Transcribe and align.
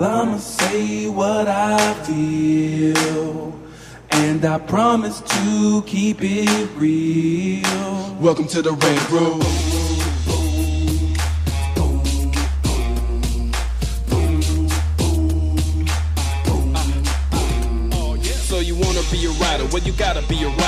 I'ma 0.00 0.36
say 0.36 1.08
what 1.08 1.48
I 1.48 1.92
feel. 2.04 3.52
And 4.10 4.44
I 4.44 4.58
promise 4.58 5.20
to 5.20 5.82
keep 5.86 6.18
it 6.20 6.70
real. 6.76 8.14
Welcome 8.20 8.46
to 8.48 8.62
the 8.62 8.72
Red 8.72 9.10
Room. 9.10 9.40
Oh, 17.92 18.16
so 18.22 18.60
you 18.60 18.76
wanna 18.76 19.02
be 19.10 19.26
a 19.26 19.30
rider? 19.30 19.66
Well, 19.72 19.82
you 19.82 19.92
gotta 19.94 20.22
be 20.28 20.44
a 20.44 20.48
rider 20.48 20.67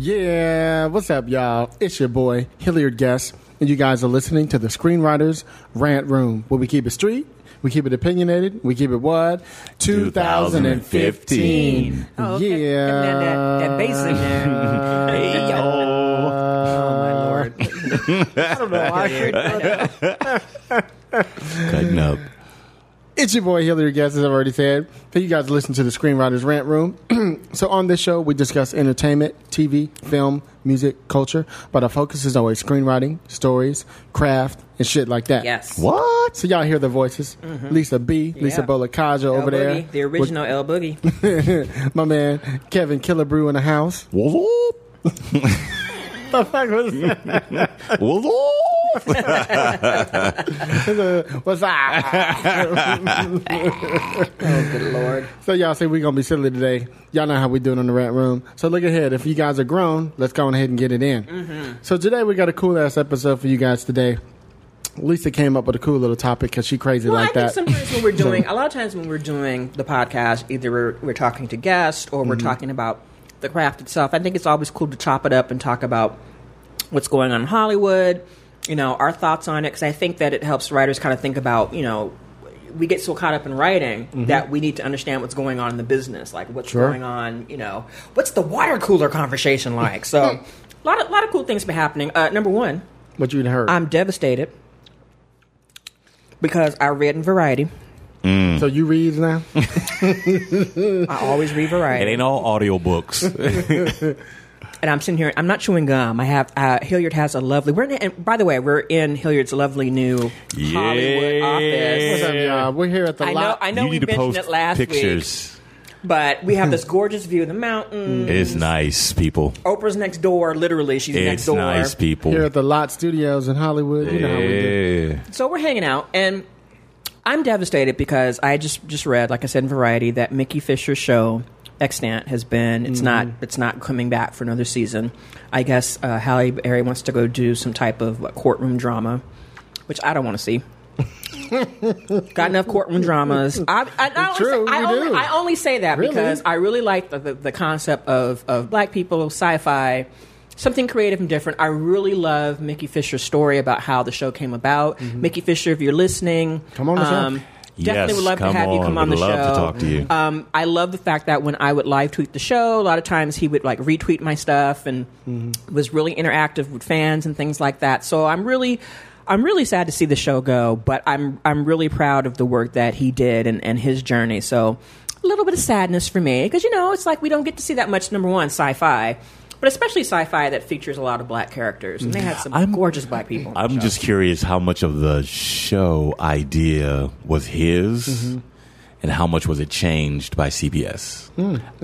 Yeah, 0.00 0.86
what's 0.86 1.10
up, 1.10 1.28
y'all? 1.28 1.70
It's 1.80 1.98
your 1.98 2.08
boy, 2.08 2.46
Hilliard 2.58 2.96
Guest, 2.98 3.34
and 3.58 3.68
you 3.68 3.74
guys 3.74 4.04
are 4.04 4.08
listening 4.08 4.46
to 4.48 4.56
the 4.56 4.68
Screenwriters 4.68 5.42
Rant 5.74 6.06
Room, 6.06 6.44
where 6.46 6.60
we 6.60 6.68
keep 6.68 6.86
it 6.86 6.90
street, 6.90 7.26
we 7.62 7.72
keep 7.72 7.84
it 7.84 7.92
opinionated, 7.92 8.60
we 8.62 8.76
keep 8.76 8.92
it 8.92 8.98
what? 8.98 9.42
2015. 9.80 12.06
Oh, 12.16 12.34
okay. 12.36 12.70
Yeah. 12.70 12.86
That, 12.86 13.18
that, 13.18 13.58
that 13.58 13.76
bass 13.76 13.96
in 14.04 14.14
there. 14.14 15.08
hey, 15.10 15.48
yo. 15.48 15.56
Oh, 15.56 16.90
my 16.90 17.12
lord. 17.24 17.54
I 17.60 17.64
don't 18.54 18.70
know 18.70 18.90
why. 18.92 19.08
Cutting 21.72 21.98
up. 21.98 22.20
It's 23.20 23.34
your 23.34 23.42
boy 23.42 23.64
Hilliard 23.64 23.94
Guest, 23.94 24.14
as 24.16 24.24
I've 24.24 24.30
already 24.30 24.52
said. 24.52 24.86
For 25.10 25.18
you 25.18 25.26
guys 25.26 25.46
to 25.46 25.52
listen 25.52 25.74
to 25.74 25.82
the 25.82 25.90
Screenwriters 25.90 26.44
Rant 26.44 26.66
Room. 26.66 26.96
so 27.52 27.68
on 27.68 27.88
this 27.88 27.98
show, 27.98 28.20
we 28.20 28.32
discuss 28.32 28.72
entertainment, 28.72 29.34
TV, 29.50 29.88
film, 30.04 30.40
music, 30.64 31.08
culture, 31.08 31.44
but 31.72 31.82
our 31.82 31.88
focus 31.88 32.24
is 32.24 32.36
always 32.36 32.62
screenwriting, 32.62 33.18
stories, 33.26 33.84
craft, 34.12 34.60
and 34.78 34.86
shit 34.86 35.08
like 35.08 35.24
that. 35.26 35.42
Yes. 35.44 35.76
What? 35.80 36.36
So 36.36 36.46
y'all 36.46 36.62
hear 36.62 36.78
the 36.78 36.88
voices. 36.88 37.36
Mm-hmm. 37.42 37.70
Lisa 37.74 37.98
B, 37.98 38.34
Lisa 38.38 38.60
Yeah. 38.60 38.66
Bolekaja 38.66 39.24
El 39.24 39.34
over 39.34 39.50
there. 39.50 39.82
The 39.82 40.02
original 40.02 40.44
El 40.44 40.64
Boogie. 40.64 40.96
My 41.96 42.04
man 42.04 42.60
Kevin 42.70 43.00
Killebrew 43.00 43.48
in 43.48 43.54
the 43.56 43.60
house. 43.62 44.06
What's 44.12 45.18
up? 46.34 46.46
the 46.46 46.50
fuck 46.50 46.70
was 46.70 46.92
that? 46.94 47.98
What's 51.44 51.62
up? 51.62 51.62
What's 51.62 51.62
oh, 53.50 54.68
good 54.72 54.92
lord. 54.92 55.28
So 55.42 55.52
y'all 55.52 55.74
say 55.74 55.86
we're 55.86 56.02
gonna 56.02 56.16
be 56.16 56.22
silly 56.22 56.50
today. 56.50 56.86
Y'all 57.12 57.26
know 57.26 57.36
how 57.36 57.48
we 57.48 57.58
do 57.60 57.72
it 57.72 57.78
on 57.78 57.86
the 57.86 57.92
Rant 57.92 58.14
Room. 58.14 58.42
So 58.56 58.68
look 58.68 58.84
ahead. 58.84 59.12
If 59.12 59.26
you 59.26 59.34
guys 59.34 59.58
are 59.58 59.64
grown, 59.64 60.12
let's 60.16 60.32
go 60.32 60.48
ahead 60.48 60.70
and 60.70 60.78
get 60.78 60.92
it 60.92 61.02
in. 61.02 61.24
Mm-hmm. 61.24 61.72
So 61.82 61.96
today 61.96 62.22
we 62.22 62.34
got 62.34 62.48
a 62.48 62.52
cool 62.52 62.78
ass 62.78 62.96
episode 62.96 63.40
for 63.40 63.48
you 63.48 63.56
guys 63.56 63.84
today. 63.84 64.18
Lisa 64.96 65.30
came 65.30 65.56
up 65.56 65.64
with 65.66 65.76
a 65.76 65.78
cool 65.78 65.98
little 65.98 66.16
topic 66.16 66.50
because 66.50 66.66
she 66.66 66.76
crazy 66.76 67.08
Well, 67.08 67.20
like 67.20 67.30
I 67.36 67.42
that. 67.42 67.54
think 67.54 67.68
sometimes 67.68 67.92
when 67.92 68.02
we're 68.02 68.10
doing, 68.12 68.46
a 68.46 68.54
lot 68.54 68.66
of 68.66 68.72
times 68.72 68.96
when 68.96 69.08
we're 69.08 69.18
doing 69.18 69.70
the 69.72 69.84
podcast, 69.84 70.50
either 70.50 70.72
we're, 70.72 70.96
we're 71.02 71.12
talking 71.14 71.46
to 71.48 71.56
guests 71.56 72.08
or 72.10 72.24
we're 72.24 72.34
Mm-hmm. 72.34 72.46
talking 72.46 72.70
about 72.70 73.00
the 73.40 73.48
craft 73.48 73.80
itself. 73.80 74.14
I 74.14 74.18
think 74.18 74.36
it's 74.36 74.46
always 74.46 74.70
cool 74.70 74.88
to 74.88 74.96
chop 74.96 75.26
it 75.26 75.32
up 75.32 75.50
and 75.50 75.60
talk 75.60 75.82
about 75.82 76.18
what's 76.90 77.08
going 77.08 77.32
on 77.32 77.42
in 77.42 77.46
Hollywood, 77.46 78.24
you 78.68 78.76
know, 78.76 78.94
our 78.96 79.12
thoughts 79.12 79.48
on 79.48 79.64
it, 79.64 79.68
because 79.68 79.82
I 79.82 79.92
think 79.92 80.18
that 80.18 80.32
it 80.34 80.42
helps 80.42 80.72
writers 80.72 80.98
kind 80.98 81.12
of 81.12 81.20
think 81.20 81.36
about, 81.36 81.74
you 81.74 81.82
know, 81.82 82.12
we 82.76 82.86
get 82.86 83.00
so 83.00 83.14
caught 83.14 83.32
up 83.34 83.46
in 83.46 83.54
writing 83.54 84.26
that 84.26 84.50
we 84.50 84.60
need 84.60 84.76
to 84.76 84.84
understand 84.84 85.22
what's 85.22 85.34
going 85.34 85.58
on 85.58 85.70
in 85.70 85.76
the 85.78 85.82
business, 85.82 86.34
like 86.34 86.48
what's 86.48 86.68
Mm-hmm. 86.68 86.78
Sure. 86.78 86.88
going 86.88 87.02
on, 87.02 87.46
you 87.48 87.56
know, 87.56 87.86
what's 88.14 88.32
the 88.32 88.42
water 88.42 88.78
cooler 88.78 89.08
conversation 89.08 89.74
like? 89.74 90.04
So, 90.04 90.22
a 90.22 90.86
lot 90.86 91.00
of 91.02 91.10
lot 91.10 91.24
of 91.24 91.30
cool 91.30 91.44
things 91.44 91.64
been 91.64 91.74
happening. 91.74 92.10
Uh, 92.14 92.28
number 92.28 92.50
one, 92.50 92.82
what 93.16 93.32
you 93.32 93.42
heard? 93.44 93.70
I'm 93.70 93.86
devastated 93.86 94.50
because 96.40 96.76
I 96.80 96.88
read 96.88 97.16
in 97.16 97.22
Variety. 97.22 97.68
So 98.58 98.66
you 98.66 98.84
read 98.86 99.16
now? 99.18 99.42
I 99.54 101.18
always 101.22 101.52
read 101.54 101.70
variety. 101.70 102.04
It 102.10 102.12
ain't 102.14 102.22
all 102.22 102.58
audiobooks. 102.58 103.22
and 104.82 104.90
I'm 104.90 105.00
sitting 105.00 105.16
here. 105.18 105.32
I'm 105.36 105.46
not 105.46 105.60
chewing 105.60 105.86
gum. 105.86 106.20
I 106.20 106.24
have 106.24 106.52
uh, 106.56 106.78
Hilliard 106.82 107.12
has 107.12 107.34
a 107.34 107.40
lovely. 107.40 107.72
We're 107.72 107.84
in, 107.84 107.92
and 107.92 108.24
by 108.24 108.36
the 108.36 108.44
way, 108.44 108.58
we're 108.58 108.80
in 108.80 109.16
Hilliard's 109.16 109.52
lovely 109.52 109.90
new 109.90 110.30
Hollywood 110.54 111.42
office. 111.42 112.10
What's 112.10 112.22
up, 112.24 112.34
y'all? 112.34 112.72
We're 112.72 112.86
here 112.88 113.04
at 113.04 113.18
the 113.18 113.24
I 113.24 113.32
know. 113.32 113.40
lot. 113.40 113.58
I 113.60 113.70
know 113.70 113.82
you 113.84 113.88
we 113.90 113.94
need 113.98 114.00
to 114.00 114.06
mentioned 114.08 114.34
post 114.36 114.48
it 114.48 114.50
last 114.50 114.78
week, 114.78 114.90
pictures. 114.90 115.60
but 116.04 116.44
we 116.44 116.54
have 116.56 116.70
this 116.70 116.84
gorgeous 116.96 117.24
view 117.26 117.42
of 117.42 117.48
the 117.48 117.54
mountains. 117.54 118.28
It's 118.30 118.54
nice, 118.54 119.12
people. 119.12 119.52
Oprah's 119.64 119.96
next 119.96 120.18
door. 120.18 120.54
Literally, 120.54 120.98
she's 120.98 121.14
next 121.16 121.42
It's 121.42 121.46
door. 121.46 121.56
nice, 121.56 121.94
people. 121.94 122.30
here 122.30 122.44
at 122.44 122.52
the 122.52 122.62
Lot 122.62 122.92
Studios 122.92 123.48
in 123.48 123.56
Hollywood. 123.56 124.12
You 124.12 124.20
know 124.20 124.28
how 124.34 124.40
we 124.40 124.46
do. 124.46 125.14
Yeah. 125.16 125.30
So 125.32 125.48
we're 125.48 125.58
hanging 125.58 125.84
out, 125.84 126.08
and 126.14 126.44
I'm 127.28 127.42
devastated 127.42 127.98
because 127.98 128.40
I 128.42 128.56
just 128.56 128.86
just 128.86 129.04
read, 129.04 129.28
like 129.28 129.44
I 129.44 129.48
said 129.48 129.62
in 129.62 129.68
Variety, 129.68 130.12
that 130.12 130.32
Mickey 130.32 130.60
Fisher's 130.60 130.96
show 130.96 131.42
Extant 131.78 132.26
has 132.28 132.42
been 132.42 132.86
it's 132.86 133.02
not 133.02 133.28
it's 133.42 133.58
not 133.58 133.80
coming 133.80 134.08
back 134.08 134.32
for 134.32 134.44
another 134.44 134.64
season. 134.64 135.12
I 135.52 135.62
guess 135.62 135.98
uh, 136.02 136.18
Halle 136.18 136.52
Berry 136.52 136.80
wants 136.80 137.02
to 137.02 137.12
go 137.12 137.26
do 137.26 137.54
some 137.54 137.74
type 137.74 138.00
of 138.00 138.24
uh, 138.24 138.30
courtroom 138.30 138.78
drama, 138.78 139.20
which 139.86 140.00
I 140.02 140.14
don't 140.14 140.24
want 140.24 140.38
to 140.38 140.42
see. 140.42 140.62
Got 142.34 142.50
enough 142.50 142.66
courtroom 142.66 143.02
dramas. 143.02 143.62
I, 143.68 143.82
I, 143.98 144.10
I, 144.16 144.36
true, 144.36 144.66
only, 144.66 144.70
say, 144.70 144.76
I, 144.78 144.84
only. 144.84 145.18
I 145.18 145.32
only 145.32 145.54
say 145.54 145.78
that 145.80 145.98
Really? 145.98 146.08
because 146.08 146.42
I 146.46 146.54
really 146.54 146.80
like 146.80 147.10
the, 147.10 147.18
the, 147.18 147.34
the 147.34 147.52
concept 147.52 148.08
of, 148.08 148.42
of 148.48 148.70
black 148.70 148.90
people, 148.90 149.26
sci-fi, 149.26 150.06
something 150.58 150.86
creative 150.86 151.20
and 151.20 151.28
different. 151.28 151.58
I 151.60 151.66
really 151.66 152.14
love 152.14 152.60
Mickey 152.60 152.86
Fisher's 152.86 153.22
story 153.22 153.56
about 153.56 153.80
how 153.80 154.02
the 154.02 154.12
show 154.12 154.30
came 154.30 154.52
about. 154.52 155.00
Mickey 155.00 155.40
Fisher, 155.40 155.70
if 155.72 155.80
you're 155.80 155.94
listening, 155.94 156.60
Mm-hmm. 156.60 156.74
Come 156.74 156.88
on 156.90 156.96
the 156.96 157.04
show. 157.08 157.14
um, 157.14 157.34
definitely 157.78 157.84
Yes, 157.84 158.14
would 158.16 158.24
love 158.24 158.38
to 158.40 158.52
have 158.52 158.68
you 158.72 158.78
on. 158.80 158.84
come 158.84 158.98
on 158.98 159.08
the 159.08 159.16
show. 159.16 159.22
love 159.22 159.54
to 159.54 159.60
talk 159.60 159.78
to 159.78 159.86
you. 159.88 160.06
Um, 160.10 160.46
I 160.52 160.64
love 160.64 160.92
the 160.92 160.98
fact 160.98 161.26
that 161.26 161.42
when 161.42 161.56
I 161.60 161.72
would 161.72 161.86
live 161.86 162.10
tweet 162.10 162.32
the 162.32 162.38
show, 162.38 162.80
a 162.80 162.82
lot 162.82 162.98
of 162.98 163.04
times 163.04 163.36
he 163.36 163.46
would 163.48 163.64
like 163.64 163.78
retweet 163.78 164.20
my 164.20 164.34
stuff 164.34 164.84
and 164.86 165.06
Mm-hmm. 165.28 165.74
was 165.74 165.92
really 165.94 166.14
interactive 166.14 166.68
with 166.70 166.82
fans 166.82 167.24
and 167.26 167.36
things 167.36 167.60
like 167.60 167.78
that. 167.80 168.04
So 168.04 168.26
I'm 168.26 168.44
really. 168.44 168.80
I'm 169.30 169.44
really 169.44 169.66
sad 169.66 169.88
to 169.88 169.92
see 169.92 170.06
the 170.06 170.16
show 170.16 170.40
go, 170.40 170.74
but 170.74 171.02
I'm 171.06 171.38
I'm 171.44 171.66
really 171.66 171.90
proud 171.90 172.24
of 172.24 172.38
the 172.38 172.46
work 172.46 172.72
that 172.72 172.94
he 172.94 173.10
did 173.10 173.46
and, 173.46 173.62
and 173.62 173.78
his 173.78 174.02
journey. 174.02 174.40
So 174.40 174.78
a 175.22 175.26
little 175.26 175.44
bit 175.44 175.52
of 175.52 175.60
sadness 175.60 176.08
for 176.08 176.18
me 176.18 176.44
because 176.44 176.64
you 176.64 176.70
know 176.70 176.92
it's 176.92 177.04
like 177.04 177.20
we 177.20 177.28
don't 177.28 177.44
get 177.44 177.58
to 177.58 177.62
see 177.62 177.74
that 177.74 177.90
much. 177.90 178.10
Number 178.10 178.28
one, 178.28 178.46
sci-fi, 178.46 179.18
but 179.60 179.68
especially 179.68 180.02
sci-fi 180.02 180.50
that 180.50 180.62
features 180.64 180.98
a 180.98 181.02
lot 181.02 181.20
of 181.20 181.28
black 181.28 181.50
characters, 181.50 182.02
and 182.02 182.12
they 182.12 182.20
had 182.20 182.36
some 182.38 182.52
I'm- 182.54 182.72
gorgeous 182.72 183.04
black 183.04 183.28
people. 183.28 183.52
I'm 183.56 183.80
just 183.80 184.00
curious 184.00 184.42
how 184.42 184.58
much 184.58 184.82
of 184.82 184.98
the 185.00 185.22
show 185.24 186.14
idea 186.20 187.10
was 187.24 187.46
his, 187.46 188.06
Mm-hmm. 188.08 188.38
And 189.02 189.12
how 189.12 189.26
much 189.28 189.46
was 189.46 189.60
it 189.60 189.70
changed 189.70 190.36
by 190.36 190.48
CBS. 190.48 191.30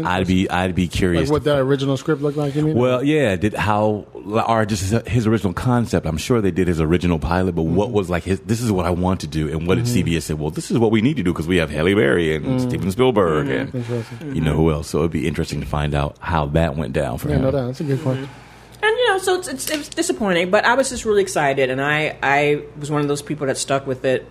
I'd 0.05 0.27
be 0.27 0.51
I'd 0.51 0.75
be 0.75 0.89
curious. 0.89 1.29
Like 1.29 1.33
what 1.33 1.45
that 1.45 1.55
the 1.57 1.61
original 1.63 1.97
script 1.97 2.23
looked 2.23 2.37
like. 2.37 2.55
You 2.57 2.63
mean? 2.63 2.77
Well, 2.77 3.05
yeah, 3.05 3.37
did 3.37 3.55
how 3.55 4.07
or 4.15 4.67
just 4.67 4.91
his, 4.91 5.03
his 5.07 5.27
original 5.29 5.53
concept? 5.53 6.07
I'm 6.07 6.17
sure 6.17 6.41
they 6.41 6.51
did 6.51 6.67
his 6.67 6.81
original 6.81 7.19
pilot, 7.21 7.55
but 7.55 7.63
what 7.63 7.87
Mm-hmm. 7.89 7.95
was 7.97 8.11
like 8.11 8.25
his? 8.25 8.41
This 8.41 8.61
is 8.61 8.73
what 8.73 8.85
I 8.85 8.91
want 8.91 9.21
to 9.21 9.27
do, 9.29 9.49
and 9.49 9.67
what 9.67 9.77
did 9.77 9.85
CBS 9.85 10.23
say? 10.23 10.35
Well, 10.35 10.51
this 10.51 10.71
is 10.73 10.79
what 10.79 10.91
we 10.91 11.03
need 11.03 11.17
to 11.19 11.23
do 11.23 11.33
because 11.33 11.47
we 11.47 11.59
have 11.59 11.71
Halle 11.71 11.95
Berry 11.95 12.35
and 12.35 12.45
Mm-hmm. 12.45 12.69
Steven 12.69 12.91
Spielberg 12.91 13.49
and 13.49 14.35
you 14.35 14.41
know 14.41 14.55
who 14.56 14.71
else. 14.73 14.88
So 14.88 14.99
it'd 15.00 15.12
be 15.12 15.27
interesting 15.29 15.61
to 15.61 15.67
find 15.67 15.94
out 15.94 16.17
how 16.19 16.47
that 16.47 16.77
went 16.77 16.93
down 16.94 17.19
for 17.19 17.29
yeah, 17.29 17.37
him. 17.37 17.43
no 17.43 17.50
doubt. 17.53 17.67
That's 17.67 17.81
a 17.81 17.85
good 17.85 18.00
question. 18.03 18.29
And 18.83 18.97
you 18.99 19.09
know, 19.09 19.19
so 19.19 19.38
it's, 19.38 19.49
it's, 19.49 19.71
it 19.71 19.79
was 19.79 19.88
disappointing, 19.88 20.50
but 20.50 20.65
I 20.65 20.75
was 20.75 20.91
just 20.91 21.05
really 21.05 21.23
excited, 21.23 21.71
and 21.71 21.81
I 21.81 22.19
I 22.23 22.65
was 22.79 22.91
one 22.91 23.00
of 23.03 23.09
those 23.09 23.23
people 23.23 23.47
that 23.47 23.56
stuck 23.56 23.87
with 23.87 24.05
it. 24.05 24.29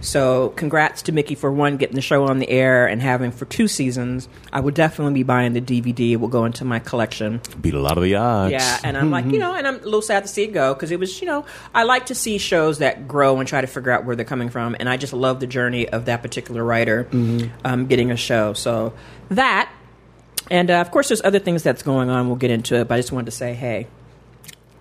So, 0.00 0.50
congrats 0.56 1.02
to 1.02 1.12
Mickey 1.12 1.34
for 1.34 1.52
one 1.52 1.76
getting 1.76 1.94
the 1.94 2.00
show 2.00 2.24
on 2.24 2.38
the 2.38 2.48
air 2.48 2.86
and 2.86 3.02
having 3.02 3.30
for 3.32 3.44
two 3.44 3.68
seasons. 3.68 4.28
I 4.52 4.60
will 4.60 4.70
definitely 4.70 5.14
be 5.14 5.22
buying 5.22 5.52
the 5.52 5.60
DVD. 5.60 6.12
It 6.12 6.16
will 6.16 6.28
go 6.28 6.44
into 6.46 6.64
my 6.64 6.78
collection. 6.78 7.40
Beat 7.60 7.74
a 7.74 7.80
lot 7.80 7.98
of 7.98 8.04
the 8.04 8.14
odds. 8.14 8.52
Yeah, 8.52 8.78
and 8.82 8.96
I'm 8.96 9.10
like, 9.10 9.26
you 9.26 9.38
know, 9.38 9.54
and 9.54 9.66
I'm 9.66 9.76
a 9.76 9.84
little 9.84 10.02
sad 10.02 10.22
to 10.22 10.28
see 10.28 10.44
it 10.44 10.52
go 10.52 10.72
because 10.72 10.90
it 10.90 10.98
was, 10.98 11.20
you 11.20 11.26
know, 11.26 11.44
I 11.74 11.82
like 11.82 12.06
to 12.06 12.14
see 12.14 12.38
shows 12.38 12.78
that 12.78 13.06
grow 13.06 13.38
and 13.38 13.48
try 13.48 13.60
to 13.60 13.66
figure 13.66 13.92
out 13.92 14.04
where 14.04 14.16
they're 14.16 14.24
coming 14.24 14.48
from, 14.48 14.74
and 14.80 14.88
I 14.88 14.96
just 14.96 15.12
love 15.12 15.38
the 15.40 15.46
journey 15.46 15.88
of 15.88 16.06
that 16.06 16.22
particular 16.22 16.64
writer 16.64 17.06
um, 17.64 17.86
getting 17.86 18.10
a 18.10 18.16
show. 18.16 18.54
So 18.54 18.94
that, 19.28 19.70
and 20.50 20.70
uh, 20.70 20.80
of 20.80 20.90
course, 20.90 21.08
there's 21.08 21.22
other 21.22 21.38
things 21.38 21.62
that's 21.62 21.82
going 21.82 22.08
on. 22.08 22.26
We'll 22.28 22.36
get 22.36 22.50
into 22.50 22.76
it, 22.76 22.88
but 22.88 22.94
I 22.94 22.98
just 22.98 23.12
wanted 23.12 23.26
to 23.26 23.32
say, 23.32 23.52
hey, 23.54 23.86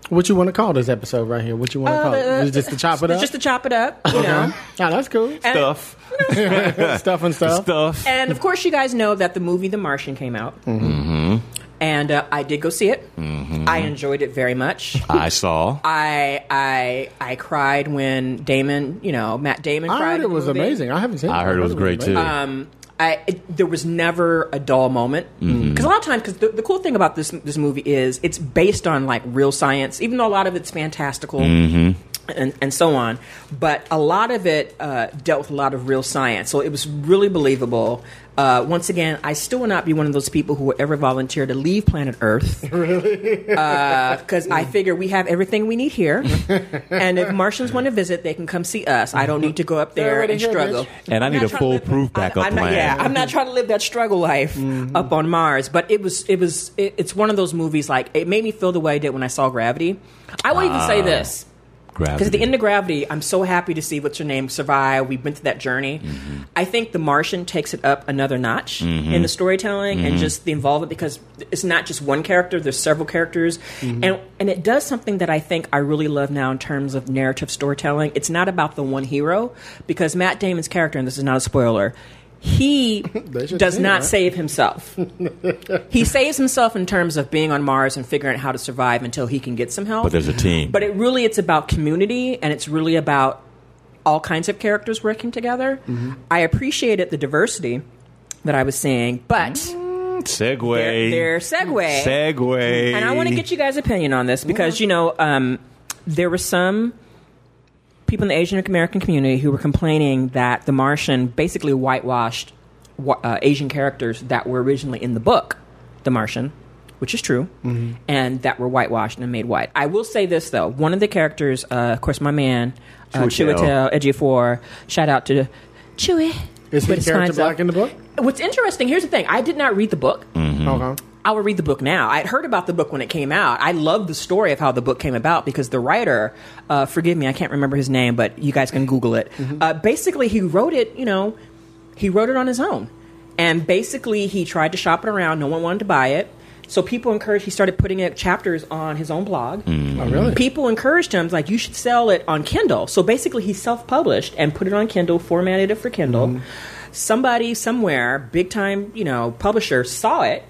What 0.09 0.27
you 0.27 0.35
want 0.35 0.47
to 0.47 0.53
call 0.53 0.73
this 0.73 0.89
episode 0.89 1.27
right 1.29 1.43
here? 1.43 1.55
What 1.55 1.73
you 1.75 1.81
want 1.81 1.93
to 1.95 1.99
Uh, 1.99 2.03
call 2.03 2.13
it? 2.15 2.25
uh, 2.27 2.45
it 2.45 2.51
just 2.51 2.69
to 2.71 2.75
chop 2.77 3.03
it 3.03 3.11
up? 3.11 3.19
just 3.21 3.33
to 3.33 3.39
chop 3.39 3.65
it 3.65 3.73
up, 3.73 4.01
you 4.07 4.21
know. 4.23 4.51
Oh, 4.79 4.89
that's 4.89 5.07
cool. 5.07 5.29
And- 5.29 5.41
Stuff. 5.43 5.95
stuff 6.99 7.23
and 7.23 7.35
stuff. 7.35 7.63
Stuff. 7.63 8.07
And 8.07 8.31
of 8.31 8.39
course, 8.39 8.65
you 8.65 8.71
guys 8.71 8.93
know 8.93 9.13
that 9.15 9.33
the 9.35 9.39
movie 9.39 9.67
The 9.67 9.77
Martian 9.77 10.15
came 10.15 10.35
out. 10.35 10.59
Mm-hmm. 10.65 11.37
And 11.81 12.11
uh, 12.11 12.25
I 12.29 12.43
did 12.43 12.59
go 12.59 12.69
see 12.69 12.89
it. 12.89 13.15
Mm-hmm. 13.15 13.63
I 13.69 13.77
enjoyed 13.77 14.21
it 14.21 14.33
very 14.33 14.53
much. 14.53 14.97
I 15.09 15.29
saw. 15.29 15.79
I 15.83 16.43
I 16.49 17.09
I 17.21 17.35
cried 17.37 17.87
when 17.87 18.37
Damon, 18.37 18.99
you 19.01 19.13
know, 19.13 19.37
Matt 19.37 19.61
Damon 19.61 19.89
I 19.89 19.97
cried. 19.97 20.11
heard 20.17 20.21
it 20.21 20.29
was 20.29 20.45
movie. 20.47 20.59
amazing. 20.59 20.91
I 20.91 20.99
haven't 20.99 21.19
seen 21.19 21.29
it. 21.29 21.33
I 21.33 21.45
heard 21.45 21.57
it 21.57 21.61
was 21.63 21.75
great 21.75 22.01
too. 22.01 22.17
Um, 22.17 22.67
I 22.99 23.23
it, 23.27 23.57
there 23.57 23.65
was 23.65 23.85
never 23.85 24.49
a 24.51 24.59
dull 24.59 24.89
moment. 24.89 25.27
Mm-hmm. 25.39 25.69
Because 25.69 25.85
a 25.85 25.87
lot 25.87 25.99
of 25.99 26.05
times 26.05 26.21
because 26.21 26.37
the, 26.37 26.49
the 26.49 26.61
cool 26.61 26.79
thing 26.79 26.95
about 26.95 27.15
this 27.15 27.31
this 27.31 27.57
movie 27.57 27.81
is 27.81 28.19
it's 28.23 28.37
based 28.37 28.85
on 28.85 29.05
like 29.05 29.21
real 29.25 29.51
science, 29.51 30.01
even 30.01 30.17
though 30.17 30.27
a 30.27 30.29
lot 30.29 30.47
of 30.47 30.55
it's 30.55 30.71
fantastical. 30.71 31.39
Mm-hmm. 31.39 32.01
And, 32.35 32.53
and 32.61 32.73
so 32.73 32.95
on, 32.95 33.17
but 33.51 33.85
a 33.91 33.97
lot 33.99 34.31
of 34.31 34.45
it 34.47 34.75
uh, 34.79 35.07
dealt 35.23 35.41
with 35.41 35.51
a 35.51 35.55
lot 35.55 35.73
of 35.73 35.87
real 35.87 36.03
science, 36.03 36.49
so 36.49 36.59
it 36.61 36.69
was 36.69 36.87
really 36.87 37.29
believable. 37.29 38.03
Uh, 38.37 38.63
once 38.65 38.87
again, 38.89 39.19
I 39.21 39.33
still 39.33 39.59
will 39.59 39.67
not 39.67 39.83
be 39.83 39.91
one 39.91 40.05
of 40.07 40.13
those 40.13 40.29
people 40.29 40.55
who 40.55 40.63
will 40.65 40.75
ever 40.79 40.95
volunteer 40.95 41.45
to 41.45 41.53
leave 41.53 41.85
planet 41.85 42.15
Earth. 42.21 42.63
Really? 42.71 43.35
Because 43.37 44.47
I 44.49 44.63
figure 44.63 44.95
we 44.95 45.09
have 45.09 45.27
everything 45.27 45.67
we 45.67 45.75
need 45.75 45.91
here, 45.91 46.19
and 46.89 47.19
if 47.19 47.33
Martians 47.33 47.73
want 47.73 47.85
to 47.85 47.91
visit, 47.91 48.23
they 48.23 48.33
can 48.33 48.47
come 48.47 48.63
see 48.63 48.85
us. 48.85 49.13
I 49.13 49.25
don't 49.25 49.41
need 49.41 49.57
to 49.57 49.63
go 49.65 49.77
up 49.77 49.95
there 49.95 50.21
and 50.21 50.39
here, 50.39 50.49
struggle. 50.49 50.85
bitch. 50.85 50.89
And 51.09 51.23
I 51.23 51.27
I'm 51.27 51.33
need 51.33 51.43
a 51.43 51.49
trying 51.49 51.59
to 51.59 51.65
live- 51.67 51.83
foolproof 51.83 52.11
I- 52.15 52.19
backup 52.21 52.45
I'm 52.45 52.55
not, 52.55 52.61
plan. 52.61 52.73
Yeah, 52.73 52.95
I'm 52.97 53.13
not 53.13 53.27
trying 53.29 53.47
to 53.47 53.51
live 53.51 53.67
that 53.69 53.81
struggle 53.81 54.19
life 54.19 54.57
up 54.95 55.11
on 55.11 55.29
Mars, 55.29 55.67
but 55.67 55.89
it 55.91 56.01
was 56.01 56.23
it 56.29 56.39
was 56.39 56.71
it, 56.77 56.93
it's 56.97 57.15
one 57.15 57.29
of 57.29 57.35
those 57.35 57.53
movies 57.53 57.89
like 57.89 58.09
it 58.13 58.27
made 58.27 58.43
me 58.43 58.51
feel 58.51 58.71
the 58.71 58.79
way 58.79 58.95
I 58.95 58.97
did 58.99 59.09
when 59.09 59.23
I 59.23 59.27
saw 59.27 59.49
Gravity. 59.49 59.99
I 60.45 60.53
will 60.53 60.63
even 60.63 60.79
say 60.81 61.01
this. 61.01 61.45
Because 61.99 62.27
at 62.27 62.31
the 62.31 62.41
end 62.41 62.53
of 62.53 62.59
Gravity, 62.59 63.09
I'm 63.09 63.21
so 63.21 63.43
happy 63.43 63.73
to 63.73 63.81
see 63.81 63.99
what's 63.99 64.19
your 64.19 64.27
name 64.27 64.49
survive. 64.49 65.07
We've 65.07 65.21
been 65.21 65.33
through 65.35 65.43
that 65.43 65.59
journey. 65.59 65.99
Mm-hmm. 65.99 66.43
I 66.55 66.65
think 66.65 66.91
The 66.91 66.99
Martian 66.99 67.45
takes 67.45 67.73
it 67.73 67.83
up 67.85 68.07
another 68.07 68.37
notch 68.37 68.79
mm-hmm. 68.79 69.13
in 69.13 69.21
the 69.21 69.27
storytelling 69.27 69.99
and 69.99 70.09
mm-hmm. 70.09 70.17
just 70.17 70.45
the 70.45 70.51
involvement 70.51 70.89
because 70.89 71.19
it's 71.51 71.63
not 71.63 71.85
just 71.85 72.01
one 72.01 72.23
character. 72.23 72.59
There's 72.59 72.79
several 72.79 73.05
characters, 73.05 73.59
and 73.81 74.19
and 74.39 74.49
it 74.49 74.63
does 74.63 74.85
something 74.85 75.19
that 75.19 75.29
I 75.29 75.39
think 75.39 75.67
I 75.71 75.77
really 75.77 76.07
love 76.07 76.31
now 76.31 76.51
in 76.51 76.59
terms 76.59 76.95
of 76.95 77.09
narrative 77.09 77.51
storytelling. 77.51 78.11
It's 78.15 78.29
not 78.29 78.47
about 78.47 78.75
the 78.75 78.83
one 78.83 79.03
hero 79.03 79.53
because 79.87 80.15
Matt 80.15 80.39
Damon's 80.39 80.67
character, 80.67 80.99
and 80.99 81.07
this 81.07 81.17
is 81.17 81.23
not 81.23 81.37
a 81.37 81.41
spoiler. 81.41 81.93
He 82.39 83.01
does 83.31 83.75
see 83.75 83.81
not 83.81 83.99
right? 83.99 84.03
save 84.03 84.35
himself. 84.35 84.97
he 85.89 86.05
saves 86.05 86.37
himself 86.37 86.75
in 86.75 86.85
terms 86.85 87.17
of 87.17 87.29
being 87.29 87.51
on 87.51 87.63
Mars 87.63 87.97
and 87.97 88.05
figuring 88.05 88.35
out 88.35 88.41
how 88.41 88.51
to 88.51 88.57
survive 88.57 89.03
until 89.03 89.27
he 89.27 89.39
can 89.39 89.55
get 89.55 89.71
some 89.71 89.85
help. 89.85 90.03
But 90.03 90.11
there's 90.13 90.27
a 90.27 90.33
team. 90.33 90.71
But 90.71 90.83
it 90.83 90.93
really 90.95 91.25
it's 91.25 91.37
about 91.37 91.67
community 91.67 92.41
and 92.41 92.53
it's 92.53 92.67
really 92.67 92.95
about 92.95 93.43
all 94.05 94.19
kinds 94.19 94.47
of 94.49 94.59
characters 94.59 95.03
working 95.03 95.31
together. 95.31 95.77
Mm-hmm. 95.87 96.13
I 96.31 96.39
appreciated 96.39 97.09
the 97.09 97.17
diversity 97.17 97.81
that 98.45 98.55
I 98.55 98.63
was 98.63 98.75
seeing, 98.75 99.23
but 99.27 99.53
Segway. 99.53 100.75
their, 100.75 101.09
their 101.09 101.39
segue. 101.39 102.03
Segway. 102.03 102.93
And 102.93 103.03
I 103.05 103.11
want 103.13 103.29
to 103.29 103.35
get 103.35 103.51
you 103.51 103.57
guys' 103.57 103.77
opinion 103.77 104.13
on 104.13 104.25
this 104.25 104.43
because 104.43 104.79
you 104.79 104.87
know 104.87 105.13
um, 105.19 105.59
there 106.07 106.29
were 106.29 106.37
some 106.37 106.93
people 108.09 108.23
in 108.25 108.29
the 108.29 108.35
Asian 108.35 108.59
American 108.65 108.99
community 108.99 109.37
who 109.37 109.51
were 109.51 109.57
complaining 109.57 110.29
that 110.29 110.65
The 110.65 110.71
Martian 110.71 111.27
basically 111.27 111.73
whitewashed 111.73 112.51
uh, 113.07 113.37
Asian 113.41 113.69
characters 113.69 114.21
that 114.23 114.45
were 114.47 114.61
originally 114.61 115.01
in 115.01 115.13
the 115.13 115.19
book, 115.19 115.57
The 116.03 116.11
Martian, 116.11 116.51
which 116.99 117.13
is 117.13 117.21
true, 117.21 117.47
and 118.07 118.41
that 118.41 118.59
were 118.59 118.67
whitewashed 118.67 119.19
and 119.19 119.31
made 119.31 119.45
white. 119.45 119.69
I 119.75 119.85
will 119.85 120.03
say 120.03 120.25
this 120.25 120.49
though: 120.49 120.67
one 120.67 120.93
of 120.93 120.99
the 120.99 121.07
characters, 121.07 121.63
uh, 121.71 121.93
of 121.93 122.01
course, 122.01 122.19
my 122.19 122.31
man 122.31 122.73
uh, 123.13 123.19
Chiwetel. 123.23 123.93
Ejiofor. 123.93 124.59
Shout 124.87 125.07
out 125.09 125.25
to 125.27 125.45
Chewie. 125.95 126.35
Is 126.71 126.85
his 126.85 127.05
character 127.05 127.33
black 127.33 127.59
in 127.59 127.67
the 127.67 127.73
book? 127.73 127.91
What's 128.17 128.39
interesting? 128.39 128.87
Here's 128.87 129.03
the 129.03 129.09
thing: 129.09 129.25
I 129.27 129.41
did 129.41 129.55
not 129.57 129.75
read 129.75 129.89
the 129.91 129.95
book. 129.95 130.25
Okay. 130.35 131.03
I 131.23 131.31
would 131.31 131.43
read 131.45 131.57
the 131.57 131.63
book 131.63 131.81
now. 131.81 132.09
I'd 132.09 132.25
heard 132.25 132.45
about 132.45 132.65
the 132.65 132.73
book 132.73 132.91
when 132.91 133.01
it 133.01 133.09
came 133.09 133.31
out. 133.31 133.59
I 133.61 133.73
love 133.73 134.07
the 134.07 134.13
story 134.15 134.51
of 134.53 134.59
how 134.59 134.71
the 134.71 134.81
book 134.81 134.99
came 134.99 135.15
about 135.15 135.45
because 135.45 135.69
the 135.69 135.79
writer, 135.79 136.33
uh, 136.69 136.85
forgive 136.85 137.17
me, 137.17 137.27
I 137.27 137.33
can't 137.33 137.51
remember 137.51 137.75
his 137.75 137.89
name, 137.89 138.15
but 138.15 138.39
you 138.39 138.51
guys 138.53 138.71
can 138.71 138.85
Google 138.85 139.15
it. 139.15 139.31
Uh, 139.59 139.73
basically, 139.73 140.27
he 140.29 140.41
wrote 140.41 140.73
it, 140.73 140.95
you 140.95 141.05
know, 141.05 141.35
he 141.95 142.09
wrote 142.09 142.29
it 142.29 142.37
on 142.37 142.47
his 142.47 142.59
own. 142.59 142.89
And 143.37 143.65
basically, 143.67 144.27
he 144.27 144.45
tried 144.45 144.71
to 144.71 144.77
shop 144.77 145.03
it 145.03 145.09
around. 145.09 145.39
No 145.39 145.47
one 145.47 145.61
wanted 145.61 145.79
to 145.79 145.85
buy 145.85 146.07
it. 146.09 146.33
So 146.67 146.83
people 146.83 147.11
encouraged, 147.11 147.45
he 147.45 147.51
started 147.51 147.77
putting 147.77 147.99
it 147.99 148.15
chapters 148.15 148.63
on 148.69 148.95
his 148.95 149.09
own 149.09 149.23
blog. 149.23 149.63
Oh, 149.67 149.71
really? 150.09 150.35
People 150.35 150.67
encouraged 150.67 151.11
him, 151.13 151.27
like, 151.29 151.49
you 151.49 151.57
should 151.57 151.75
sell 151.75 152.11
it 152.11 152.23
on 152.27 152.43
Kindle. 152.43 152.85
So 152.87 153.01
basically, 153.01 153.43
he 153.43 153.53
self 153.53 153.87
published 153.87 154.35
and 154.37 154.53
put 154.53 154.67
it 154.67 154.73
on 154.73 154.87
Kindle, 154.87 155.19
formatted 155.19 155.71
it 155.71 155.75
for 155.75 155.89
Kindle. 155.89 156.39
Somebody 156.91 157.53
somewhere, 157.55 158.19
big 158.31 158.49
time, 158.49 158.91
you 158.95 159.03
know, 159.03 159.31
publisher, 159.39 159.83
saw 159.83 160.21
it, 160.21 160.43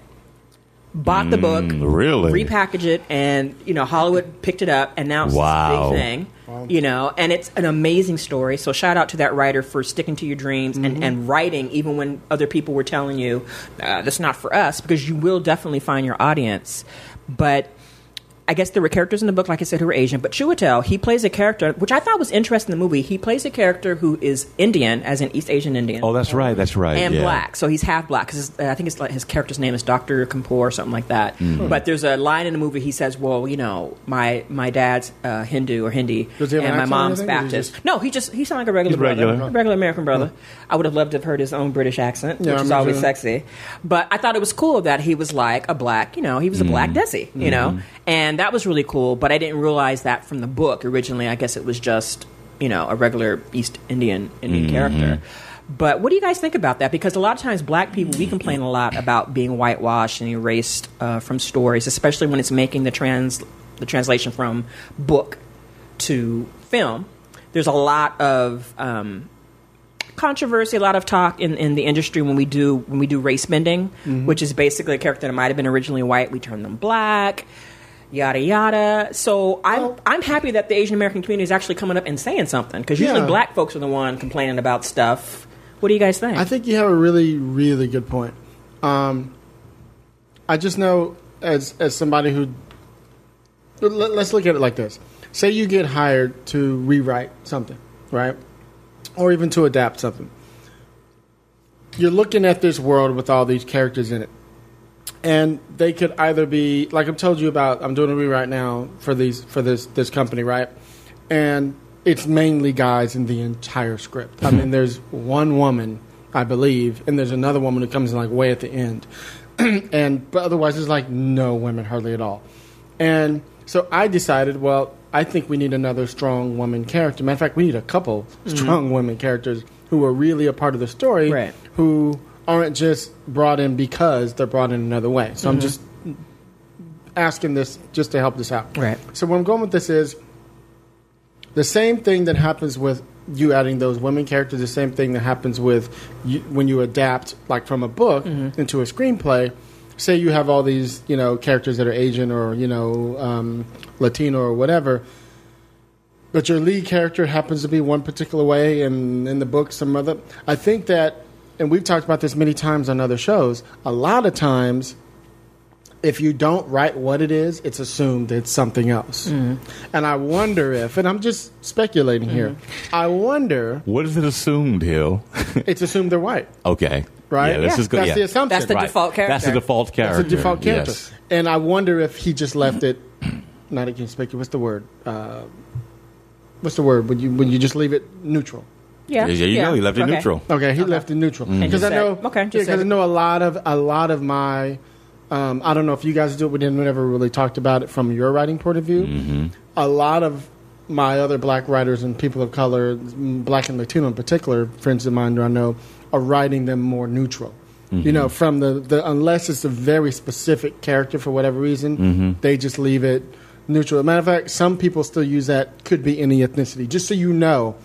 bought 0.94 1.30
the 1.30 1.38
book, 1.38 1.64
really? 1.70 2.44
repackaged 2.44 2.84
it, 2.84 3.02
and 3.08 3.54
you 3.64 3.74
know 3.74 3.84
Hollywood 3.84 4.42
picked 4.42 4.62
it 4.62 4.68
up, 4.68 4.92
and 4.96 5.08
now 5.08 5.26
it's 5.26 5.34
Wow. 5.34 5.90
this 5.90 5.90
big 5.90 6.00
thing. 6.00 6.26
You 6.68 6.80
know, 6.80 7.12
and 7.16 7.30
it's 7.30 7.48
an 7.54 7.64
amazing 7.64 8.18
story. 8.18 8.56
So 8.56 8.72
shout 8.72 8.96
out 8.96 9.10
to 9.10 9.18
that 9.18 9.34
writer 9.34 9.62
for 9.62 9.84
sticking 9.84 10.16
to 10.16 10.26
your 10.26 10.34
dreams 10.34 10.76
and, 10.76 11.04
and 11.04 11.28
writing 11.28 11.70
even 11.70 11.96
when 11.96 12.20
other 12.28 12.48
people 12.48 12.74
were 12.74 12.82
telling 12.82 13.20
you 13.20 13.46
uh, 13.80 14.02
that's 14.02 14.18
not 14.18 14.34
for 14.34 14.52
us, 14.52 14.80
because 14.80 15.08
you 15.08 15.14
will 15.14 15.38
definitely 15.38 15.78
find 15.78 16.04
your 16.04 16.20
audience. 16.20 16.84
But 17.28 17.68
I 18.50 18.54
guess 18.54 18.70
there 18.70 18.82
were 18.82 18.88
characters 18.88 19.22
in 19.22 19.26
the 19.26 19.32
book, 19.32 19.48
like 19.48 19.60
I 19.60 19.64
said, 19.64 19.78
who 19.78 19.86
were 19.86 19.92
Asian. 19.92 20.20
But 20.20 20.32
Chiwetel, 20.32 20.84
he 20.84 20.98
plays 20.98 21.22
a 21.22 21.30
character, 21.30 21.72
which 21.74 21.92
I 21.92 22.00
thought 22.00 22.18
was 22.18 22.32
interesting 22.32 22.72
in 22.72 22.78
the 22.80 22.84
movie. 22.84 23.00
He 23.00 23.16
plays 23.16 23.44
a 23.44 23.50
character 23.50 23.94
who 23.94 24.18
is 24.20 24.48
Indian, 24.58 25.02
as 25.04 25.20
in 25.20 25.34
East 25.36 25.48
Asian 25.48 25.76
Indian 25.76 26.02
Oh, 26.02 26.12
that's 26.12 26.34
right. 26.34 26.54
That's 26.56 26.74
right. 26.76 26.96
and 26.98 27.14
yeah. 27.14 27.20
black. 27.22 27.54
So 27.54 27.68
he's 27.68 27.82
half 27.82 28.08
black 28.08 28.26
because 28.26 28.58
I 28.58 28.74
think 28.74 28.88
it's 28.88 28.98
like 28.98 29.12
his 29.12 29.24
character's 29.24 29.60
name 29.60 29.72
is 29.74 29.84
Doctor 29.84 30.26
Kapoor 30.26 30.50
or 30.50 30.70
something 30.72 30.90
like 30.92 31.06
that. 31.08 31.38
Mm-hmm. 31.38 31.68
But 31.68 31.84
there's 31.84 32.02
a 32.02 32.16
line 32.16 32.46
in 32.46 32.52
the 32.52 32.58
movie 32.58 32.80
he 32.80 32.90
says, 32.90 33.16
"Well, 33.16 33.46
you 33.46 33.56
know, 33.56 33.96
my 34.06 34.44
my 34.48 34.70
dad's 34.70 35.12
uh, 35.22 35.44
Hindu 35.44 35.84
or 35.86 35.92
Hindi, 35.92 36.28
Does 36.38 36.50
he 36.50 36.56
have 36.56 36.64
and 36.64 36.74
an 36.74 36.78
my 36.80 36.84
mom's 36.86 37.20
anything, 37.20 37.36
he 37.36 37.42
Baptist." 37.44 37.72
just- 37.74 37.84
No, 37.84 37.98
he 38.00 38.10
just 38.10 38.32
he 38.32 38.44
sounded 38.44 38.62
like 38.62 38.68
a 38.68 38.72
regular 38.72 38.96
He's 38.96 38.98
brother, 38.98 39.26
regular. 39.28 39.48
a 39.48 39.52
regular 39.52 39.74
American 39.76 40.04
brother. 40.04 40.32
I 40.68 40.74
would 40.74 40.86
have 40.86 40.94
loved 40.94 41.12
to 41.12 41.18
have 41.18 41.24
heard 41.24 41.38
his 41.38 41.52
own 41.52 41.70
British 41.70 42.00
accent, 42.00 42.40
Yeah, 42.40 42.54
which 42.54 42.62
is 42.62 42.70
I'm 42.72 42.78
always 42.80 42.96
sure. 42.96 43.02
sexy. 43.02 43.44
But 43.84 44.08
I 44.10 44.16
thought 44.18 44.34
it 44.34 44.40
was 44.40 44.52
cool 44.52 44.80
that 44.82 45.00
he 45.00 45.14
was 45.14 45.32
like 45.32 45.68
a 45.68 45.74
black, 45.74 46.16
you 46.16 46.22
know, 46.22 46.40
he 46.40 46.50
was 46.50 46.60
a 46.60 46.64
black 46.64 46.90
Desi, 46.90 47.28
you 47.36 47.50
know, 47.52 47.78
and 48.06 48.39
that 48.40 48.52
was 48.52 48.66
really 48.66 48.84
cool. 48.84 49.16
But 49.16 49.32
I 49.32 49.38
didn't 49.38 49.60
realize 49.60 50.02
that 50.02 50.24
from 50.24 50.40
the 50.40 50.46
book 50.46 50.84
originally. 50.84 51.28
I 51.28 51.34
guess 51.34 51.56
it 51.56 51.64
was 51.64 51.78
just 51.78 52.26
you 52.58 52.68
know 52.68 52.88
a 52.88 52.94
regular 52.94 53.42
East 53.52 53.78
Indian 53.88 54.30
Indian 54.42 54.68
character. 54.70 55.22
But 55.68 56.00
what 56.00 56.10
do 56.10 56.16
you 56.16 56.20
guys 56.20 56.40
think 56.40 56.56
about 56.56 56.80
that? 56.80 56.90
Because 56.90 57.14
a 57.14 57.20
lot 57.20 57.36
of 57.36 57.42
times, 57.42 57.62
black 57.62 57.92
people 57.92 58.18
we 58.18 58.26
complain 58.26 58.60
a 58.60 58.68
lot 58.68 58.96
about 58.96 59.32
being 59.32 59.56
whitewashed 59.56 60.20
and 60.20 60.28
erased 60.28 60.88
uh, 61.00 61.20
from 61.20 61.38
stories, 61.38 61.86
especially 61.86 62.26
when 62.26 62.40
it's 62.40 62.50
making 62.50 62.82
the 62.82 62.90
trans 62.90 63.42
the 63.76 63.86
translation 63.86 64.32
from 64.32 64.64
book 64.98 65.38
to 65.98 66.48
film. 66.62 67.06
There's 67.52 67.66
a 67.66 67.72
lot 67.72 68.20
of 68.20 68.72
um, 68.78 69.28
controversy, 70.16 70.76
a 70.76 70.80
lot 70.80 70.96
of 70.96 71.04
talk 71.06 71.40
in, 71.40 71.56
in 71.56 71.74
the 71.74 71.84
industry 71.84 72.22
when 72.22 72.36
we 72.36 72.44
do 72.44 72.76
when 72.76 72.98
we 72.98 73.06
do 73.06 73.20
race 73.20 73.46
bending, 73.46 73.90
which 74.26 74.42
is 74.42 74.52
basically 74.52 74.96
a 74.96 74.98
character 74.98 75.26
that 75.26 75.32
might 75.32 75.48
have 75.48 75.56
been 75.56 75.66
originally 75.66 76.02
white, 76.02 76.30
we 76.30 76.40
turn 76.40 76.62
them 76.62 76.76
black, 76.76 77.46
yada 78.12 78.38
yada. 78.40 79.08
So 79.12 79.60
I'm 79.64 79.82
Well- 79.82 79.98
I'm 80.06 80.22
happy 80.22 80.50
that 80.52 80.68
the 80.68 80.74
Asian 80.76 80.94
American 80.94 81.22
community 81.22 81.44
is 81.44 81.52
actually 81.52 81.76
coming 81.76 81.96
up 81.96 82.06
and 82.06 82.18
saying 82.18 82.46
something 82.46 82.80
because 82.80 82.98
usually 83.00 83.20
Yeah. 83.20 83.26
black 83.26 83.54
folks 83.54 83.76
are 83.76 83.78
the 83.80 83.86
one 83.86 84.18
complaining 84.18 84.58
about 84.58 84.84
stuff. 84.84 85.46
What 85.80 85.88
do 85.88 85.94
you 85.94 86.00
guys 86.00 86.18
think? 86.18 86.36
I 86.36 86.44
think 86.44 86.66
you 86.66 86.76
have 86.76 86.86
a 86.86 86.94
really, 86.94 87.36
really 87.36 87.86
good 87.86 88.08
point. 88.08 88.34
Um, 88.82 89.32
I 90.48 90.56
just 90.56 90.76
know 90.78 91.16
as 91.40 91.74
as 91.80 91.94
somebody 91.96 92.32
who 92.32 92.48
let, 93.80 94.10
let's 94.12 94.32
look 94.32 94.44
at 94.46 94.54
it 94.54 94.58
like 94.60 94.76
this: 94.76 94.98
say 95.32 95.50
you 95.50 95.66
get 95.66 95.86
hired 95.86 96.44
to 96.46 96.76
rewrite 96.78 97.30
something, 97.44 97.78
right, 98.10 98.36
or 99.16 99.32
even 99.32 99.48
to 99.50 99.64
adapt 99.64 100.00
something. 100.00 100.28
You're 101.96 102.10
looking 102.10 102.44
at 102.44 102.60
this 102.60 102.78
world 102.78 103.16
with 103.16 103.30
all 103.30 103.44
these 103.44 103.64
characters 103.64 104.12
in 104.12 104.22
it, 104.22 104.28
and 105.22 105.60
they 105.76 105.92
could 105.92 106.12
either 106.18 106.46
be 106.46 106.88
like 106.90 107.08
I've 107.08 107.16
told 107.16 107.40
you 107.40 107.48
about. 107.48 107.82
I'm 107.82 107.94
doing 107.94 108.10
a 108.10 108.14
rewrite 108.14 108.48
now 108.48 108.88
for 108.98 109.14
these 109.14 109.44
for 109.44 109.62
this 109.62 109.86
this 109.86 110.10
company, 110.10 110.42
right? 110.42 110.68
And 111.28 111.76
it's 112.04 112.26
mainly 112.26 112.72
guys 112.72 113.14
in 113.14 113.26
the 113.26 113.40
entire 113.40 113.98
script. 113.98 114.42
I 114.44 114.50
mean, 114.50 114.70
there's 114.76 114.98
one 115.10 115.58
woman, 115.58 116.00
I 116.32 116.44
believe, 116.44 117.06
and 117.06 117.18
there's 117.18 117.30
another 117.30 117.60
woman 117.60 117.82
who 117.82 117.88
comes 117.88 118.12
in 118.12 118.18
like 118.18 118.30
way 118.30 118.50
at 118.50 118.60
the 118.60 118.70
end, 118.70 119.06
and 119.58 120.30
but 120.30 120.42
otherwise 120.44 120.76
there's 120.76 120.88
like 120.88 121.08
no 121.08 121.54
women 121.54 121.84
hardly 121.84 122.14
at 122.14 122.20
all. 122.20 122.42
And 122.98 123.42
so 123.66 123.86
I 123.90 124.08
decided, 124.08 124.60
well, 124.60 124.94
I 125.12 125.24
think 125.24 125.48
we 125.48 125.56
need 125.56 125.72
another 125.72 126.06
strong 126.06 126.58
woman 126.58 126.84
character. 126.84 127.24
Matter 127.24 127.34
of 127.34 127.38
fact, 127.38 127.56
we 127.56 127.64
need 127.66 127.74
a 127.74 127.82
couple 127.82 128.22
mm-hmm. 128.22 128.56
strong 128.56 128.90
women 128.90 129.16
characters 129.16 129.64
who 129.90 130.04
are 130.04 130.12
really 130.12 130.46
a 130.46 130.52
part 130.52 130.74
of 130.74 130.80
the 130.80 130.86
story, 130.86 131.30
Right. 131.30 131.54
who 131.74 132.18
aren't 132.46 132.76
just 132.76 133.12
brought 133.26 133.60
in 133.60 133.76
because 133.76 134.34
they're 134.34 134.46
brought 134.46 134.72
in 134.72 134.80
another 134.80 135.10
way. 135.10 135.32
So 135.34 135.48
I'm 135.48 135.60
just 135.60 135.80
asking 137.16 137.54
this 137.54 137.78
just 137.92 138.12
to 138.12 138.18
help 138.18 138.36
this 138.36 138.52
out. 138.52 138.76
Right. 138.76 138.98
So 139.16 139.26
where 139.26 139.38
I'm 139.38 139.44
going 139.44 139.60
with 139.60 139.72
this 139.72 139.90
is 139.90 140.16
the 141.54 141.64
same 141.64 141.98
thing 141.98 142.24
that 142.24 142.36
happens 142.36 142.78
with 142.78 143.02
you 143.34 143.52
adding 143.52 143.78
those 143.78 143.98
women 143.98 144.24
characters. 144.24 144.60
The 144.60 144.66
same 144.66 144.92
thing 144.92 145.12
that 145.12 145.20
happens 145.20 145.60
with 145.60 145.94
you, 146.24 146.40
when 146.40 146.68
you 146.68 146.80
adapt, 146.80 147.34
like 147.48 147.66
from 147.66 147.82
a 147.82 147.88
book 147.88 148.26
into 148.26 148.80
a 148.80 148.84
screenplay. 148.84 149.54
Say 149.96 150.16
you 150.16 150.30
have 150.30 150.48
all 150.48 150.62
these, 150.62 151.02
you 151.08 151.16
know, 151.16 151.36
characters 151.36 151.76
that 151.76 151.86
are 151.86 151.92
Asian 151.92 152.32
or 152.32 152.54
you 152.54 152.66
know 152.66 153.18
um, 153.18 153.66
Latino 153.98 154.40
or 154.40 154.54
whatever, 154.54 155.04
but 156.32 156.48
your 156.48 156.58
lead 156.58 156.86
character 156.86 157.26
happens 157.26 157.62
to 157.62 157.68
be 157.68 157.80
one 157.80 158.02
particular 158.02 158.42
way, 158.42 158.82
and 158.82 159.28
in 159.28 159.40
the 159.40 159.46
book 159.46 159.72
some 159.72 159.94
other. 159.96 160.16
I 160.46 160.56
think 160.56 160.86
that, 160.86 161.24
and 161.60 161.70
we've 161.70 161.84
talked 161.84 162.06
about 162.06 162.20
this 162.20 162.34
many 162.34 162.54
times 162.54 162.88
on 162.88 163.00
other 163.00 163.18
shows. 163.18 163.62
A 163.84 163.92
lot 163.92 164.24
of 164.24 164.34
times, 164.34 164.96
if 166.02 166.18
you 166.18 166.32
don't 166.32 166.66
write 166.68 166.96
what 166.96 167.20
it 167.20 167.30
is, 167.30 167.60
it's 167.60 167.78
assumed 167.78 168.32
it's 168.32 168.50
something 168.50 168.88
else. 168.88 169.26
And 169.26 169.60
I 169.92 170.16
wonder 170.16 170.72
if, 170.72 170.96
and 170.96 171.06
I'm 171.06 171.20
just 171.20 171.52
speculating 171.62 172.30
here, 172.30 172.56
I 172.94 173.08
wonder 173.08 173.82
What 173.84 174.06
is 174.06 174.16
it 174.16 174.24
assumed, 174.24 174.80
Hill? 174.82 175.22
it's 175.66 175.82
assumed 175.82 176.10
they're 176.10 176.18
white, 176.18 176.48
okay. 176.64 177.04
right? 177.28 177.50
Yeah, 177.52 177.58
let's 177.58 177.76
just 177.76 177.90
go. 177.90 177.98
That's 177.98 178.08
yeah. 178.08 178.14
the 178.14 178.22
assumption. 178.22 178.58
That's 178.58 178.66
the 178.66 178.74
Right. 178.74 178.86
default 178.86 179.14
character. 179.14 179.32
That's 179.34 179.44
the 179.44 179.52
default 179.52 179.92
character. 179.92 180.16
That's 180.16 180.30
the 180.30 180.36
default 180.36 180.62
character. 180.62 180.92
Yes. 180.92 181.12
And 181.28 181.46
I 181.46 181.58
wonder 181.58 182.00
if 182.00 182.16
he 182.16 182.32
just 182.32 182.56
left 182.56 182.82
it, 182.82 182.98
not 183.68 183.86
inconspicuous, 183.88 184.40
what's 184.40 184.48
the 184.48 184.58
word? 184.58 184.84
Uh, 185.04 185.42
what's 186.62 186.76
the 186.76 186.82
word? 186.82 187.06
When 187.10 187.18
you, 187.18 187.30
when 187.30 187.48
you 187.50 187.58
just 187.58 187.76
leave 187.76 187.92
it 187.92 188.24
neutral. 188.24 188.64
Yeah, 189.10 189.26
There 189.26 189.34
you 189.34 189.46
yeah. 189.46 189.64
go. 189.66 189.74
You 189.74 189.82
left 189.82 189.98
it 189.98 190.02
Okay. 190.02 190.12
neutral. 190.14 190.42
Okay, 190.48 190.74
he 190.74 190.84
left 190.84 191.10
it 191.10 191.16
neutral 191.16 191.48
Mm-hmm. 191.48 191.60
because 191.60 191.84
I 191.84 191.88
know. 191.90 192.18
okay, 192.24 192.44
because 192.44 192.66
said 192.66 192.80
I 192.80 192.82
know 192.84 193.02
a 193.04 193.12
lot 193.24 193.42
of 193.42 193.58
a 193.66 193.76
lot 193.76 194.10
of 194.10 194.22
my. 194.22 194.78
Um, 195.30 195.62
I 195.64 195.74
don't 195.74 195.86
know 195.86 195.92
if 195.92 196.04
you 196.04 196.12
guys 196.12 196.34
do 196.36 196.46
it. 196.46 196.50
We 196.50 196.58
didn't 196.58 196.82
never 196.82 197.06
really 197.06 197.30
talked 197.30 197.56
about 197.58 197.82
it 197.84 197.88
from 197.90 198.10
your 198.10 198.32
writing 198.32 198.58
point 198.58 198.78
of 198.78 198.84
view. 198.84 199.02
Mm-hmm. 199.04 199.46
A 199.76 199.86
lot 199.86 200.22
of 200.24 200.48
my 200.88 201.20
other 201.20 201.38
black 201.38 201.68
writers 201.68 202.02
and 202.02 202.18
people 202.18 202.42
of 202.42 202.50
color, 202.50 202.96
mm, 202.96 203.44
black 203.44 203.68
and 203.68 203.78
Latino 203.78 204.08
in 204.08 204.14
particular, 204.14 204.66
friends 204.66 205.06
of 205.06 205.12
mine 205.12 205.36
who 205.36 205.42
I 205.42 205.48
know, 205.48 205.76
are 206.12 206.18
writing 206.18 206.64
them 206.64 206.80
more 206.80 207.06
neutral. 207.06 207.54
Mm-hmm. 207.92 208.06
You 208.06 208.12
know, 208.12 208.28
from 208.28 208.58
the, 208.58 208.80
the 208.80 209.08
unless 209.08 209.48
it's 209.48 209.64
a 209.64 209.68
very 209.68 210.10
specific 210.10 210.80
character 210.80 211.18
for 211.20 211.30
whatever 211.30 211.60
reason, 211.60 211.96
Mm-hmm. 211.96 212.32
they 212.40 212.56
just 212.56 212.78
leave 212.78 213.04
it 213.04 213.22
neutral. 213.68 214.02
matter 214.02 214.18
of 214.18 214.24
fact, 214.24 214.50
some 214.50 214.76
people 214.76 215.04
still 215.04 215.22
use 215.22 215.46
that 215.46 215.84
could 215.84 216.02
be 216.02 216.20
any 216.20 216.40
ethnicity. 216.40 216.88
Just 216.88 217.06
so 217.06 217.14
you 217.14 217.32
know, 217.32 217.76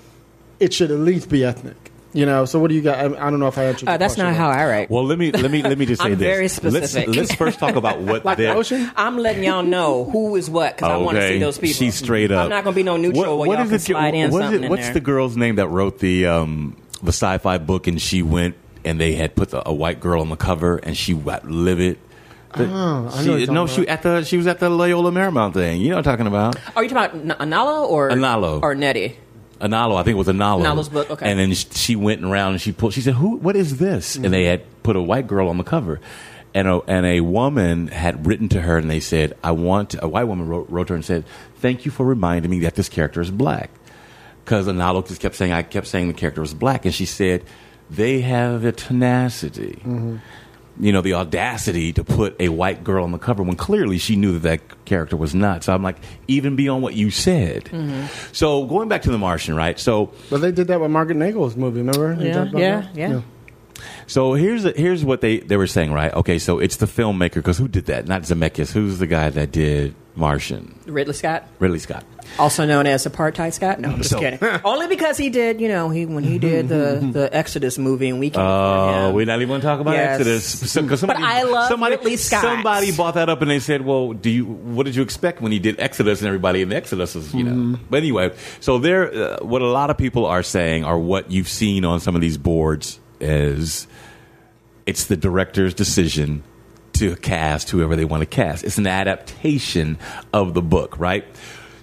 it 0.59 0.74
should 0.74 0.91
at 0.91 1.00
least 1.00 1.29
be 1.29 1.43
ethnic. 1.43 1.75
You 2.13 2.25
know. 2.25 2.45
So 2.45 2.59
what 2.59 2.69
do 2.69 2.75
you 2.75 2.81
got? 2.81 2.97
I, 3.00 3.27
I 3.27 3.29
don't 3.29 3.39
know 3.41 3.47
if 3.47 3.57
I 3.57 3.65
answered. 3.65 3.89
Uh, 3.89 3.97
that's 3.97 4.13
question 4.15 4.31
not 4.33 4.38
how 4.38 4.47
I 4.50 4.65
write. 4.65 4.89
Well, 4.89 5.03
let 5.03 5.19
me 5.19 5.31
let 5.33 5.51
me 5.51 5.62
let 5.62 5.77
me 5.77 5.85
just 5.85 6.01
say 6.01 6.07
I'm 6.12 6.17
this. 6.17 6.19
very 6.25 6.43
Let's- 6.43 6.53
specific. 6.93 7.13
Let's, 7.15 7.35
first 7.35 7.59
talk 7.59 7.75
about 7.75 8.00
what 8.00 8.24
like 8.25 8.38
the 8.38 8.43
they're- 8.43 8.55
ocean. 8.55 8.89
I'm 8.95 9.17
letting 9.17 9.43
y'all 9.43 9.63
know 9.63 10.05
who 10.05 10.38
is 10.38 10.50
what 10.50 10.77
because 10.77 10.89
I 10.91 10.95
want 10.97 11.17
to 11.17 11.27
see 11.27 11.39
those 11.39 11.57
people. 11.57 11.74
She's 11.74 11.95
straight 11.95 12.31
up. 12.31 12.45
I'm 12.45 12.50
not 12.50 12.63
going 12.63 12.74
to 12.74 12.77
be 12.77 12.83
no 12.83 12.95
neutral 12.95 13.38
where 13.38 13.50
what 13.50 13.57
y'all 13.59 13.63
is 13.63 13.69
can 13.69 13.75
it- 13.75 13.81
slide 13.81 14.13
in 14.15 14.31
what 14.31 14.39
is 14.39 14.45
something 14.45 14.62
it- 14.62 14.65
in 14.65 14.69
What's 14.69 14.83
there. 14.83 14.93
the 14.93 15.00
girl's 15.01 15.35
name 15.35 15.55
that 15.57 15.67
wrote 15.67 16.00
the 16.00 16.25
um, 16.27 16.77
the 17.03 17.09
sci-fi 17.12 17.57
book 17.57 17.85
and 17.88 18.01
she 18.01 18.21
went 18.24 18.55
and 18.85 18.97
they 18.97 19.13
had 19.15 19.35
put 19.35 19.50
the, 19.50 19.67
a 19.67 19.74
white 19.74 20.00
girl 20.00 20.21
on 20.21 20.29
the 20.29 20.38
cover 20.38 20.77
and 20.77 20.95
she 20.95 21.13
got 21.13 21.45
livid. 21.50 22.00
The- 22.55 22.65
Oh, 22.67 23.09
I 23.13 23.25
know 23.25 23.38
she, 23.39 23.45
no, 23.47 23.67
she 23.67 23.85
at 23.89 24.03
the 24.03 24.24
she 24.24 24.38
was 24.38 24.47
at 24.47 24.59
the 24.59 24.69
Loyola 24.69 25.12
Marymount 25.12 25.53
thing. 25.53 25.81
You 25.81 25.89
know 25.89 25.97
what 25.97 26.07
I'm 26.07 26.13
talking 26.13 26.27
about? 26.27 26.55
Are 26.77 26.83
you 26.83 26.89
talking 26.89 27.24
about 27.29 27.41
N- 27.41 27.51
Analo 27.51 27.83
or 27.89 28.09
Analo. 28.09 28.62
or 28.62 28.74
Nettie? 28.74 29.17
Analo, 29.65 29.98
I 29.98 30.03
think 30.03 30.15
it 30.15 30.17
was 30.17 30.27
Analo. 30.27 30.62
Analo's 30.63 30.89
book, 30.89 31.10
okay. 31.12 31.29
And 31.29 31.39
then 31.39 31.53
she 31.53 31.95
went 31.95 32.24
around 32.24 32.53
and 32.53 32.62
she 32.62 32.72
pulled. 32.72 32.93
She 32.93 33.01
said, 33.01 33.15
"Who? 33.15 33.38
What 33.38 33.55
is 33.55 33.77
this?" 33.77 34.15
And 34.15 34.34
they 34.34 34.45
had 34.45 34.62
put 34.84 34.95
a 34.95 35.01
white 35.01 35.27
girl 35.27 35.50
on 35.50 35.57
the 35.57 35.63
cover, 35.63 36.00
and 36.53 36.67
a 36.67 36.81
and 36.88 37.05
a 37.05 37.22
woman 37.22 37.88
had 37.88 38.25
written 38.25 38.50
to 38.50 38.62
her, 38.62 38.77
and 38.77 38.89
they 38.89 39.00
said, 39.00 39.34
"I 39.43 39.51
want." 39.51 39.95
A 40.01 40.07
white 40.07 40.25
woman 40.25 40.48
wrote, 40.48 40.69
wrote 40.69 40.88
to 40.88 40.93
her 40.93 40.95
and 40.95 41.05
said, 41.05 41.25
"Thank 41.57 41.86
you 41.86 41.91
for 41.91 42.05
reminding 42.05 42.51
me 42.51 42.60
that 42.62 42.75
this 42.75 42.89
character 42.89 43.22
is 43.22 43.31
black." 43.31 43.69
Because 44.43 44.67
Analo 44.67 45.07
just 45.07 45.22
kept 45.22 45.36
saying, 45.36 45.51
"I 45.51 45.63
kept 45.63 45.88
saying 45.88 46.07
the 46.07 46.13
character 46.13 46.41
was 46.41 46.53
black," 46.53 46.86
and 46.86 46.93
she 46.93 47.05
said, 47.05 47.43
"They 47.89 48.22
have 48.22 48.63
a 48.63 48.72
tenacity." 48.72 49.79
Mm-hmm. 49.84 50.17
You 50.79 50.91
know, 50.91 51.01
the 51.01 51.13
audacity 51.13 51.94
to 51.94 52.03
put 52.03 52.36
a 52.39 52.50
white 52.50 52.84
girl 52.84 53.03
on 53.05 53.12
the 53.12 53.17
cover 53.17 53.44
when 53.44 53.55
clearly 53.55 53.98
she 53.98 54.15
knew 54.15 54.34
that 54.34 54.39
that 54.39 54.86
character 54.86 55.15
was 55.15 55.34
not. 55.34 55.63
So 55.63 55.74
I'm 55.74 55.84
like, 55.84 55.98
even 56.27 56.55
beyond 56.55 56.84
what 56.84 56.96
you 56.96 57.12
said. 57.12 57.65
Mm-hmm. 57.65 58.08
So 58.34 58.65
going 58.65 58.89
back 58.89 59.03
to 59.03 59.12
The 59.12 59.17
Martian, 59.17 59.55
right? 59.55 59.79
So 59.79 60.12
But 60.29 60.41
they 60.41 60.51
did 60.51 60.67
that 60.67 60.82
with 60.82 60.91
Margaret 60.91 61.17
Nagle's 61.17 61.55
movie. 61.55 61.79
Remember? 61.79 62.13
You 62.13 62.27
Yeah, 62.27 62.50
yeah, 62.53 62.91
yeah. 62.94 63.22
so 64.08 64.34
here's 64.34 64.63
here's 64.75 65.05
what 65.05 65.22
they 65.22 65.39
they 65.39 65.58
were 65.58 65.67
saying, 65.67 65.94
right? 65.94 66.13
Okay, 66.13 66.39
so 66.39 66.60
it's 66.60 66.77
the 66.77 66.86
filmmaker 66.86 67.36
because 67.36 67.58
who 67.58 67.67
did 67.67 67.86
that? 67.86 68.08
Not 68.08 68.24
Zemeckis. 68.24 68.72
Who's 68.72 69.00
the 69.00 69.08
guy 69.08 69.29
that 69.29 69.51
did 69.51 69.96
Martian? 70.15 70.77
Ridley 70.86 71.13
Scott, 71.13 71.45
Ridley 71.60 71.79
Scott. 71.79 72.03
also 72.39 72.65
known 72.65 72.88
as 72.88 73.05
Apartheid 73.05 73.53
Scott. 73.53 73.79
No, 73.79 73.89
I'm 73.89 73.98
just 73.98 74.12
So- 74.12 74.19
kidding. 74.19 74.39
Only 74.63 74.88
because 74.88 75.17
he 75.17 75.29
did, 75.29 75.60
you 75.60 75.67
know, 75.67 75.89
he 75.89 76.05
when 76.05 76.24
he 76.24 76.39
did 76.39 76.69
the 76.69 77.07
the 77.12 77.29
Exodus 77.36 77.77
movie 77.77 78.10
and 78.10 78.19
we 78.19 78.29
came 78.29 78.39
for 78.41 78.48
Oh, 78.48 79.07
him. 79.10 79.15
we're 79.15 79.25
not 79.25 79.38
even 79.38 79.50
going 79.50 79.62
to 79.62 79.67
talk 79.67 79.79
about 79.79 79.93
Yes. 79.95 80.19
Exodus. 80.19 80.72
So, 80.72 80.88
'cause 80.88 81.00
somebody, 81.01 81.22
I 81.24 81.43
love 81.43 81.67
somebody, 81.67 81.95
Ridley 81.98 82.17
Scott. 82.17 82.41
Somebody 82.43 82.91
bought 82.91 83.15
that 83.15 83.29
up 83.29 83.41
and 83.41 83.51
they 83.51 83.60
said, 83.60 83.84
"Well, 83.86 84.13
do 84.13 84.29
you? 84.29 84.45
What 84.45 84.86
did 84.86 84.95
you 84.95 85.01
expect 85.03 85.41
when 85.41 85.51
he 85.51 85.60
did 85.60 85.79
Exodus?" 85.79 86.19
And 86.22 86.27
everybody 86.27 86.62
in 86.62 86.72
Exodus 86.72 87.15
was, 87.15 87.34
you 87.34 87.43
know. 87.43 87.77
But 87.89 87.98
anyway, 87.98 88.31
so 88.62 88.77
there, 88.79 89.13
uh, 89.13 89.38
what 89.45 89.62
a 89.62 89.67
lot 89.67 89.89
of 89.89 89.98
people 89.98 90.25
are 90.25 90.43
saying, 90.43 90.86
or 90.86 90.98
what 91.00 91.31
you've 91.31 91.50
seen 91.50 91.84
on 91.86 92.00
some 92.00 92.15
of 92.15 92.22
these 92.22 92.38
boards, 92.38 93.00
is 93.19 93.88
it's 94.86 95.05
the 95.05 95.17
director's 95.17 95.74
decision 95.74 96.43
to 96.96 97.16
cast 97.18 97.70
whoever 97.70 97.96
they 97.96 98.06
want 98.06 98.22
to 98.22 98.25
cast. 98.25 98.64
It's 98.64 98.78
an 98.78 98.88
adaptation 98.88 99.98
of 100.34 100.54
the 100.54 100.62
book, 100.62 101.00
right? 101.00 101.25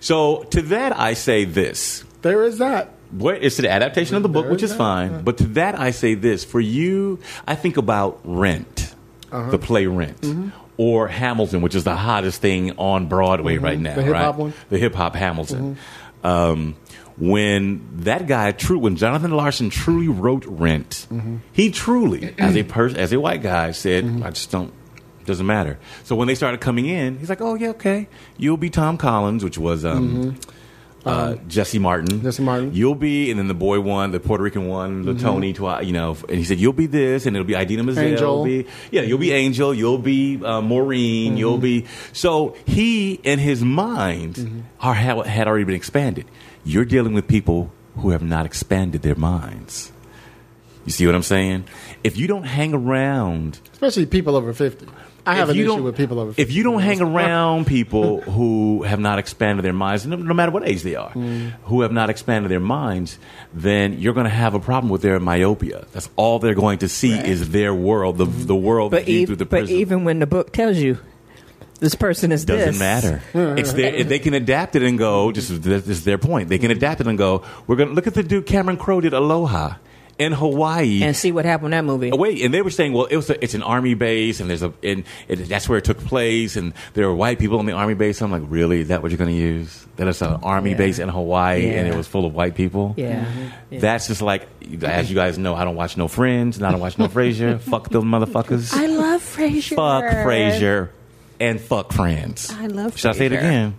So 0.00 0.42
to 0.50 0.62
that, 0.62 0.98
I 0.98 1.14
say 1.14 1.44
this. 1.44 2.04
There 2.22 2.44
is 2.44 2.58
that. 2.58 2.90
What 3.10 3.42
it's 3.42 3.58
an 3.58 3.66
adaptation 3.66 4.16
of 4.16 4.22
the 4.22 4.28
book, 4.28 4.44
There 4.44 4.52
which 4.52 4.62
is 4.62 4.70
that, 4.70 4.78
fine. 4.78 5.22
But 5.22 5.38
to 5.38 5.44
that, 5.48 5.78
I 5.78 5.90
say 5.90 6.14
this: 6.14 6.44
for 6.44 6.60
you, 6.60 7.18
I 7.46 7.54
think 7.54 7.76
about 7.76 8.20
Rent, 8.24 8.94
Uh-huh. 9.30 9.50
the 9.50 9.58
play 9.58 9.86
Rent, 9.86 10.20
Mm-hmm. 10.22 10.48
or 10.78 11.08
Hamilton, 11.08 11.60
which 11.60 11.74
is 11.74 11.84
the 11.84 11.94
hottest 11.94 12.40
thing 12.40 12.72
on 12.78 13.06
Broadway 13.08 13.58
right 13.58 13.78
now. 13.78 13.90
Mm-hmm. 13.96 14.00
The 14.00 14.04
hip-hop 14.06 14.32
right? 14.34 14.38
one? 14.40 14.50
Mm-hmm. 14.52 14.68
the 14.70 14.78
hip 14.78 14.94
hop 14.94 15.14
Hamilton. 15.14 15.76
Um, 16.24 16.76
when 17.18 17.86
that 18.04 18.26
guy, 18.26 18.52
true, 18.52 18.78
when 18.78 18.96
Jonathan 18.96 19.32
Larson 19.32 19.68
truly 19.70 20.08
wrote 20.08 20.44
Rent, 20.46 21.06
Mm-hmm. 21.10 21.36
he 21.52 21.70
truly, 21.70 22.34
as 22.38 22.56
a 22.56 22.62
person, 22.62 22.98
as 22.98 23.12
a 23.12 23.20
white 23.20 23.42
guy, 23.42 23.72
said, 23.72 24.22
"I 24.24 24.30
just 24.30 24.50
don't." 24.50 24.72
Doesn't 25.24 25.46
matter. 25.46 25.78
So 26.04 26.16
when 26.16 26.28
they 26.28 26.34
started 26.34 26.60
coming 26.60 26.86
in, 26.86 27.18
he's 27.18 27.28
like, 27.28 27.40
"Oh 27.40 27.54
yeah, 27.54 27.68
okay. 27.70 28.08
You'll 28.36 28.56
be 28.56 28.70
Tom 28.70 28.98
Collins, 28.98 29.44
which 29.44 29.56
was 29.56 29.84
um, 29.84 30.36
uh, 31.04 31.34
Jesse 31.48 31.78
Martin. 31.78 32.08
Mm-hmm. 32.08 32.24
Jesse 32.24 32.42
Martin. 32.42 32.66
Mm-hmm. 32.68 32.76
You'll 32.76 32.94
be, 32.94 33.30
and 33.30 33.38
then 33.38 33.48
the 33.48 33.54
boy 33.54 33.80
one, 33.80 34.10
the 34.10 34.20
Puerto 34.20 34.42
Rican 34.42 34.68
one, 34.68 35.02
the 35.02 35.14
Tony, 35.14 35.52
twi- 35.52 35.80
you 35.82 35.92
know, 35.92 36.16
and 36.28 36.38
he 36.38 36.44
said, 36.44 36.58
you'll 36.58 36.72
be 36.72 36.86
this, 36.86 37.26
and 37.26 37.36
it'll 37.36 37.46
be 37.46 37.54
Idina 37.54 37.82
Menzel. 37.82 38.04
Angel. 38.04 38.44
Be, 38.44 38.66
yeah, 38.90 39.02
you'll 39.02 39.18
be 39.18 39.32
Angel. 39.32 39.74
You'll 39.74 39.98
be 39.98 40.42
uh, 40.44 40.60
Maureen. 40.60 41.36
You'll 41.36 41.58
be. 41.58 41.86
So 42.12 42.56
he, 42.66 43.14
in 43.14 43.38
his 43.38 43.62
mind, 43.62 44.64
are, 44.80 44.94
had 44.94 45.26
had 45.26 45.48
already 45.48 45.64
been 45.64 45.74
expanded. 45.74 46.26
You're 46.64 46.84
dealing 46.84 47.14
with 47.14 47.26
people 47.26 47.72
who 47.96 48.10
have 48.10 48.22
not 48.22 48.46
expanded 48.46 49.02
their 49.02 49.16
minds. 49.16 49.92
You 50.84 50.92
see 50.92 51.06
what 51.06 51.14
I'm 51.14 51.22
saying? 51.22 51.64
If 52.02 52.16
you 52.16 52.26
don't 52.26 52.44
hang 52.44 52.74
around 52.74 53.60
Especially 53.72 54.06
people 54.06 54.34
over 54.34 54.52
50. 54.52 54.86
I 55.24 55.36
have 55.36 55.48
if 55.50 55.52
an 55.54 55.58
you 55.58 55.64
issue 55.64 55.74
don't- 55.76 55.84
with 55.84 55.96
people 55.96 56.18
over 56.18 56.30
50. 56.32 56.42
If 56.42 56.52
you 56.52 56.62
don't 56.64 56.80
hang 56.82 57.00
around 57.00 57.66
people 57.66 58.20
who 58.36 58.82
have 58.82 58.98
not 58.98 59.18
expanded 59.18 59.64
their 59.64 59.72
minds, 59.72 60.04
no, 60.06 60.16
no 60.16 60.34
matter 60.34 60.50
what 60.50 60.66
age 60.66 60.82
they 60.82 60.96
are, 60.96 61.10
Mm. 61.12 61.52
who 61.64 61.82
have 61.82 61.92
not 61.92 62.10
expanded 62.10 62.50
their 62.50 62.58
minds, 62.60 63.18
then 63.54 63.98
you're 64.00 64.14
going 64.14 64.24
to 64.24 64.30
have 64.30 64.54
a 64.54 64.60
problem 64.60 64.90
with 64.90 65.02
their 65.02 65.20
myopia. 65.20 65.86
That's 65.92 66.08
all 66.16 66.38
they're 66.40 66.54
going 66.54 66.78
to 66.78 66.88
see 66.88 67.12
is 67.12 67.50
their 67.50 67.72
world, 67.74 68.18
the, 68.18 68.24
the 68.24 68.56
world 68.56 68.90
but, 68.90 69.04
viewed 69.04 69.22
ev- 69.22 69.26
through 69.28 69.36
the 69.36 69.44
but 69.44 69.58
prism. 69.60 69.76
even 69.76 70.04
when 70.04 70.18
the 70.18 70.26
book 70.26 70.52
tells 70.52 70.78
you 70.78 70.98
this 71.78 71.94
person 71.94 72.30
is 72.32 72.44
doesn't 72.44 72.72
this, 72.72 72.78
matter. 72.78 73.22
it's 73.34 73.72
their, 73.72 73.92
if 73.94 74.08
they 74.08 74.18
can 74.20 74.34
adapt 74.34 74.76
it 74.76 74.82
and 74.84 74.98
go. 74.98 75.32
Just 75.32 75.62
this 75.62 75.88
is 75.88 76.04
their 76.04 76.18
point. 76.18 76.48
They 76.48 76.58
can 76.58 76.70
adapt 76.70 77.00
it 77.00 77.06
and 77.08 77.18
go. 77.18 77.42
We're 77.66 77.74
going 77.76 77.88
to 77.88 77.94
look 77.94 78.06
at 78.06 78.14
the 78.14 78.22
dude 78.22 78.46
Cameron 78.46 78.76
Crowe 78.76 79.00
did 79.00 79.12
Aloha 79.12 79.74
in 80.18 80.32
Hawaii. 80.32 81.02
and 81.02 81.16
see 81.16 81.32
what 81.32 81.44
happened 81.44 81.74
in 81.74 81.78
that 81.78 81.84
movie. 81.84 82.12
Oh, 82.12 82.16
Wait, 82.16 82.42
and 82.42 82.52
they 82.54 82.62
were 82.62 82.70
saying, 82.70 82.92
well, 82.92 83.06
it 83.06 83.16
was 83.16 83.30
a, 83.30 83.42
it's 83.42 83.54
an 83.54 83.62
army 83.62 83.94
base, 83.94 84.40
and 84.40 84.48
there's 84.50 84.62
a 84.62 84.72
and 84.82 85.04
it, 85.28 85.36
that's 85.48 85.68
where 85.68 85.78
it 85.78 85.84
took 85.84 85.98
place, 85.98 86.56
and 86.56 86.72
there 86.94 87.08
were 87.08 87.14
white 87.14 87.38
people 87.38 87.58
on 87.58 87.66
the 87.66 87.72
army 87.72 87.94
base. 87.94 88.20
I'm 88.22 88.30
like, 88.30 88.42
really? 88.46 88.80
Is 88.80 88.88
that 88.88 89.02
what 89.02 89.10
you're 89.10 89.18
going 89.18 89.30
to 89.30 89.36
use? 89.36 89.86
That 89.96 90.08
it's 90.08 90.22
an 90.22 90.34
army 90.42 90.70
Yeah. 90.70 90.76
base 90.76 90.98
in 90.98 91.08
Hawaii, 91.08 91.68
and 91.70 91.86
it 91.88 91.94
was 91.94 92.06
full 92.06 92.24
of 92.24 92.34
white 92.34 92.54
people. 92.54 92.94
Yeah. 92.96 93.24
Mm-hmm. 93.24 93.48
Yeah. 93.74 93.80
That's 93.80 94.06
just 94.06 94.22
like, 94.22 94.46
as 94.82 95.10
you 95.10 95.14
guys 95.14 95.38
know, 95.38 95.54
I 95.54 95.64
don't 95.64 95.76
watch 95.76 95.96
no 95.96 96.08
Friends, 96.08 96.56
and 96.56 96.66
I 96.66 96.70
don't 96.70 96.80
watch 96.80 96.98
no 96.98 97.08
Frasier. 97.08 97.60
fuck 97.72 97.88
those 97.90 98.04
motherfuckers. 98.04 98.72
I 98.74 98.86
love 98.86 99.22
Frasier. 99.22 99.74
fuck 99.76 100.04
Frasier. 100.04 100.90
And 101.42 101.60
fuck 101.60 101.92
Friends. 101.92 102.50
I 102.56 102.66
love 102.68 102.96
Should 102.96 103.10
I 103.10 103.14
say 103.14 103.26
it 103.26 103.32
again? 103.32 103.74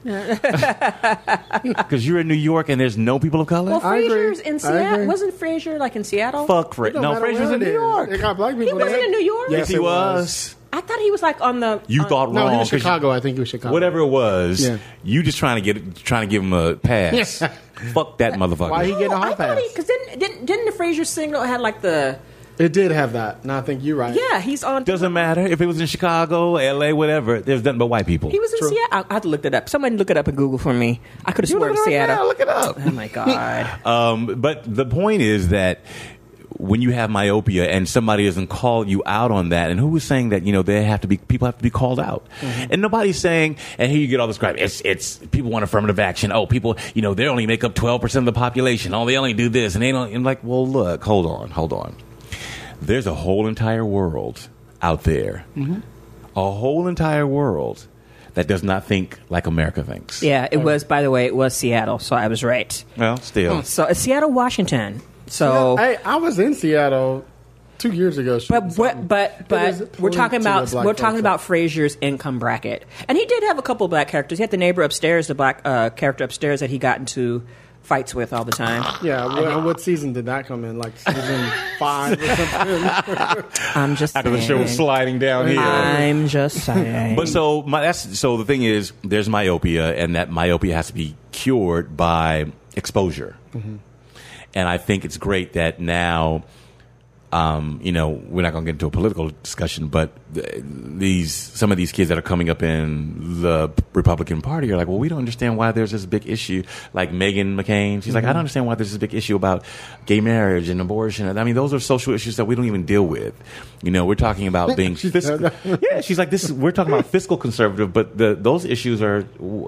Because 1.63 2.05
you're 2.07 2.19
in 2.19 2.27
New 2.27 2.33
York 2.33 2.67
and 2.69 2.79
there's 2.79 2.97
no 2.97 3.19
people 3.19 3.39
of 3.41 3.47
color. 3.47 3.71
Well, 3.71 3.81
I 3.81 3.97
agree. 3.99 4.09
Frasier's 4.09 4.39
in 4.39 4.59
Seattle. 4.59 4.93
agree. 4.95 5.07
Wasn't 5.07 5.39
Frasier 5.39 5.79
like 5.79 5.95
in 5.95 6.03
Seattle? 6.03 6.45
fuck 6.45 6.77
It 6.77 6.91
don't 6.93 7.01
No, 7.01 7.13
matter 7.13 7.25
Frasier's 7.27 7.39
where 7.39 7.53
in 7.55 7.61
it 7.61 7.65
New 7.65 7.69
is. 7.69 7.73
York. 7.73 8.09
They 8.09 8.17
got 8.17 8.35
black 8.37 8.51
people 8.57 8.67
He 8.67 8.73
wasn't 8.73 8.91
there. 8.91 9.05
in 9.05 9.11
New 9.11 9.21
York? 9.23 9.47
Yes, 9.49 9.59
Yes, 9.59 9.67
he 9.69 9.75
it 9.75 9.81
was. 9.83 10.55
I 10.73 10.81
thought 10.81 10.99
he 10.99 11.11
was 11.11 11.21
like 11.21 11.39
on 11.39 11.59
the. 11.61 11.81
You 11.87 12.01
on- 12.01 12.09
thought 12.09 12.33
No, 12.33 12.41
wrong. 12.41 12.51
he 12.53 12.57
was 12.59 12.67
'cause 12.69 12.73
you- 12.73 12.79
Chicago. 12.79 13.11
I 13.11 13.19
think 13.21 13.35
he 13.37 13.39
was 13.39 13.49
Chicago. 13.49 13.71
whatever 13.71 13.99
it 13.99 14.07
was, 14.07 14.67
Yeah. 14.67 14.77
you 15.03 15.23
just 15.23 15.37
trying 15.37 15.63
to 15.63 15.73
get 15.73 15.95
trying 16.03 16.27
to 16.27 16.31
give 16.31 16.41
him 16.43 16.51
a 16.51 16.75
pass. 16.75 17.39
Yeah. 17.41 17.53
Fuck 17.93 18.17
that 18.17 18.33
motherfucker. 18.41 18.71
Why 18.71 18.85
he 18.85 18.91
getting 18.93 19.11
a 19.13 19.17
hall 19.17 19.27
thought 19.35 19.37
pass? 19.37 19.61
because 19.69 19.85
didn't, 19.85 20.19
didn't 20.19 20.45
didn't 20.47 20.65
the 20.65 20.71
Frasier 20.71 21.05
single 21.05 21.43
had 21.43 21.61
like 21.61 21.81
the 21.81 22.17
It 22.59 22.71
did 22.71 22.91
have 22.91 23.13
that. 23.13 23.43
No, 23.43 23.57
I 23.57 23.61
think 23.61 23.83
you're 23.83 23.95
right. 23.95 24.13
yeah 24.15 24.39
he's 24.39 24.63
on 24.63 24.83
Doesn't 24.83 25.11
matter 25.13 25.41
if 25.41 25.59
it 25.59 25.65
was 25.65 25.79
in 25.81 25.87
Chicago, 25.87 26.57
L.A., 26.57 26.93
whatever. 26.93 27.39
There's 27.39 27.63
nothing 27.63 27.79
but 27.79 27.87
white 27.87 28.05
people. 28.05 28.29
he 28.29 28.39
was 28.39 28.53
in 28.53 28.59
True. 28.59 28.69
Seattle. 28.69 28.87
I, 28.91 29.05
I 29.09 29.13
had 29.13 29.23
to 29.23 29.29
look 29.29 29.41
that 29.41 29.53
up. 29.55 29.69
Somebody 29.69 29.95
look 29.97 30.09
it 30.11 30.17
up 30.17 30.27
in 30.27 30.35
Google 30.35 30.59
for 30.59 30.73
me. 30.73 31.01
I 31.25 31.31
could 31.31 31.45
have 31.45 31.49
sworn 31.49 31.71
it 31.71 31.79
up 31.79 31.85
Seattle. 31.85 32.15
now, 32.15 32.27
look 32.27 32.39
it 32.39 32.47
up. 32.49 32.77
Oh 32.79 32.91
my 32.91 33.07
god. 33.07 33.79
Um, 33.85 34.39
but 34.39 34.63
the 34.65 34.85
point 34.85 35.21
is 35.21 35.49
that 35.49 35.79
when 36.57 36.81
you 36.83 36.91
have 36.91 37.09
myopia 37.09 37.65
and 37.67 37.89
somebody 37.89 38.25
doesn't 38.25 38.47
call 38.47 38.87
you 38.87 39.01
out 39.05 39.31
on 39.31 39.49
that, 39.49 39.71
and 39.71 39.79
who 39.79 39.87
was 39.87 40.03
saying 40.03 40.29
that 40.29 40.43
you 40.43 40.53
know 40.53 40.61
they 40.61 40.83
have 40.83 41.01
to 41.01 41.07
be 41.07 41.17
people 41.17 41.47
have 41.47 41.57
to 41.57 41.63
be 41.63 41.69
called 41.71 41.99
out, 41.99 42.25
and 42.41 42.81
nobody's 42.81 43.17
saying, 43.19 43.57
and 43.79 43.91
here 43.91 43.99
you 43.99 44.07
get 44.07 44.19
all 44.19 44.27
this 44.27 44.37
crap. 44.37 44.55
It's 44.57 44.79
it's 44.85 45.17
people 45.17 45.49
want 45.49 45.63
affirmative 45.63 45.99
action. 45.99 46.31
Oh, 46.31 46.45
people, 46.45 46.77
you 46.93 47.01
know, 47.01 47.13
they 47.15 47.27
only 47.27 47.47
make 47.47 47.63
up 47.63 47.73
twelve 47.73 48.01
percent 48.01 48.27
of 48.27 48.33
the 48.33 48.39
population. 48.39 48.93
Oh, 48.93 49.05
they 49.05 49.17
only 49.17 49.33
do 49.33 49.49
this, 49.49 49.73
and 49.73 49.81
they 49.83 49.91
don't. 49.91 50.13
And 50.13 50.23
like, 50.23 50.43
well, 50.43 50.67
look, 50.67 51.03
hold 51.03 51.25
on, 51.25 51.49
hold 51.49 51.73
on. 51.73 51.95
There's 52.85 53.07
a 53.07 53.13
whole 53.13 53.47
entire 53.47 53.85
world 53.85 54.49
out 54.81 55.03
there, 55.03 55.45
mm-hmm. 55.55 55.79
a 56.35 56.51
whole 56.51 56.87
entire 56.87 57.25
world 57.25 57.87
that 58.33 58.47
does 58.47 58.63
not 58.63 58.85
think 58.85 59.19
like 59.29 59.47
America 59.47 59.83
thinks. 59.83 60.23
yeah, 60.23 60.47
it 60.51 60.57
was. 60.57 60.83
By 60.83 61.01
the 61.01 61.11
way, 61.11 61.25
it 61.25 61.35
was 61.35 61.55
Seattle, 61.55 61.99
so 61.99 62.15
I 62.15 62.27
was 62.27 62.43
right. 62.43 62.83
Well, 62.97 63.17
still. 63.17 63.57
Hmm, 63.57 63.61
so 63.61 63.85
it's 63.85 63.99
Seattle, 63.99 64.31
Washington. 64.31 65.01
So. 65.27 65.77
Hey, 65.77 65.97
I 66.03 66.17
was 66.17 66.39
in 66.39 66.53
Seattle 66.53 67.25
two 67.77 67.91
years 67.91 68.17
ago. 68.17 68.39
shooting 68.39 68.73
But 68.75 69.07
but 69.07 69.47
but 69.47 69.99
we're 69.99 70.09
talking 70.09 70.41
about 70.41 70.71
we're 70.73 70.93
talking 70.93 71.15
folks. 71.15 71.19
about 71.19 71.39
Frasier's 71.41 71.97
income 72.01 72.39
bracket, 72.39 72.85
and 73.07 73.17
he 73.17 73.25
did 73.25 73.43
have 73.43 73.57
a 73.57 73.61
couple 73.61 73.87
black 73.87 74.07
characters. 74.07 74.37
He 74.37 74.43
had 74.43 74.51
the 74.51 74.57
neighbor 74.57 74.81
upstairs, 74.81 75.27
the 75.27 75.35
black 75.35 75.61
uh, 75.65 75.89
character 75.91 76.23
upstairs 76.23 76.61
that 76.61 76.69
he 76.69 76.77
got 76.77 76.99
into 76.99 77.45
fights 77.83 78.15
with 78.15 78.33
all 78.33 78.43
the 78.45 78.51
time. 78.51 78.83
Yeah, 79.03 79.25
what, 79.25 79.63
what 79.63 79.81
season 79.81 80.13
did 80.13 80.25
that 80.25 80.47
come 80.47 80.63
in? 80.65 80.77
Like 80.77 80.97
season 80.97 81.51
five 81.77 82.19
or 82.21 82.25
something? 82.25 83.43
I'm 83.75 83.95
just 83.95 84.15
After 84.15 84.31
the 84.31 84.41
show 84.41 84.57
was 84.57 84.75
sliding 84.75 85.19
down 85.19 85.47
here. 85.47 85.59
I'm 85.59 86.27
just 86.27 86.57
saying. 86.65 87.15
But 87.15 87.27
so 87.27 87.61
my, 87.63 87.81
that's 87.81 88.17
so 88.17 88.37
the 88.37 88.45
thing 88.45 88.63
is, 88.63 88.93
there's 89.03 89.29
myopia, 89.29 89.93
and 89.95 90.15
that 90.15 90.31
myopia 90.31 90.75
has 90.75 90.87
to 90.87 90.93
be 90.93 91.15
cured 91.31 91.95
by 91.95 92.51
exposure. 92.75 93.35
And 94.55 94.67
I 94.69 94.77
think 94.77 95.03
it's 95.05 95.17
great 95.17 95.53
that 95.53 95.79
now, 95.79 96.43
um, 97.31 97.79
you 97.83 97.91
know, 97.91 98.09
we're 98.09 98.43
not 98.43 98.53
going 98.53 98.65
to 98.65 98.71
get 98.71 98.75
into 98.75 98.85
a 98.87 98.91
political 98.91 99.31
discussion, 99.41 99.87
but 99.87 100.11
th- 100.15 100.22
these 100.33 101.33
some 101.33 101.71
of 101.71 101.77
these 101.77 101.91
kids 101.91 102.09
that 102.09 102.17
are 102.17 102.23
coming 102.23 102.49
up 102.49 102.63
in 102.63 103.41
the 103.41 103.71
Republican 103.93 104.41
Party 104.41 104.71
are 104.71 104.77
like, 104.77 104.87
well, 104.87 104.97
we 104.97 105.09
don't 105.09 105.19
understand 105.19 105.57
why 105.57 105.71
there's 105.71 105.91
this 105.91 106.05
big 106.05 106.27
issue. 106.27 106.63
Like 106.93 107.11
Meghan 107.11 107.55
McCain, 107.55 108.03
she's 108.03 108.13
like, 108.13 108.23
I 108.23 108.27
mm-hmm. 108.27 108.33
don't 108.33 108.39
understand 108.39 108.65
why 108.65 108.75
there's 108.75 108.91
this 108.91 108.97
big 108.97 109.13
issue 109.13 109.35
about 109.35 109.63
gay 110.05 110.21
marriage 110.21 110.69
and 110.69 110.81
abortion. 110.81 111.37
I 111.37 111.43
mean, 111.43 111.55
those 111.55 111.73
are 111.73 111.79
social 111.79 112.13
issues 112.13 112.37
that 112.37 112.45
we 112.45 112.55
don't 112.55 112.65
even 112.65 112.85
deal 112.85 113.05
with. 113.05 113.33
You 113.81 113.91
know, 113.91 114.05
we're 114.05 114.15
talking 114.15 114.47
about 114.47 114.75
being 114.77 114.95
fiscal. 114.95 115.51
yeah, 115.81 116.01
she's 116.01 116.17
like, 116.17 116.29
this 116.29 116.43
is 116.43 116.53
we're 116.53 116.71
talking 116.71 116.93
about 116.93 117.07
fiscal 117.07 117.37
conservative, 117.37 117.93
but 117.93 118.17
the 118.17 118.35
those 118.35 118.65
issues 118.65 119.01
are 119.01 119.23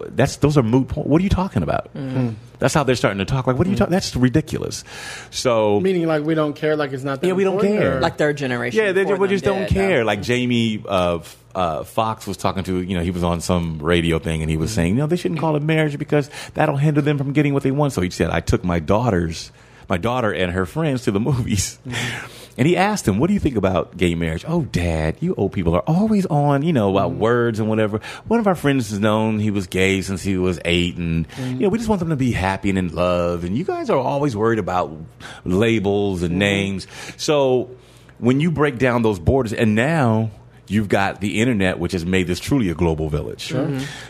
that's 0.10 0.38
those 0.38 0.58
are 0.58 0.64
moot. 0.64 0.88
Point. 0.88 1.08
What 1.08 1.22
are 1.22 1.24
you 1.24 1.30
talking 1.30 1.64
about? 1.64 1.94
Mm-hmm. 1.94 2.34
That's 2.60 2.74
how 2.74 2.84
they're 2.84 2.96
starting 2.96 3.20
to 3.20 3.26
talk. 3.26 3.48
Like, 3.48 3.58
what 3.58 3.68
are 3.68 3.70
you 3.70 3.76
mm-hmm. 3.76 3.80
talking? 3.80 3.92
That's 3.92 4.16
ridiculous. 4.16 4.84
So 5.30 5.80
Meaning, 5.80 6.08
like 6.08 6.24
we 6.24 6.36
don't 6.36 6.56
care. 6.56 6.76
Like 6.76 6.94
it's 6.94 7.04
not. 7.04 7.22
That 7.22 7.28
Yeah, 7.28 7.34
we 7.34 7.44
don't 7.44 7.60
care. 7.60 7.98
or- 7.98 8.02
like 8.02 8.18
third 8.18 8.38
generation. 8.38 8.84
yeah, 8.84 8.92
they 8.92 9.04
before 9.04 9.18
we 9.18 9.28
just 9.28 9.44
don't 9.44 9.62
did, 9.62 9.70
care. 9.70 10.06
Like 10.06 10.22
Jamie 10.22 10.55
uh, 10.88 11.18
F- 11.18 11.44
uh, 11.56 11.84
Foxx 11.84 12.28
was 12.28 12.38
talking 12.38 12.64
to, 12.66 12.82
you 12.82 12.98
know, 12.98 13.04
he 13.04 13.12
was 13.12 13.24
on 13.24 13.42
some 13.42 13.80
radio 13.80 14.20
thing 14.20 14.42
and 14.42 14.50
he 14.50 14.58
was 14.58 14.72
mm-hmm. 14.72 14.76
saying, 14.76 14.90
you 14.96 15.00
know, 15.00 15.08
they 15.08 15.16
shouldn't 15.16 15.40
call 15.40 15.56
it 15.56 15.64
marriage 15.64 15.98
because 15.98 16.30
that'll 16.54 16.78
hinder 16.78 17.02
them 17.02 17.18
from 17.18 17.34
getting 17.34 17.54
what 17.54 17.64
they 17.64 17.72
want. 17.72 17.94
So 17.94 18.02
he 18.02 18.10
said, 18.10 18.30
I 18.30 18.42
took 18.42 18.64
my 18.64 18.80
daughters, 18.80 19.52
my 19.88 19.98
daughter 19.98 20.34
and 20.34 20.52
her 20.52 20.66
friends 20.66 21.04
to 21.04 21.12
the 21.12 21.20
movies. 21.20 21.80
Mm-hmm. 21.88 22.42
And 22.58 22.68
he 22.68 22.78
asked 22.78 23.08
him, 23.08 23.20
"What 23.20 23.28
do 23.28 23.34
you 23.34 23.40
think 23.40 23.58
about 23.58 23.98
gay 23.98 24.16
marriage?" 24.16 24.46
Oh, 24.48 24.62
Dad, 24.64 25.18
you 25.20 25.36
old 25.36 25.52
people 25.52 25.76
are 25.76 25.84
always 25.88 26.26
on, 26.28 26.64
you 26.64 26.72
know, 26.72 26.90
about 26.90 27.12
mm-hmm. 27.12 27.20
words 27.20 27.60
and 27.60 27.68
whatever. 27.68 28.00
One 28.28 28.40
of 28.40 28.48
our 28.48 28.56
friends 28.56 28.92
has 28.92 29.00
known 29.00 29.40
he 29.40 29.52
was 29.52 29.68
gay 29.68 30.02
since 30.02 30.22
he 30.22 30.38
was 30.38 30.60
eight, 30.64 30.96
and 30.96 31.28
you 31.38 31.56
know, 31.56 31.70
we 31.70 31.78
just 31.78 31.90
want 31.90 32.00
them 32.00 32.10
to 32.10 32.16
be 32.16 32.32
happy 32.32 32.70
and 32.70 32.78
in 32.78 32.96
love. 32.96 33.44
And 33.44 33.58
you 33.58 33.66
guys 33.66 33.90
are 33.90 33.98
always 33.98 34.38
worried 34.38 34.60
about 34.60 34.96
labels 35.44 36.24
and 36.24 36.40
names. 36.40 36.88
So 37.18 37.72
when 38.20 38.40
you 38.40 38.52
break 38.52 38.78
down 38.78 39.02
those 39.02 39.20
borders, 39.20 39.52
and 39.52 39.76
now 39.76 40.32
you've 40.68 40.90
got 40.90 41.22
the 41.22 41.42
internet, 41.42 41.80
which 41.80 41.92
has 41.92 42.06
made 42.06 42.28
this 42.28 42.40
truly 42.40 42.70
a 42.70 42.74
global 42.74 43.10
village. 43.10 43.54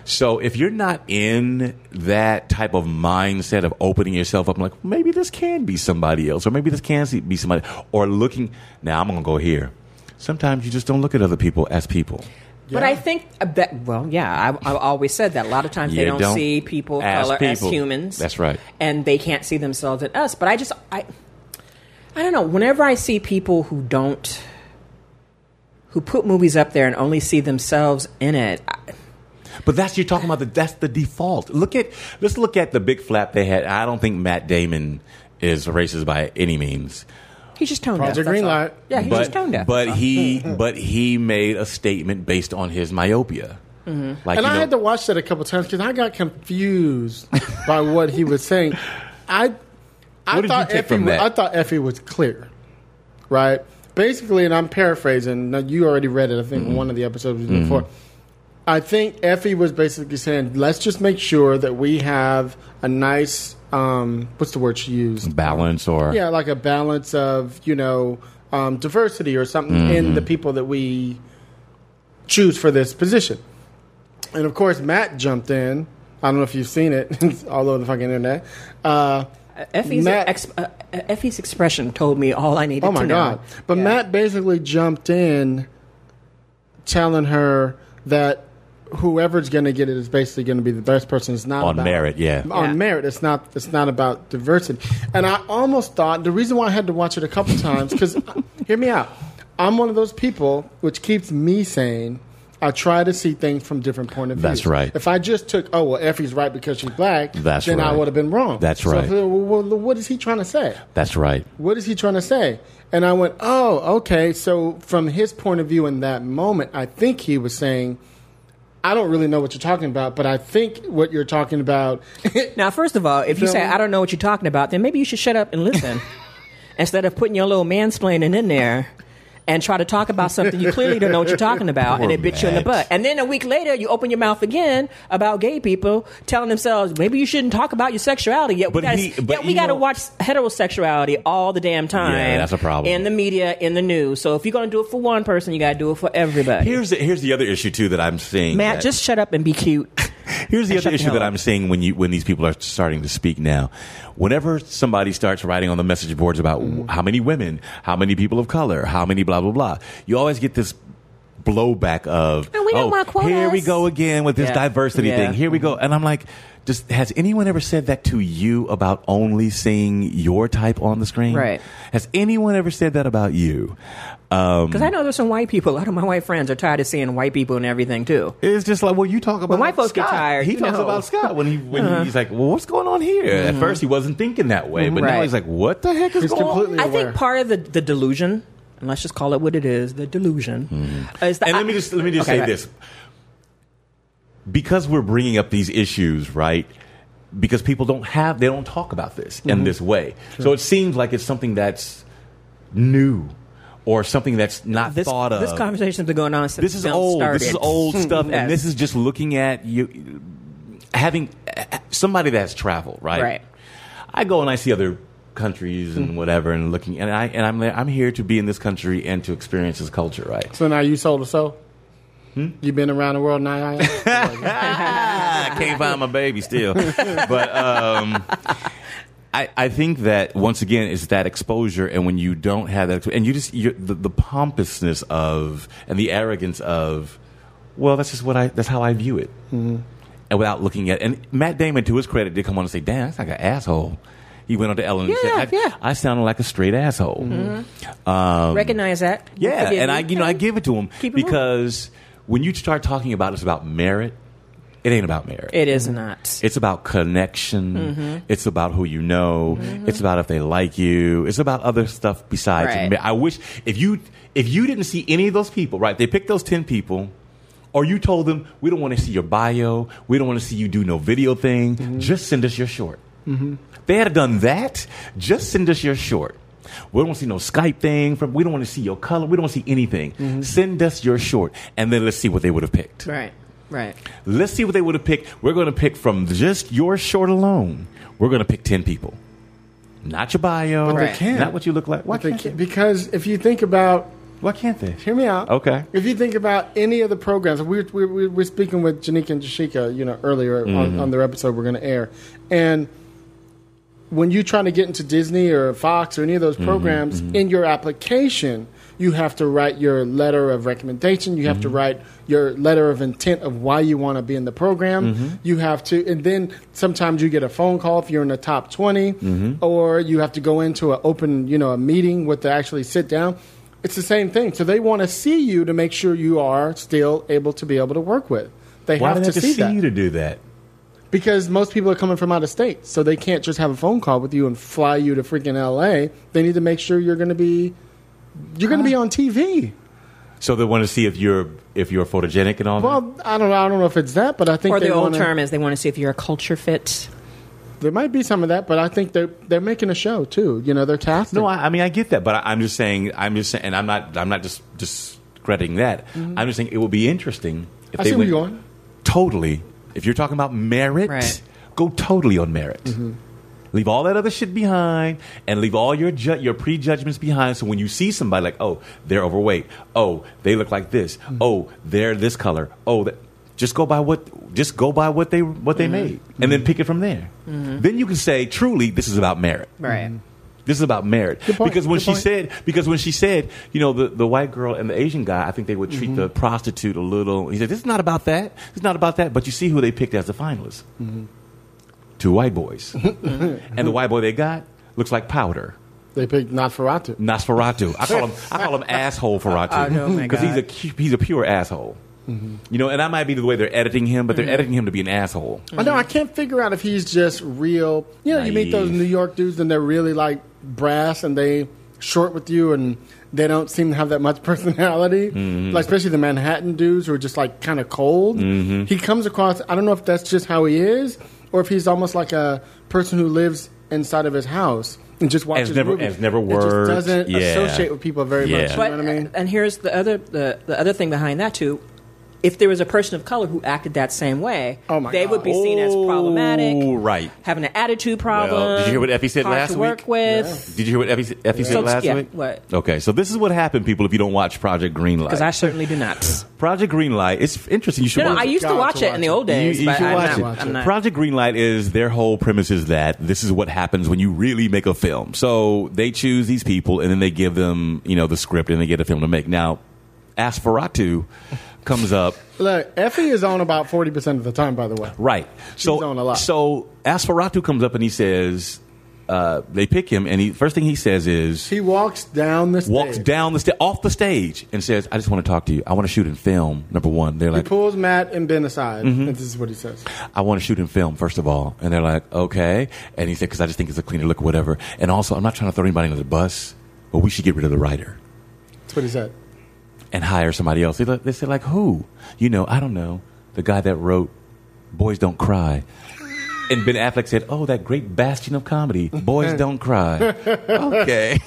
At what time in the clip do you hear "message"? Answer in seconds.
155.83-156.15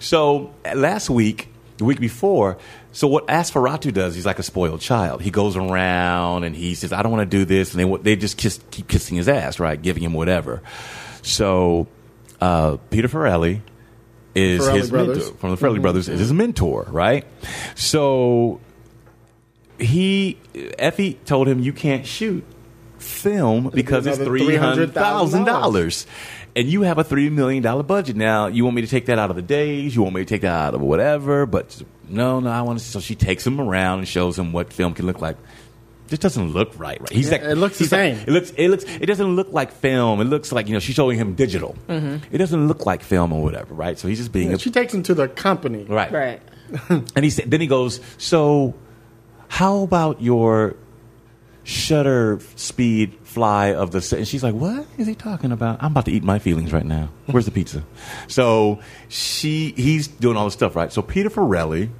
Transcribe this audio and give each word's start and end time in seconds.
So 0.00 0.52
last 0.74 1.08
week, 1.08 1.48
the 1.76 1.84
week 1.84 2.00
before, 2.00 2.58
so 2.90 3.06
what 3.06 3.28
Asfaratu 3.28 3.94
does, 3.94 4.16
he's 4.16 4.26
like 4.26 4.40
a 4.40 4.42
spoiled 4.42 4.80
child. 4.80 5.22
He 5.22 5.30
goes 5.30 5.56
around 5.56 6.42
and 6.42 6.56
he 6.56 6.74
says, 6.74 6.92
I 6.92 7.02
don't 7.02 7.12
want 7.12 7.30
to 7.30 7.36
do 7.38 7.44
this. 7.44 7.74
And 7.74 7.80
they, 7.80 7.96
they 7.98 8.16
just 8.16 8.36
kiss, 8.36 8.58
keep 8.72 8.88
kissing 8.88 9.16
his 9.16 9.28
ass, 9.28 9.60
right? 9.60 9.80
Giving 9.80 10.02
him 10.02 10.14
whatever. 10.14 10.62
So 11.22 11.86
uh, 12.40 12.78
Peter 12.90 13.06
Farrelly 13.06 13.60
is 14.36 14.60
Farrelly 14.60 14.76
his 14.76 14.90
brothers. 14.90 15.18
mentor, 15.18 15.38
from 15.38 15.50
the 15.50 15.56
Farrelly 15.56 15.72
mm-hmm. 15.72 15.82
brothers, 15.82 16.08
is 16.08 16.20
his 16.20 16.28
mm-hmm. 16.28 16.38
mentor, 16.38 16.86
right? 16.90 17.26
So 17.74 18.60
he, 19.78 20.38
Effie 20.78 21.14
told 21.24 21.48
him, 21.48 21.60
you 21.60 21.72
can't 21.72 22.06
shoot 22.06 22.44
film 22.98 23.70
because 23.72 24.06
it's 24.06 24.18
three 24.18 24.56
hundred 24.56 24.92
thousand 24.92 25.44
300,000. 25.44 25.44
dollars, 25.44 26.06
and 26.54 26.68
you 26.68 26.82
have 26.82 26.98
a 26.98 27.04
three 27.04 27.30
million 27.30 27.62
dollar 27.62 27.82
budget. 27.82 28.16
Now 28.16 28.46
you 28.46 28.64
want 28.64 28.76
me 28.76 28.82
to 28.82 28.88
take 28.88 29.06
that 29.06 29.18
out 29.18 29.30
of 29.30 29.36
the 29.36 29.42
days, 29.42 29.94
you 29.96 30.02
want 30.02 30.14
me 30.14 30.22
to 30.22 30.26
take 30.26 30.42
that 30.42 30.52
out 30.52 30.74
of 30.74 30.80
whatever, 30.80 31.46
but 31.46 31.82
no, 32.08 32.40
no, 32.40 32.50
I 32.50 32.62
want 32.62 32.78
to. 32.78 32.84
So 32.84 33.00
she 33.00 33.14
takes 33.14 33.46
him 33.46 33.60
around 33.60 34.00
and 34.00 34.08
shows 34.08 34.38
him 34.38 34.52
what 34.52 34.72
film 34.72 34.94
can 34.94 35.06
look 35.06 35.20
like. 35.20 35.36
This 36.08 36.18
doesn't 36.20 36.52
look 36.52 36.78
right, 36.78 37.00
right? 37.00 37.10
He's 37.12 37.26
Yeah, 37.26 37.32
like, 37.32 37.42
it 37.42 37.54
looks 37.56 37.78
the 37.78 37.84
he's 37.84 37.92
like- 37.92 38.14
same. 38.16 38.24
it 38.26 38.30
looks, 38.30 38.50
it 38.56 38.68
looks, 38.68 38.84
it 38.84 39.06
doesn't 39.06 39.34
look 39.36 39.52
like 39.52 39.72
film. 39.72 40.20
It 40.20 40.24
looks 40.26 40.52
like 40.52 40.68
you 40.68 40.74
know 40.74 40.78
she's 40.80 40.94
showing 40.94 41.18
him 41.18 41.34
digital. 41.34 41.74
Mm-hmm. 41.88 42.32
It 42.34 42.38
doesn't 42.38 42.68
look 42.68 42.86
like 42.86 43.02
film 43.02 43.32
or 43.32 43.42
whatever, 43.42 43.74
right? 43.74 43.98
So 43.98 44.06
he's 44.08 44.18
just 44.18 44.32
being 44.32 44.54
a, 44.54 44.58
She 44.58 44.70
takes 44.70 44.94
him 44.94 45.02
to 45.04 45.14
the 45.14 45.26
company. 45.28 45.84
right, 45.84 46.12
Right. 46.12 46.42
and 46.88 47.24
he 47.24 47.30
said, 47.30 47.50
then 47.50 47.60
he 47.60 47.66
goes, 47.66 48.00
so 48.18 48.74
how 49.48 49.82
about 49.82 50.20
your 50.22 50.74
shutter 51.64 52.38
speed 52.54 53.16
fly 53.24 53.72
of 53.74 53.90
the 53.90 54.00
set? 54.00 54.18
And 54.18 54.28
she's 54.28 54.42
like, 54.42 54.54
what 54.54 54.86
is 54.98 55.06
he 55.06 55.14
talking 55.14 55.52
about? 55.52 55.82
I'm 55.82 55.92
about 55.92 56.04
to 56.06 56.12
eat 56.12 56.22
my 56.22 56.38
feelings 56.38 56.72
right 56.72 56.84
now. 56.86 57.08
Where's 57.26 57.44
the 57.44 57.50
pizza? 57.50 57.84
So 58.28 58.80
she, 59.08 59.72
he's 59.76 60.08
doing 60.08 60.36
all 60.36 60.44
this 60.44 60.54
stuff, 60.54 60.74
right? 60.76 60.92
So 60.92 61.02
Peter 61.02 61.30
Farrelly 61.30 61.90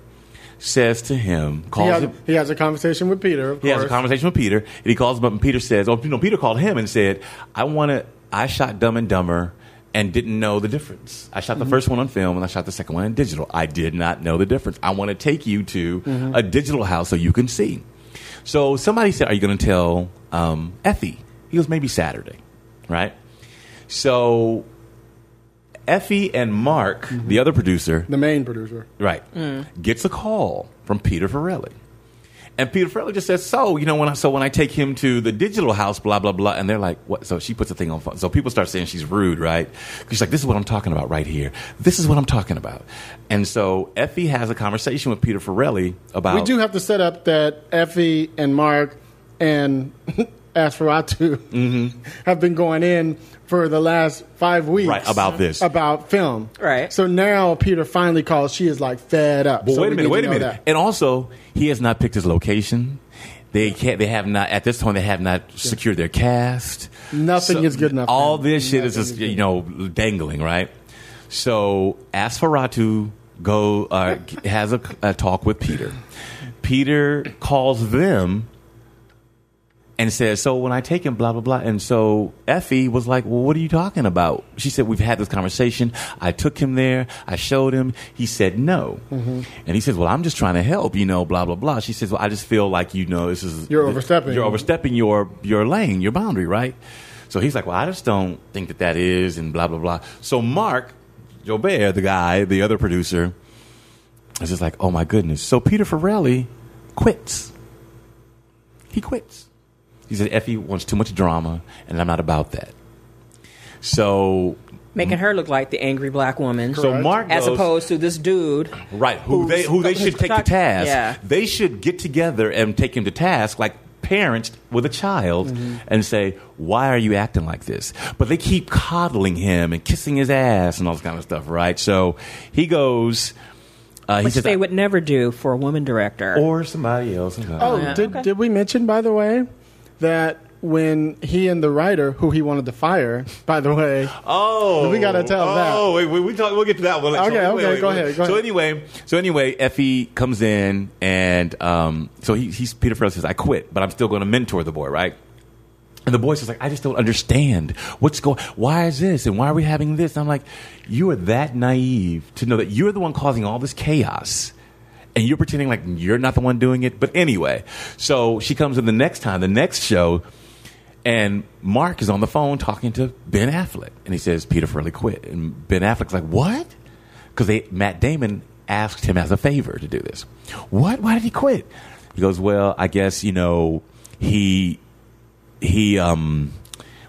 says 0.58 1.02
to 1.02 1.16
him, 1.16 1.64
He 1.64 1.70
calls 1.70 1.90
has, 1.90 2.02
him. 2.04 2.14
he 2.26 2.34
has 2.34 2.50
a 2.50 2.54
conversation 2.54 3.08
with 3.08 3.20
Peter. 3.20 3.52
Of 3.52 3.62
He 3.62 3.68
has 3.68 3.82
a 3.82 3.88
conversation 3.88 4.26
with 4.26 4.34
Peter, 4.34 4.58
and 4.58 4.86
he 4.86 4.94
calls 4.94 5.18
him 5.18 5.24
up, 5.24 5.32
and 5.32 5.40
Peter 5.40 5.60
says, 5.60 5.88
"Oh, 5.88 6.00
you 6.02 6.08
know, 6.08 6.18
Peter 6.18 6.36
called 6.36 6.58
him 6.58 6.78
and 6.78 6.88
said, 6.88 7.22
I 7.54 7.64
want 7.64 7.90
to. 7.90 8.06
I 8.32 8.46
shot 8.46 8.78
Dumb 8.78 8.96
and 8.96 9.08
Dumber." 9.08 9.52
And 9.94 10.12
didn't 10.12 10.38
know 10.38 10.60
the 10.60 10.68
difference. 10.68 11.30
I 11.32 11.40
shot 11.40 11.58
the 11.58 11.64
first 11.64 11.88
one 11.88 11.98
on 11.98 12.08
film 12.08 12.36
and 12.36 12.44
I 12.44 12.48
shot 12.48 12.66
the 12.66 12.72
second 12.72 12.94
one 12.96 13.06
in 13.06 13.14
digital. 13.14 13.50
I 13.54 13.64
did 13.64 13.94
not 13.94 14.22
know 14.22 14.36
the 14.36 14.44
difference. 14.44 14.78
I 14.82 14.90
want 14.90 15.08
to 15.08 15.14
take 15.14 15.46
you 15.46 15.62
to 15.62 16.32
a 16.34 16.42
digital 16.42 16.84
house 16.84 17.08
so 17.08 17.16
you 17.16 17.32
can 17.32 17.48
see. 17.48 17.82
So 18.44 18.76
somebody 18.76 19.10
said, 19.10 19.28
Are 19.28 19.32
you 19.32 19.40
going 19.40 19.56
to 19.56 19.64
tell 19.64 20.10
um, 20.32 20.74
Effie? 20.84 21.18
He 21.48 21.56
goes, 21.56 21.66
Maybe 21.66 21.88
Saturday, 21.88 22.36
right? 22.90 23.14
So 23.88 24.66
Effie 25.86 26.34
and 26.34 26.52
Mark, 26.52 27.08
the 27.10 27.38
other 27.38 27.52
producer, 27.52 28.06
the 28.08 28.16
main 28.16 28.44
producer. 28.44 28.86
Right. 28.98 29.22
Mm. 29.34 29.66
Gets 29.80 30.04
a 30.04 30.08
call 30.08 30.68
from 30.84 31.00
Peter 31.00 31.28
Farrelly. 31.28 31.72
And 32.58 32.72
Peter 32.72 32.88
Farrelly 32.88 33.12
just 33.12 33.26
says, 33.26 33.44
"So 33.44 33.76
you 33.76 33.84
know 33.84 33.96
when 33.96 34.08
I 34.08 34.14
so 34.14 34.30
when 34.30 34.42
I 34.42 34.48
take 34.48 34.70
him 34.70 34.94
to 34.96 35.20
the 35.20 35.30
digital 35.30 35.74
house, 35.74 35.98
blah 35.98 36.18
blah 36.18 36.32
blah," 36.32 36.52
and 36.52 36.70
they're 36.70 36.78
like, 36.78 36.98
"What?" 37.06 37.26
So 37.26 37.38
she 37.38 37.52
puts 37.52 37.70
a 37.70 37.74
thing 37.74 37.90
on. 37.90 38.00
phone. 38.00 38.16
So 38.16 38.30
people 38.30 38.50
start 38.50 38.68
saying 38.70 38.86
she's 38.86 39.04
rude, 39.04 39.38
right? 39.38 39.68
She's 40.08 40.22
like, 40.22 40.30
"This 40.30 40.40
is 40.40 40.46
what 40.46 40.56
I'm 40.56 40.64
talking 40.64 40.92
about 40.92 41.10
right 41.10 41.26
here. 41.26 41.52
This 41.78 41.98
is 41.98 42.08
what 42.08 42.16
I'm 42.16 42.24
talking 42.24 42.56
about." 42.56 42.82
And 43.28 43.46
so 43.46 43.90
Effie 43.94 44.28
has 44.28 44.48
a 44.48 44.54
conversation 44.54 45.10
with 45.10 45.20
Peter 45.20 45.38
Farrelly 45.38 45.94
about. 46.14 46.36
We 46.36 46.42
do 46.44 46.58
have 46.58 46.72
to 46.72 46.80
set 46.80 47.02
up 47.02 47.26
that 47.26 47.62
Effie 47.72 48.30
and 48.38 48.54
Mark 48.54 48.96
and 49.38 49.92
Asfaratu 50.56 51.92
have 52.24 52.40
been 52.40 52.54
going 52.54 52.82
in 52.82 53.16
for 53.46 53.68
the 53.68 53.78
last 53.80 54.24
five 54.36 54.68
weeks. 54.68 54.88
Mm-hmm. 54.88 54.90
Right, 55.06 55.08
about 55.08 55.38
this. 55.38 55.62
About 55.62 56.10
film. 56.10 56.50
Right. 56.58 56.92
So 56.92 57.06
now 57.06 57.54
Peter 57.54 57.84
finally 57.84 58.22
calls. 58.22 58.52
She 58.52 58.66
is 58.66 58.80
like 58.80 58.98
fed 58.98 59.46
up. 59.46 59.66
Well, 59.66 59.76
So 59.76 59.82
wait 59.82 59.92
a 59.92 59.94
minute, 59.96 60.08
wait 60.10 60.24
a 60.24 60.28
minute. 60.28 60.40
that. 60.40 60.62
And 60.66 60.76
also, 60.76 61.30
he 61.54 61.68
has 61.68 61.80
not 61.80 62.00
picked 62.00 62.14
his 62.14 62.26
location. 62.26 62.98
They 63.52 63.70
can't. 63.70 63.98
They 63.98 64.06
have 64.06 64.26
not 64.26 64.50
at 64.50 64.64
this 64.64 64.82
point. 64.82 64.96
They 64.96 65.02
have 65.02 65.20
not 65.20 65.42
secured 65.52 65.96
their 65.96 66.08
cast. 66.08 66.90
Nothing 67.12 67.64
is 67.64 67.76
good 67.76 67.92
enough 67.92 68.08
All 68.08 68.36
him. 68.36 68.42
this 68.42 68.68
shit 68.68 68.84
is 68.84 68.96
just 68.96 69.12
is 69.12 69.20
you 69.20 69.36
know 69.36 69.62
dangling, 69.62 70.42
right? 70.42 70.68
So 71.28 71.96
Asfaratu 72.12 73.10
go 73.42 73.86
uh, 73.86 74.18
has 74.44 74.72
a, 74.72 74.80
a 75.02 75.14
talk 75.14 75.46
with 75.46 75.60
Peter. 75.60 75.92
Peter 76.62 77.24
calls 77.40 77.90
them 77.90 78.48
and 79.98 80.12
says, 80.12 80.42
"So 80.42 80.56
when 80.56 80.72
I 80.72 80.80
take 80.80 81.04
him, 81.04 81.14
blah 81.14 81.32
blah 81.32 81.40
blah." 81.40 81.58
And 81.58 81.80
so 81.80 82.32
Effie 82.46 82.88
was 82.88 83.06
like, 83.06 83.24
"Well, 83.24 83.42
what 83.42 83.56
are 83.56 83.60
you 83.60 83.68
talking 83.68 84.06
about?" 84.06 84.44
She 84.56 84.70
said, 84.70 84.86
"We've 84.86 85.00
had 85.00 85.18
this 85.18 85.28
conversation. 85.28 85.92
I 86.20 86.32
took 86.32 86.58
him 86.58 86.74
there. 86.74 87.06
I 87.26 87.36
showed 87.36 87.72
him. 87.72 87.94
He 88.14 88.26
said 88.26 88.58
no." 88.58 89.00
Mm-hmm. 89.10 89.42
And 89.66 89.74
he 89.74 89.80
says, 89.80 89.96
"Well, 89.96 90.08
I'm 90.08 90.22
just 90.22 90.36
trying 90.36 90.54
to 90.54 90.62
help, 90.62 90.96
you 90.96 91.06
know, 91.06 91.24
blah 91.24 91.44
blah 91.44 91.54
blah." 91.54 91.80
She 91.80 91.92
says, 91.92 92.10
"Well, 92.10 92.20
I 92.20 92.28
just 92.28 92.46
feel 92.46 92.68
like 92.68 92.94
you 92.94 93.06
know 93.06 93.28
this 93.28 93.42
is 93.42 93.70
You're 93.70 93.86
overstepping. 93.86 94.34
You're 94.34 94.44
overstepping 94.44 94.94
your 94.94 95.30
your 95.42 95.66
lane, 95.66 96.00
your 96.00 96.12
boundary, 96.12 96.46
right?" 96.46 96.74
So 97.28 97.40
he's 97.40 97.54
like, 97.54 97.66
"Well, 97.66 97.76
I 97.76 97.86
just 97.86 98.04
don't 98.04 98.38
think 98.52 98.68
that 98.68 98.78
that 98.78 98.96
is," 98.96 99.38
and 99.38 99.52
blah 99.52 99.68
blah 99.68 99.78
blah. 99.78 100.00
So 100.20 100.42
Marc 100.42 100.92
Joubert, 101.44 101.94
the 101.94 102.02
guy, 102.02 102.44
the 102.44 102.62
other 102.62 102.76
producer, 102.76 103.32
is 104.40 104.50
just 104.50 104.60
like, 104.60 104.74
"Oh 104.78 104.90
my 104.90 105.04
goodness!" 105.04 105.40
So 105.40 105.58
Peter 105.58 105.84
Farrelly 105.84 106.46
quits. 106.94 107.52
He 108.90 109.00
quits. 109.00 109.45
He 110.08 110.14
said, 110.14 110.28
Effie 110.32 110.56
wants 110.56 110.84
too 110.84 110.96
much 110.96 111.14
drama, 111.14 111.62
and 111.88 112.00
I'm 112.00 112.06
not 112.06 112.20
about 112.20 112.52
that. 112.52 112.70
So, 113.80 114.56
Making 114.94 115.18
her 115.18 115.34
look 115.34 115.48
like 115.48 115.70
the 115.70 115.80
angry 115.80 116.08
black 116.10 116.40
woman. 116.40 116.74
so 116.74 117.00
Mark 117.02 117.28
as 117.30 117.44
goes, 117.44 117.54
opposed 117.54 117.88
to 117.88 117.98
this 117.98 118.16
dude. 118.16 118.70
right, 118.92 119.18
who 119.20 119.46
they 119.46 119.62
who 119.64 119.82
they 119.82 119.94
should 119.94 120.16
take 120.18 120.34
to 120.34 120.42
task. 120.42 120.86
Yeah. 120.86 121.16
They 121.22 121.44
should 121.46 121.80
get 121.82 121.98
together 121.98 122.50
and 122.50 122.76
take 122.76 122.96
him 122.96 123.04
to 123.04 123.10
task, 123.10 123.58
like 123.58 123.74
parents 124.00 124.52
with 124.70 124.86
a 124.86 124.88
child, 124.88 125.54
and 125.88 126.02
say, 126.04 126.38
"Why 126.56 126.88
are 126.88 126.96
you 126.96 127.14
acting 127.14 127.44
like 127.44 127.66
this?" 127.66 127.92
But 128.16 128.28
they 128.30 128.38
keep 128.38 128.70
coddling 128.70 129.36
him 129.36 129.74
and 129.74 129.84
kissing 129.84 130.16
his 130.16 130.30
ass 130.30 130.78
and 130.78 130.88
all 130.88 130.94
this 130.94 131.02
kind 131.02 131.18
of 131.18 131.24
stuff, 131.24 131.48
right? 131.48 131.78
So 131.78 132.16
he 132.50 132.66
goes. 132.66 133.34
Uh, 134.08 134.18
he 134.18 134.24
Which 134.26 134.34
says, 134.34 134.44
they 134.44 134.56
would 134.56 134.72
never 134.72 135.00
do 135.00 135.32
for 135.32 135.50
a 135.50 135.56
woman 135.56 135.82
director. 135.84 136.36
or 136.38 136.62
somebody 136.62 137.16
else. 137.16 137.40
Oh, 137.40 137.76
Yeah, 137.76 137.92
did, 137.92 138.10
okay. 138.10 138.22
did 138.22 138.38
we 138.38 138.48
mention, 138.48 138.86
by 138.86 139.00
the 139.00 139.12
way, 139.12 139.44
that 140.00 140.38
when 140.62 141.16
he 141.22 141.48
and 141.48 141.62
the 141.62 141.70
writer, 141.70 142.12
who 142.12 142.30
he 142.30 142.42
wanted 142.42 142.64
to 142.66 142.72
fire, 142.72 143.24
by 143.46 143.60
the 143.60 143.74
way, 143.74 144.08
Oh, 144.26 144.90
We 144.90 144.98
gotta 144.98 145.22
tell 145.22 145.48
oh, 145.48 145.54
that. 145.54 145.72
Oh, 145.74 145.94
wait, 145.94 146.06
wait, 146.06 146.20
we 146.20 146.34
talk, 146.34 146.52
we'll 146.52 146.64
get 146.64 146.78
to 146.78 146.82
that 146.84 147.02
one. 147.02 147.14
Okay, 147.14 147.46
okay, 147.46 147.80
go 147.80 147.90
ahead, 147.90 148.16
go 148.16 148.24
so 148.24 148.32
ahead. 148.32 148.38
anyway, 148.44 148.84
so 149.04 149.18
anyway, 149.18 149.54
Effie 149.54 150.06
comes 150.06 150.42
in, 150.42 150.90
and 151.00 151.60
um, 151.62 152.10
so 152.22 152.34
he, 152.34 152.50
he's 152.50 152.74
Peter 152.74 152.94
Farrell 152.94 153.10
says, 153.10 153.24
"I 153.24 153.32
quit, 153.32 153.72
but 153.72 153.82
I'm 153.82 153.90
still 153.90 154.08
going 154.08 154.20
to 154.20 154.26
mentor 154.26 154.64
the 154.64 154.72
boy, 154.72 154.88
right?" 154.88 155.14
And 156.06 156.14
the 156.14 156.18
boy 156.20 156.34
says, 156.34 156.48
"Like, 156.48 156.58
I 156.62 156.68
just 156.68 156.82
don't 156.82 156.96
understand 156.96 157.72
what's 157.98 158.20
going. 158.20 158.38
Why 158.56 158.86
is 158.86 158.98
this, 159.00 159.26
and 159.26 159.36
why 159.38 159.48
are 159.48 159.54
we 159.54 159.62
having 159.64 159.96
this?" 159.96 160.16
And 160.16 160.22
I'm 160.22 160.28
like, 160.28 160.42
"You 160.88 161.10
are 161.10 161.16
that 161.16 161.54
naive 161.54 162.30
to 162.36 162.46
know 162.46 162.56
that 162.56 162.70
you're 162.70 162.92
the 162.92 163.00
one 163.00 163.12
causing 163.12 163.44
all 163.44 163.58
this 163.58 163.72
chaos." 163.74 164.52
And 165.16 165.26
you're 165.26 165.38
pretending 165.38 165.68
like 165.68 165.80
you're 165.86 166.18
not 166.18 166.34
the 166.34 166.42
one 166.42 166.58
doing 166.58 166.82
it. 166.82 167.00
But 167.00 167.16
anyway, 167.16 167.64
so 167.96 168.38
she 168.38 168.54
comes 168.54 168.76
in 168.78 168.84
the 168.84 168.92
next 168.92 169.20
time, 169.20 169.40
the 169.40 169.48
next 169.48 169.82
show, 169.82 170.22
and 171.04 171.44
Mark 171.62 172.02
is 172.02 172.10
on 172.10 172.20
the 172.20 172.26
phone 172.26 172.58
talking 172.58 172.92
to 172.92 173.08
Ben 173.26 173.50
Affleck, 173.50 173.90
and 174.04 174.12
he 174.12 174.18
says 174.18 174.44
Peter 174.44 174.66
Farrelly 174.66 174.92
quit, 174.92 175.24
and 175.24 175.66
Ben 175.66 175.80
Affleck's 175.80 176.12
like, 176.12 176.24
"What?" 176.24 176.66
Because 177.34 177.70
Matt 177.72 178.00
Damon 178.00 178.42
asked 178.68 179.06
him 179.06 179.16
as 179.16 179.30
a 179.32 179.36
favor 179.36 179.78
to 179.78 179.88
do 179.88 179.98
this. 180.00 180.22
What? 180.70 181.00
Why 181.00 181.14
did 181.14 181.22
he 181.22 181.30
quit? 181.30 181.66
He 182.14 182.20
goes, 182.20 182.38
"Well, 182.38 182.74
I 182.76 182.88
guess 182.88 183.24
you 183.24 183.32
know 183.32 183.82
he 184.18 184.78
he 185.60 185.98
um 185.98 186.52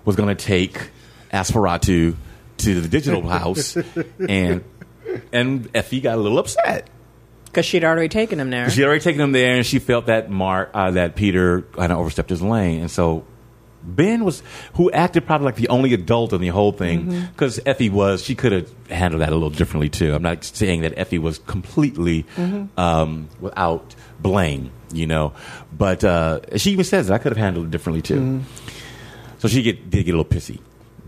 was 0.05 0.15
going 0.15 0.33
to 0.33 0.45
take 0.45 0.89
Asperatu 1.33 2.15
to 2.59 2.81
the 2.81 2.87
digital 2.87 3.27
house, 3.27 3.75
and 4.29 4.63
and 5.33 5.69
Effie 5.75 5.99
got 5.99 6.17
a 6.17 6.21
little 6.21 6.39
upset." 6.39 6.89
Because 7.57 7.65
she'd 7.65 7.83
already 7.83 8.07
taken 8.07 8.39
him 8.39 8.51
there. 8.51 8.69
She 8.69 8.81
had 8.81 8.87
already 8.87 9.01
taken 9.01 9.19
him 9.19 9.31
there, 9.31 9.55
and 9.55 9.65
she 9.65 9.79
felt 9.79 10.05
that 10.05 10.29
Mark, 10.29 10.69
uh, 10.75 10.91
that 10.91 11.15
Peter 11.15 11.63
kind 11.63 11.91
of 11.91 11.97
overstepped 11.97 12.29
his 12.29 12.39
lane, 12.39 12.81
and 12.81 12.91
so 12.91 13.25
Ben 13.81 14.23
was, 14.23 14.43
who 14.73 14.91
acted 14.91 15.25
probably 15.25 15.45
like 15.45 15.55
the 15.55 15.69
only 15.69 15.95
adult 15.95 16.33
in 16.33 16.41
the 16.41 16.49
whole 16.49 16.71
thing, 16.71 17.25
because 17.31 17.59
Effie 17.65 17.89
was, 17.89 18.23
she 18.23 18.35
could 18.35 18.51
have 18.51 18.71
handled 18.91 19.21
that 19.23 19.29
a 19.29 19.33
little 19.33 19.49
differently 19.49 19.89
too. 19.89 20.13
I'm 20.13 20.21
not 20.21 20.43
saying 20.43 20.81
that 20.81 20.93
Effie 20.97 21.17
was 21.17 21.39
completely 21.39 22.27
um, 22.77 23.27
without 23.39 23.95
blame, 24.19 24.69
you 24.93 25.07
know, 25.07 25.33
but 25.75 26.03
uh, 26.03 26.41
she 26.57 26.69
even 26.73 26.85
says 26.85 27.07
that 27.07 27.15
I 27.15 27.17
could 27.17 27.31
have 27.31 27.37
handled 27.37 27.65
it 27.65 27.71
differently 27.71 28.03
too. 28.03 28.41
So 29.39 29.47
she 29.47 29.63
get, 29.63 29.89
did 29.89 30.05
get 30.05 30.13
a 30.13 30.17
little 30.17 30.25
pissy, 30.25 30.59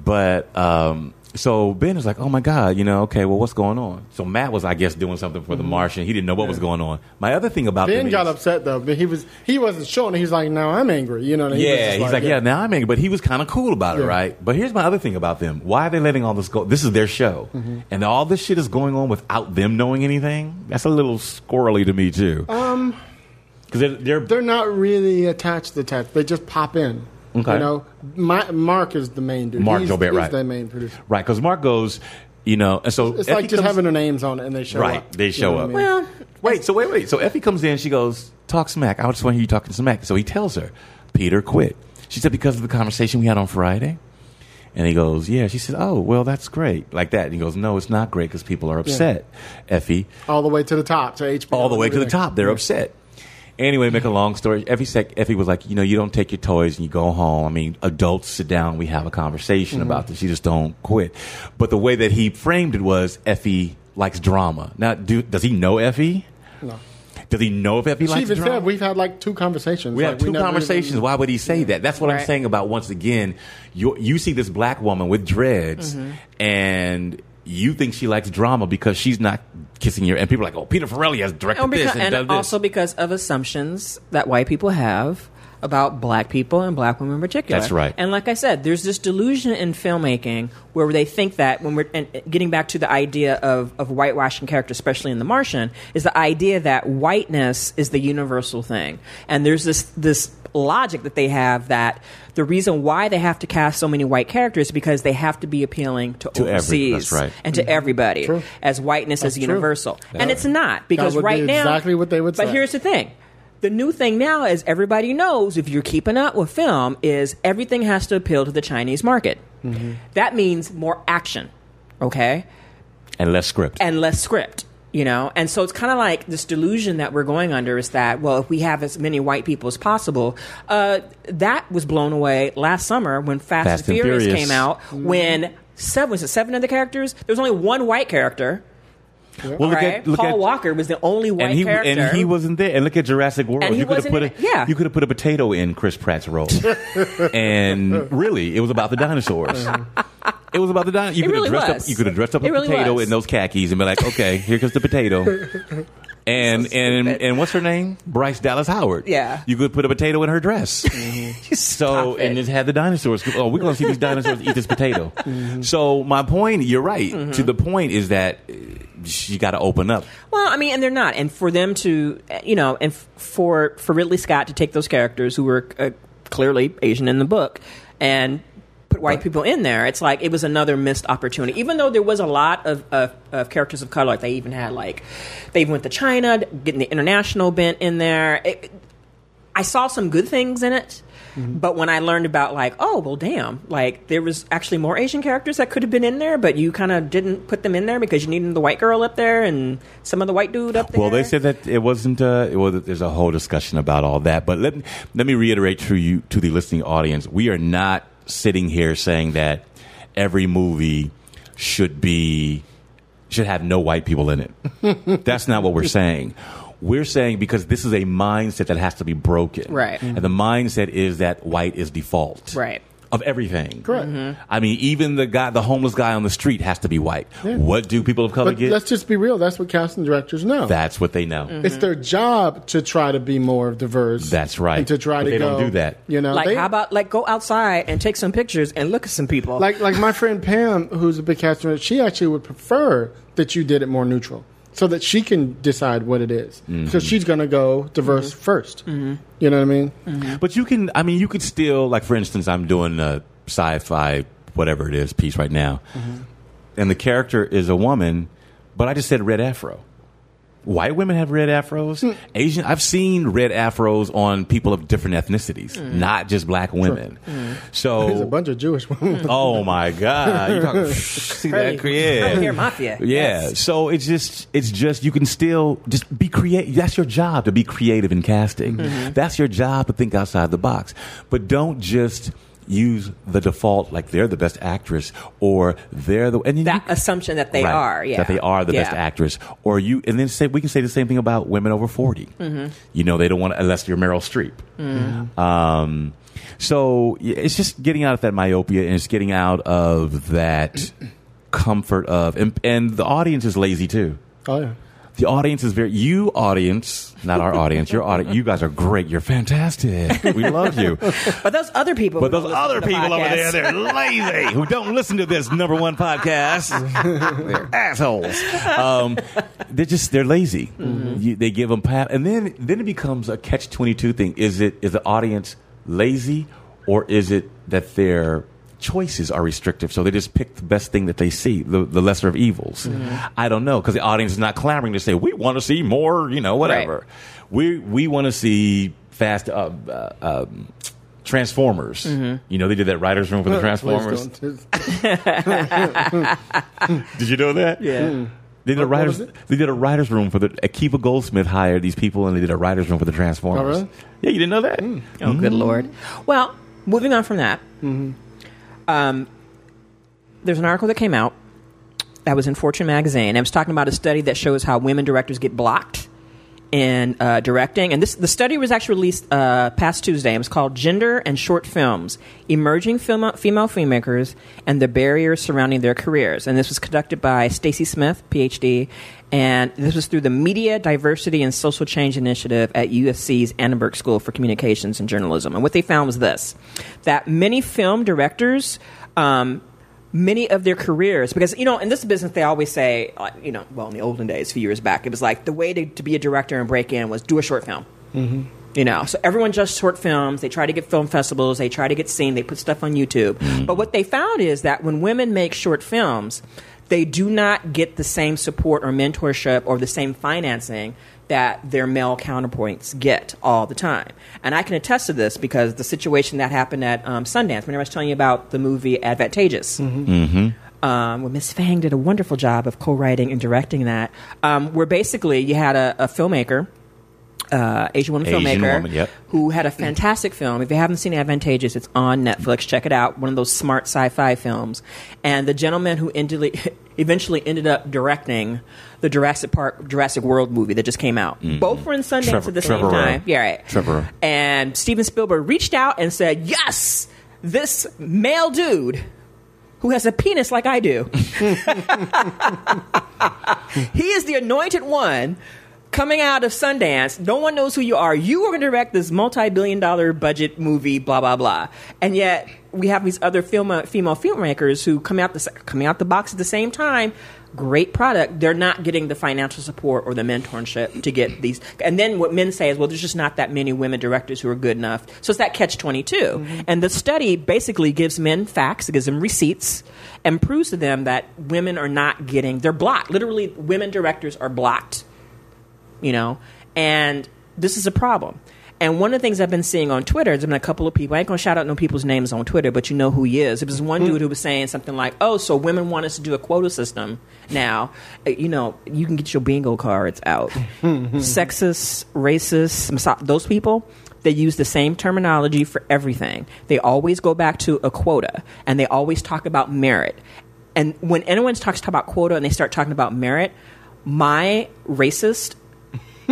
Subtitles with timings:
[0.03, 0.49] but.
[0.57, 4.05] Um, so Ben is like, "Oh my God, you know, okay, well, what's going on?"
[4.13, 6.05] So Matt was, I guess, doing something for the Martian.
[6.05, 6.99] He didn't know what was going on.
[7.19, 9.85] My other thing about Ben them got is- upset though, but he was he wasn't
[9.87, 10.15] showing.
[10.15, 10.19] it.
[10.19, 11.45] He's like, "No, I'm angry." You know?
[11.47, 13.41] and he was yeah, just he's like, yeah, now I'm angry, but he was kind
[13.41, 14.07] of cool about it, Yeah.
[14.07, 14.43] right?
[14.43, 16.63] But here's my other thing about them: why are they letting all this go?
[16.63, 17.79] This is their show, Mm-hmm.
[17.91, 20.65] and all this shit is going on without them knowing anything.
[20.67, 22.45] That's a little squirrely to me too.
[22.49, 22.95] Um,
[23.65, 25.75] because they're, they're, They're not really attached.
[25.75, 26.15] to Attached.
[26.15, 27.05] They just pop in.
[27.35, 27.53] Okay.
[27.53, 29.61] You know, My, Marc is the main dude.
[29.61, 30.31] Marc he's, Joubert, he's right.
[30.31, 30.97] the main producer.
[31.07, 31.23] right.
[31.23, 31.99] Because Marc goes,
[32.45, 34.55] you know, and so It's Effie like just comes- having their names on it and
[34.55, 35.11] they show Right, up.
[35.15, 35.69] they You show know what I up.
[35.69, 35.75] mean?
[35.77, 36.07] well,
[36.41, 37.09] Wait, so wait, wait.
[37.09, 37.77] So Effie comes in.
[37.77, 40.05] She goes, "Talk smack." I just want to hear you talking smack.
[40.05, 40.71] So he tells her,
[41.11, 41.75] "Peter quit."
[42.07, 43.97] She said, "Because of the conversation we had on Friday."
[44.73, 47.25] And he goes, "Yeah." She said, "Oh, well, that's great." Like that.
[47.25, 49.25] And he goes, "No, it's not great because people are upset."
[49.67, 51.57] Effie, all the way to the top to HBO.
[51.57, 52.37] all the way to the top.
[52.37, 52.93] They're upset.
[53.59, 56.31] Anyway, make a long story, Effie, sec, Effie was like, you know, you don't take
[56.31, 57.45] your toys and you go home.
[57.45, 59.91] I mean, adults sit down, we have a conversation Mm-hmm.
[59.91, 60.21] about this.
[60.21, 61.13] You just don't quit.
[61.57, 64.71] But the way that he framed it was Effie likes drama.
[64.77, 66.25] Now, do, does he know Effie?
[66.61, 66.79] No.
[67.29, 68.51] Does he know if Effie She likes even drama?
[68.53, 69.95] said we've had like two conversations.
[69.95, 70.91] we like, have two never conversations.
[70.93, 71.83] even- Why would he say that?
[71.83, 73.35] That's what I'm saying about once again,
[73.75, 76.11] you you see this black woman with dreads, Mm-hmm.
[76.43, 79.41] and you think she likes drama because she's not
[79.79, 80.17] kissing your.
[80.17, 82.27] And people are like, oh, Peter Farrelly has directed Oh, because, this and, and does
[82.27, 82.35] this.
[82.35, 85.29] also because of assumptions that white people have
[85.61, 87.59] about black people and black women in particular.
[87.59, 87.93] That's right.
[87.97, 91.89] And like I said, there's this delusion in filmmaking where they think that when we're
[91.93, 96.03] and getting back to the idea of, of whitewashing characters, especially in The Martian, is
[96.03, 98.99] the idea that whiteness is the universal thing.
[99.27, 102.01] And there's this this logic that they have that
[102.35, 105.39] the reason why they have to cast so many white characters is because they have
[105.41, 107.33] to be appealing to, To every- overseas that's right.
[107.43, 108.41] and to everybody True.
[108.61, 109.53] as whiteness That's is true.
[109.53, 109.99] universal.
[110.13, 112.51] And it's not because would be right now exactly what they would But say.
[112.53, 113.11] here's the thing.
[113.61, 117.81] The new thing now is everybody knows if you're keeping up with film is everything
[117.81, 119.37] has to appeal to the Chinese market.
[119.65, 119.93] Mm-hmm.
[120.13, 121.49] That means more action,
[122.01, 122.45] okay?
[123.17, 123.77] and less script.
[123.81, 125.31] And less script, you know?
[125.35, 128.39] And so it's kind of like this delusion that we're going under is that, well,
[128.39, 132.87] if we have as many white people as possible, uh, that was blown away last
[132.87, 134.47] summer when Fast, Fast and and Furious, Furious.
[134.47, 137.13] came out, when seven, was it seven other characters?
[137.13, 138.63] There was only one white character.
[139.43, 140.03] well, look right?
[140.03, 141.89] Paul Walker was the only white and he character.
[142.01, 142.75] and he wasn't there.
[142.75, 143.63] And look at Jurassic World.
[143.63, 144.41] And he you could have wasn't put a.
[144.41, 144.67] Yeah.
[144.67, 146.49] you could have put a potato in Chris Pratt's role.
[147.33, 149.65] and really, it was about the dinosaurs.
[150.53, 151.17] It was about the dinosaurs.
[151.17, 151.83] You could really have dressed was.
[151.83, 151.89] up.
[151.89, 153.03] You could have dressed up It a really potato was.
[153.03, 155.25] in those khakis and be like, okay, here comes the potato.
[156.27, 157.97] And and and what's her name?
[158.05, 159.07] Bryce Dallas Howard.
[159.07, 159.41] Yeah.
[159.47, 160.85] you could put a potato in her dress.
[161.49, 162.35] So Stop and it.
[162.35, 163.23] just had the dinosaurs.
[163.35, 165.11] Oh, we're going to see these dinosaurs eat this potato.
[165.61, 167.33] So my point, you're right.
[167.33, 168.53] To the point is that uh,
[169.05, 170.03] she got to open up.
[170.29, 171.15] Well, I mean, and they're not.
[171.15, 175.35] And for them to, you know, and for for Ridley Scott to take those characters
[175.35, 175.91] who were uh,
[176.25, 177.59] clearly Asian in the book
[177.99, 178.41] and
[178.89, 181.59] put white people in there, it's like it was another missed opportunity.
[181.59, 184.51] Even though there was a lot of, of, of characters of color, like they even
[184.51, 185.03] had like
[185.53, 188.41] they went to China, getting the international bent in there.
[188.43, 188.71] It,
[189.55, 191.01] I saw some good things in it.
[191.39, 195.21] But when I learned about like, oh well, damn, like there was actually more Asian
[195.21, 197.85] characters that could have been in there, but you kind of didn't put them in
[197.85, 200.75] there because you needed the white girl up there and some of the white dude
[200.75, 200.99] up there.
[200.99, 202.19] Well, they said that it wasn't.
[202.19, 204.45] Uh, well, there's a whole discussion about all that.
[204.45, 204.73] But let
[205.15, 209.33] let me reiterate to you to the listening audience: we are not sitting here saying
[209.33, 209.63] that
[210.15, 211.11] every movie
[211.55, 212.63] should be
[213.29, 215.23] should have no white people in it.
[215.25, 216.33] That's not what we're saying.
[216.81, 219.71] We're saying because this is a mindset that has to be broken.
[219.71, 220.01] Right.
[220.01, 222.55] And the mindset is that white is default.
[222.55, 222.81] Right.
[223.11, 223.81] Of everything.
[223.81, 224.07] Correct.
[224.07, 224.39] Mm-hmm.
[224.49, 227.25] I mean, even the guy, the homeless guy on the street has to be white.
[227.43, 228.71] What do people of color But get?
[228.71, 229.39] let's just be real.
[229.39, 230.67] That's what casting directors know.
[230.67, 231.47] That's what they know.
[231.49, 231.79] It's mm-hmm.
[231.79, 234.29] their job to try to be more diverse.
[234.29, 234.77] That's right.
[234.77, 235.57] And to try But to they go.
[235.57, 235.97] don't do that.
[236.07, 239.05] You know, like they- how about like go outside and take some pictures and look
[239.05, 239.57] at some people.
[239.59, 243.55] like like my friend Pam, who's a big casting director, she actually would prefer that
[243.55, 244.45] you did it more neutral.
[244.73, 246.61] So that she can decide what it is.
[246.61, 246.85] Mm-hmm.
[246.85, 249.15] Because she's going to go diverse 1st Mm-hmm.
[249.39, 250.37] You know what I mean?
[250.39, 253.79] But you can, I mean, you could still, like, for instance, I'm doing a sci
[253.79, 255.81] fi, whatever it is, piece right now.
[256.77, 258.29] And the character is a woman,
[258.77, 259.83] but I just said red afro.
[260.65, 262.01] White women have red afros.
[262.01, 262.19] Hmm.
[262.35, 265.99] Asian, I've seen red afros on people of different ethnicities, hmm.
[265.99, 267.17] not just black women.
[267.25, 267.53] Hmm.
[267.71, 269.25] So There's a bunch of Jewish women.
[269.29, 270.51] Oh my God!
[270.51, 271.83] You're talking, see that?
[271.83, 272.27] Yeah.
[272.39, 272.97] Hair mafia.
[272.99, 273.05] Yeah.
[273.05, 273.59] Yes.
[273.59, 276.75] So it's just it's just you can still just be creative.
[276.75, 278.77] That's your job to be creative in casting.
[278.77, 279.13] Mm-hmm.
[279.13, 280.93] That's your job to think outside the box.
[281.29, 282.31] But don't just
[282.69, 286.93] use the default like they're the best actress or they're the and then That you-
[286.93, 287.73] assumption that they Right.
[287.73, 288.17] are, yeah.
[288.17, 290.87] that they are the best actress or you and then say we can say the
[290.87, 292.67] same thing about women over 40 Mm-hmm.
[292.93, 294.53] you know they don't want to unless you're Meryl Streep
[295.37, 296.13] um,
[296.59, 300.91] so it's just getting out of that myopia and it's getting out of that
[301.51, 304.17] comfort of and, and the audience is lazy too
[304.47, 304.73] oh, yeah.
[305.19, 309.07] The audience is very you audience not our audience your audience you guys are great
[309.07, 310.97] you're fantastic we love you
[311.43, 314.93] But those other people, but those other the people over there, they're lazy, who don't
[314.95, 316.69] listen to this number one podcast.
[317.03, 318.41] they're assholes.
[318.77, 319.17] Um,
[319.69, 320.71] they're just they're lazy.
[320.77, 324.33] You, they give them pat, and then then it becomes a catch twenty two thing.
[324.37, 325.55] Is it is the audience
[325.85, 326.47] lazy,
[326.87, 328.45] or is it that their
[328.79, 332.01] choices are restrictive, so they just pick the best thing that they see, the, the
[332.01, 332.87] lesser of evils.
[333.37, 335.83] I don't know because the audience is not clamoring to say we want to see
[335.83, 337.05] more, you know, whatever.
[337.51, 339.49] We we want to see fast.
[339.49, 340.71] Uh, uh, um,
[341.25, 342.05] Transformers.
[342.07, 344.27] You know, they did that writers' room for the Transformers.
[344.29, 344.71] Please don't.
[347.19, 347.81] Did you know that?
[347.81, 348.25] Yeah.
[348.65, 349.17] They did a What- what writers.
[349.47, 350.49] They did a writers' room for the.
[350.49, 353.61] Akiva Goldsman hired these people, and they did a writers' room for the Transformers.
[353.61, 353.81] Oh, really?
[353.83, 354.05] Hmm.
[354.21, 354.79] Yeah, you didn't know that?
[355.21, 355.89] Oh, good lord.
[356.25, 356.55] Well,
[356.87, 357.59] moving on from that,
[358.89, 359.27] um,
[360.43, 361.33] there's an article that came out
[362.25, 363.35] that was in Fortune magazine.
[363.35, 366.07] It was talking about a study that shows how women directors get blocked
[366.71, 367.93] in uh, directing.
[367.93, 370.33] And this the study was actually released uh, past Tuesday.
[370.33, 372.17] It was called "Gender and Short Films:
[372.47, 374.35] Emerging Female Filmmakers
[374.65, 378.87] and the Barriers Surrounding Their Careers." And this was conducted by Stacy Smith, PhD,
[379.31, 384.19] and this was through the Media Diversity and Social Change Initiative at USC's Annenberg School
[384.19, 385.53] for Communications and Journalism.
[385.53, 386.55] And what they found was this:
[387.03, 388.79] that many film directors.
[389.15, 389.61] Um,
[390.11, 393.51] many of their careers because you know in this business they always say uh, you
[393.51, 395.71] know well in the olden days a few years back it was like the way
[395.71, 398.41] to, to be a director and break in was do a short film mm-hmm.
[398.73, 401.87] you know so everyone does short films they try to get film festivals they try
[401.87, 404.99] to get seen they put stuff on youtube but what they found is that when
[405.01, 406.41] women make short films
[406.89, 410.95] they do not get the same support or mentorship or the same financing
[411.27, 414.07] that their male counterpoints get all the time.
[414.43, 417.75] And I can attest to this because the situation that happened at um, Sundance, when
[417.75, 419.79] I was telling you about the movie Advantageous,
[420.81, 424.11] um, where Miss Phang did a wonderful job of co-writing and directing that,
[424.41, 426.67] um, where basically you had a, a filmmaker,
[427.51, 429.09] uh, Asian woman Asian filmmaker, woman, yep.
[429.29, 430.61] who had a fantastic film.
[430.61, 432.67] If you haven't seen Advantageous, it's on Netflix.
[432.67, 433.17] Check it out.
[433.19, 434.81] One of those smart sci-fi films.
[435.23, 438.59] And the gentleman who ended, eventually ended up directing
[439.01, 441.39] the Jurassic Park, Jurassic World movie that just came out.
[441.59, 442.29] Both were in Sundance Mm-hmm.
[442.31, 443.23] Trevor- at the Trevor same time.
[443.25, 443.67] Yeah, right.
[443.67, 447.07] Trevor And Steven Spielberg reached out and said, "Yes,
[447.41, 449.03] this male dude."
[449.81, 451.09] Who has a penis like I do?
[453.93, 455.37] he is the anointed one
[455.91, 457.19] coming out of Sundance.
[457.19, 458.15] No one knows who you are.
[458.15, 461.67] You are going to direct this multi-billion dollar budget movie, blah blah blah.
[462.01, 465.87] And yet we have these other film uh, female filmmakers who come out the coming
[465.87, 467.13] out the box at the same time.
[467.55, 468.39] Great product.
[468.39, 471.59] They're not getting the financial support or the mentorship to get these.
[471.83, 474.49] And then what men say is, well, there's just not that many women directors who
[474.49, 475.07] are good enough.
[475.23, 476.15] So it's that catch 22.
[476.15, 476.61] Mm-hmm.
[476.67, 479.83] And the study basically gives men facts, it gives them receipts,
[480.23, 483.09] and proves to them that women are not getting, they're blocked.
[483.09, 485.05] Literally, women directors are blocked
[486.01, 486.37] you know,
[486.75, 487.27] and
[487.57, 488.39] this is a problem.
[488.81, 490.93] And one of the things I've been seeing on Twitter, there's been a couple of
[490.93, 491.13] people.
[491.15, 493.41] I ain't gonna shout out no people's names on Twitter, but you know who he
[493.41, 493.61] is.
[493.61, 496.21] It was one dude who was saying something like, "Oh, so women want us to
[496.21, 497.19] do a quota system
[497.49, 497.91] now?
[498.25, 500.51] Uh, You know, you can get your bingo cards out.
[500.81, 503.87] Sexist, racist, miso- those people."
[504.21, 506.45] They use the same terminology for everything.
[506.67, 510.17] They always go back to a quota, and they always talk about merit.
[510.75, 513.53] And when anyone talks about quota and they start talking about merit,
[514.03, 515.55] my racist,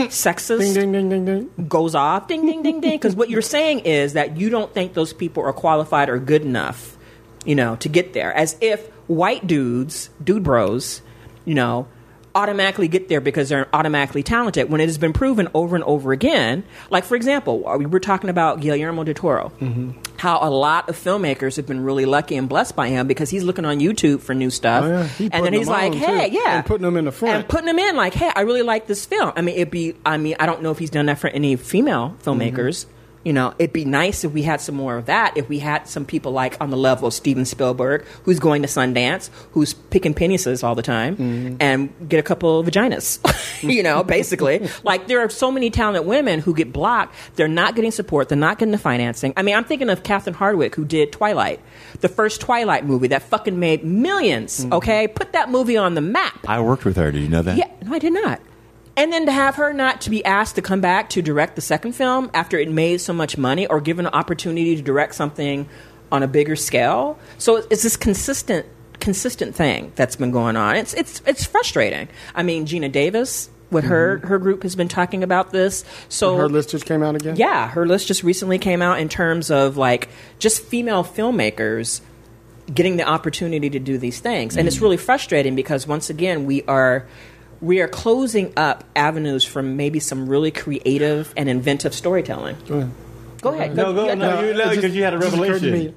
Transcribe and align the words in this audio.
sexist 0.05 0.59
Ding, 0.59 0.73
ding, 0.73 0.91
ding, 0.91 1.09
ding, 1.09 1.25
ding. 1.25 1.67
goes 1.67 1.95
off. 1.95 2.27
Ding 2.27 2.45
ding 2.45 2.63
ding 2.63 2.79
ding. 2.79 2.91
Because 2.91 3.15
what 3.15 3.29
you're 3.29 3.41
saying 3.41 3.79
is 3.81 4.13
that 4.13 4.37
you 4.37 4.49
don't 4.49 4.73
think 4.73 4.93
those 4.93 5.13
people 5.13 5.43
are 5.43 5.53
qualified 5.53 6.09
or 6.09 6.19
good 6.19 6.43
enough 6.43 6.97
you 7.45 7.55
know 7.55 7.75
to 7.77 7.89
get 7.89 8.13
there. 8.13 8.33
As 8.33 8.55
if 8.61 8.87
white 9.07 9.47
dudes 9.47 10.09
dude 10.23 10.43
bros 10.43 11.01
you 11.45 11.55
know 11.55 11.87
automatically 12.35 12.87
get 12.87 13.09
there 13.09 13.19
because 13.21 13.49
they're 13.49 13.67
automatically 13.73 14.23
talented 14.23 14.69
when 14.69 14.79
it 14.81 14.85
has 14.85 14.97
been 14.97 15.13
proven 15.13 15.47
over 15.53 15.75
and 15.75 15.83
over 15.85 16.11
again. 16.11 16.63
Like, 16.89 17.03
for 17.03 17.15
example, 17.15 17.63
we 17.77 17.85
were 17.85 17.99
talking 17.99 18.29
about 18.29 18.59
Guillermo 18.61 19.03
del 19.03 19.13
Toro. 19.13 19.51
Mm-hmm. 19.59 19.91
How 20.17 20.39
a 20.41 20.49
lot 20.49 20.89
of 20.89 20.95
filmmakers 20.95 21.55
have 21.57 21.65
been 21.67 21.83
really 21.83 22.05
lucky 22.05 22.35
and 22.35 22.47
blessed 22.49 22.75
by 22.75 22.89
him 22.89 23.07
because 23.07 23.29
he's 23.29 23.43
looking 23.43 23.65
on 23.65 23.79
YouTube 23.79 24.21
for 24.21 24.33
new 24.33 24.49
stuff, 24.49 24.83
Oh, 24.85 25.09
yeah. 25.19 25.29
And 25.31 25.45
then 25.45 25.53
he's 25.53 25.67
like, 25.67 25.93
"Hey, 25.93 26.29
too, 26.29 26.35
yeah," 26.35 26.57
and 26.57 26.65
putting 26.65 26.83
them 26.85 26.97
in 26.97 27.05
the 27.05 27.11
front. 27.11 27.35
and 27.35 27.47
putting 27.47 27.67
them 27.67 27.77
in 27.79 27.95
like, 27.95 28.13
"Hey, 28.13 28.31
I 28.35 28.41
really 28.41 28.63
like 28.63 28.87
this 28.87 29.05
film." 29.05 29.31
I 29.35 29.41
mean, 29.41 29.55
it'd 29.55 29.71
be. 29.71 29.95
I 30.05 30.17
mean, 30.17 30.35
I 30.39 30.45
don't 30.47 30.61
know 30.63 30.71
if 30.71 30.79
he's 30.79 30.89
done 30.89 31.05
that 31.07 31.19
for 31.19 31.27
any 31.29 31.55
female 31.55 32.15
filmmakers. 32.23 32.85
Mm-hmm. 32.85 32.93
You 33.23 33.33
know, 33.33 33.53
it'd 33.59 33.73
be 33.73 33.83
nice 33.83 34.23
if 34.23 34.31
we 34.31 34.43
had 34.43 34.61
some 34.61 34.75
more 34.75 34.95
of 34.97 35.07
that. 35.07 35.35
If 35.35 35.49
we 35.49 35.59
had 35.59 35.87
some 35.87 36.05
people 36.05 36.31
like 36.31 36.55
on 36.61 36.69
the 36.69 36.77
level 36.77 37.07
of 37.09 37.13
Steven 37.13 37.43
Spielberg, 37.43 38.05
who's 38.23 38.39
going 38.39 38.61
to 38.61 38.69
Sundance, 38.69 39.29
who's 39.51 39.73
picking 39.73 40.13
penises 40.13 40.63
all 40.63 40.75
the 40.75 40.81
time, 40.81 41.17
Mm-hmm. 41.17 41.55
and 41.59 41.89
get 42.07 42.19
a 42.19 42.23
couple 42.23 42.59
of 42.59 42.67
vaginas. 42.67 43.19
you 43.69 43.83
know, 43.83 44.01
basically, 44.03 44.69
like 44.83 45.07
there 45.07 45.19
are 45.19 45.29
so 45.29 45.51
many 45.51 45.69
talented 45.69 46.05
women 46.05 46.39
who 46.39 46.53
get 46.55 46.71
blocked. 46.71 47.13
They're 47.35 47.47
not 47.49 47.75
getting 47.75 47.91
support. 47.91 48.29
They're 48.29 48.37
not 48.37 48.59
getting 48.59 48.71
the 48.71 48.77
financing. 48.77 49.33
I 49.35 49.41
mean, 49.41 49.55
I'm 49.55 49.65
thinking 49.65 49.89
of 49.89 50.03
Catherine 50.03 50.35
Hardwicke, 50.35 50.75
who 50.75 50.85
did 50.85 51.11
Twilight, 51.11 51.59
the 51.99 52.07
first 52.09 52.39
Twilight 52.39 52.85
movie 52.85 53.07
that 53.09 53.23
fucking 53.23 53.59
made 53.59 53.81
1000000s 53.83 54.37
Mm-hmm. 54.37 54.73
Okay, 54.73 55.07
put 55.07 55.33
that 55.33 55.49
movie 55.49 55.75
on 55.77 55.95
the 55.95 56.01
map. 56.01 56.45
I 56.47 56.61
worked 56.61 56.85
with 56.85 56.95
her. 56.97 57.11
Did 57.11 57.21
you 57.23 57.27
know 57.29 57.41
that? 57.41 57.57
Yeah, 57.57 57.69
no, 57.83 57.93
I 57.93 57.99
did 57.99 58.13
not. 58.13 58.39
And 58.97 59.13
then 59.13 59.27
to 59.27 59.31
have 59.31 59.55
her 59.55 59.71
not 59.73 60.01
to 60.01 60.09
be 60.09 60.25
asked 60.25 60.55
to 60.55 60.61
come 60.61 60.81
back 60.81 61.09
to 61.11 61.21
direct 61.21 61.55
the 61.55 61.61
second 61.61 61.93
film 61.93 62.31
after 62.33 62.57
it 62.57 62.69
made 62.69 62.99
so 62.99 63.13
much 63.13 63.37
money, 63.37 63.67
or 63.67 63.79
given 63.79 64.07
an 64.07 64.13
opportunity 64.13 64.75
to 64.75 64.81
direct 64.81 65.15
something 65.15 65.69
on 66.11 66.23
a 66.23 66.27
bigger 66.27 66.55
scale. 66.55 67.19
So 67.37 67.57
it's 67.69 67.83
this 67.83 67.95
consistent, 67.95 68.65
consistent 68.99 69.55
thing 69.55 69.91
that's 69.95 70.15
been 70.15 70.31
going 70.31 70.57
on. 70.57 70.75
It's 70.75 70.93
it's 70.95 71.21
it's 71.27 71.45
frustrating. 71.45 72.09
I 72.33 72.43
mean, 72.43 72.65
Geena 72.65 72.91
Davis 72.91 73.49
with 73.69 73.85
her 73.85 74.17
mm-hmm. 74.17 74.27
her 74.27 74.39
group 74.39 74.63
has 74.63 74.75
been 74.75 74.87
talking 74.87 75.23
about 75.23 75.51
this. 75.51 75.83
So 76.09 76.37
Her 76.37 76.49
list 76.49 76.71
just 76.71 76.85
came 76.85 77.03
out 77.03 77.15
again. 77.15 77.35
yeah, 77.35 77.67
her 77.69 77.85
list 77.85 78.07
just 78.07 78.23
recently 78.23 78.57
came 78.57 78.81
out 78.81 78.99
in 78.99 79.09
terms 79.09 79.51
of 79.51 79.77
like 79.77 80.09
just 80.39 80.63
female 80.63 81.03
filmmakers 81.03 82.01
getting 82.73 82.97
the 82.97 83.07
opportunity 83.07 83.69
to 83.69 83.79
do 83.79 83.97
these 83.97 84.19
things. 84.19 84.57
And 84.57 84.67
it's 84.67 84.77
mm. 84.77 84.81
really 84.81 84.97
frustrating 84.97 85.55
because 85.55 85.87
once 85.87 86.09
again 86.09 86.45
we 86.45 86.63
are 86.63 87.05
we 87.61 87.81
are 87.81 87.87
closing 87.87 88.53
up 88.57 88.83
avenues 88.95 89.43
from 89.43 89.75
maybe 89.77 89.99
some 89.99 90.27
really 90.29 90.51
creative 90.51 91.33
and 91.37 91.49
inventive 91.49 91.93
storytelling. 91.93 92.55
Go 93.41 93.53
ahead. 93.53 93.75
No, 93.75 93.93
go, 93.93 94.05
yeah, 94.07 94.13
no, 94.15 94.41
you, 94.41 94.47
it 94.49 94.57
no, 94.57 94.63
just- 94.65 94.75
because 94.75 94.95
you 94.95 95.03
had 95.03 95.13
a 95.13 95.17
it 95.17 95.21
just 95.21 95.33
occurred 95.35 95.61
to 95.61 95.71
revelation. 95.71 95.95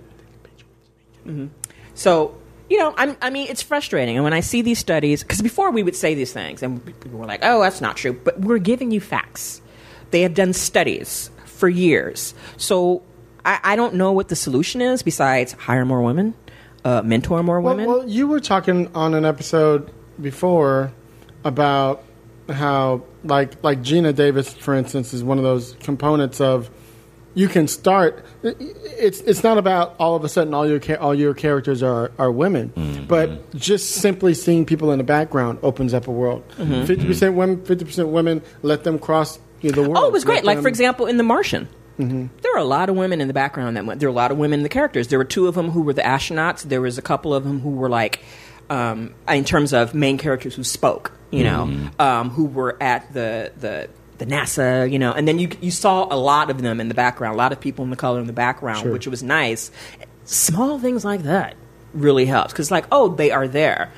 me. 1.27 1.51
So, 1.95 2.37
you 2.69 2.79
know, 2.79 2.95
I'm, 2.97 3.17
I 3.21 3.31
mean, 3.31 3.49
it's 3.51 3.63
frustrating. 3.63 4.17
And 4.17 4.25
when 4.25 4.33
I 4.33 4.41
see 4.41 4.63
these 4.63 4.79
studies, 4.79 5.23
because 5.23 5.43
before 5.43 5.71
we 5.71 5.83
would 5.83 5.97
say 5.97 6.15
these 6.15 6.33
things 6.33 6.63
and 6.63 6.85
people 6.85 7.19
were 7.19 7.27
like, 7.27 7.41
oh, 7.43 7.61
that's 7.63 7.81
not 7.81 7.97
true. 7.97 8.13
But 8.13 8.41
we're 8.41 8.59
giving 8.59 8.91
you 8.91 9.01
facts. 9.01 9.61
They 10.11 10.23
have 10.23 10.35
done 10.35 10.53
studies 10.53 11.31
for 11.45 11.69
years. 11.69 12.35
So 12.57 13.03
I, 13.45 13.61
I 13.63 13.77
don't 13.77 13.95
know 13.95 14.13
what 14.13 14.29
the 14.29 14.37
solution 14.37 14.81
is 14.81 15.03
besides 15.03 15.53
hire 15.53 15.85
more 15.85 16.01
women, 16.03 16.35
uh, 16.85 17.03
mentor 17.03 17.43
more 17.43 17.61
Well, 17.61 17.75
women. 17.77 17.89
well, 17.91 18.09
you 18.09 18.27
were 18.29 18.41
talking 18.41 18.91
on 18.95 19.15
an 19.15 19.25
episode 19.25 19.91
before 20.21 20.93
about 21.45 22.03
how, 22.49 23.03
like, 23.25 23.63
like 23.63 23.81
Geena 23.81 24.15
Davis, 24.15 24.53
for 24.53 24.75
instance, 24.75 25.15
is 25.15 25.23
one 25.23 25.39
of 25.39 25.45
those 25.45 25.75
components 25.81 26.41
of 26.41 26.71
you 27.35 27.47
can 27.47 27.69
start. 27.69 28.25
It's 28.43 29.21
it's 29.21 29.45
not 29.45 29.57
about 29.57 29.95
all 30.01 30.17
of 30.17 30.25
a 30.25 30.29
sudden 30.29 30.53
all 30.53 30.67
your 30.69 30.81
all 30.99 31.15
your 31.15 31.33
characters 31.33 31.81
are 31.83 32.11
are 32.19 32.31
women, 32.33 32.71
Mm-hmm. 32.71 33.07
but 33.07 33.55
just 33.55 33.91
simply 33.93 34.35
seeing 34.35 34.67
people 34.67 34.91
in 34.91 34.99
the 34.99 35.05
background 35.05 35.61
opens 35.63 35.95
up 35.95 36.09
a 36.09 36.11
world. 36.11 36.43
Mm-hmm. 36.59 36.87
50 36.87 37.07
percent 37.07 37.35
women, 37.37 37.65
fifty 37.65 37.85
percent 37.85 38.09
women. 38.09 38.43
Let 38.63 38.83
them 38.83 38.99
cross 38.99 39.39
the 39.63 39.71
world. 39.81 39.97
Oh, 39.97 40.07
it 40.09 40.13
was 40.13 40.25
great. 40.25 40.39
Let 40.39 40.47
Like, 40.47 40.57
them- 40.57 40.63
for 40.65 40.69
example, 40.69 41.07
in 41.07 41.19
The 41.19 41.23
Martian, 41.23 41.69
there 41.99 42.29
were 42.55 42.59
a 42.59 42.65
lot 42.65 42.89
of 42.89 42.97
women 42.97 43.21
in 43.21 43.29
the 43.29 43.35
background 43.35 43.77
that 43.77 43.87
went. 43.87 44.01
There 44.01 44.09
were 44.09 44.13
a 44.15 44.17
lot 44.17 44.33
of 44.33 44.39
women 44.39 44.61
in 44.61 44.63
the 44.65 44.69
characters. 44.69 45.07
There 45.09 45.19
were 45.19 45.25
two 45.25 45.47
of 45.47 45.55
them 45.55 45.71
who 45.71 45.83
were 45.83 45.93
the 45.93 46.03
astronauts. 46.03 46.63
There 46.63 46.81
was 46.81 46.99
a 46.99 47.03
couple 47.03 47.33
of 47.33 47.45
them 47.45 47.61
who 47.61 47.71
were 47.71 47.89
like, 47.91 48.21
um, 48.71 49.15
in 49.29 49.45
terms 49.45 49.73
of 49.75 49.93
main 49.95 50.17
characters 50.17 50.55
who 50.55 50.65
spoke, 50.65 51.13
you 51.31 51.45
know, 51.45 51.91
um, 51.99 52.31
who 52.31 52.47
were 52.47 52.83
at 52.83 53.13
the 53.13 53.53
the 53.59 53.89
the 54.19 54.27
NASA, 54.27 54.91
you 54.91 54.99
know, 54.99 55.13
and 55.13 55.29
then 55.29 55.39
you 55.39 55.51
you 55.61 55.71
saw 55.71 56.07
a 56.11 56.17
lot 56.17 56.49
of 56.51 56.63
them 56.63 56.81
in 56.81 56.89
the 56.89 56.95
background. 56.95 57.35
A 57.35 57.39
lot 57.39 57.53
of 57.53 57.61
people 57.61 57.85
in 57.85 57.91
the 57.91 57.97
color 57.97 58.21
in 58.21 58.27
the 58.27 58.33
background, 58.33 58.81
Sure. 58.81 58.93
which 58.93 59.07
was 59.07 59.23
nice. 59.23 59.71
Small 60.25 60.79
things 60.79 61.05
like 61.05 61.25
that 61.25 61.57
really 61.93 62.25
helps 62.25 62.53
because, 62.53 62.71
like, 62.71 62.87
oh, 62.93 63.09
they 63.09 63.31
are 63.31 63.49
there 63.49 63.91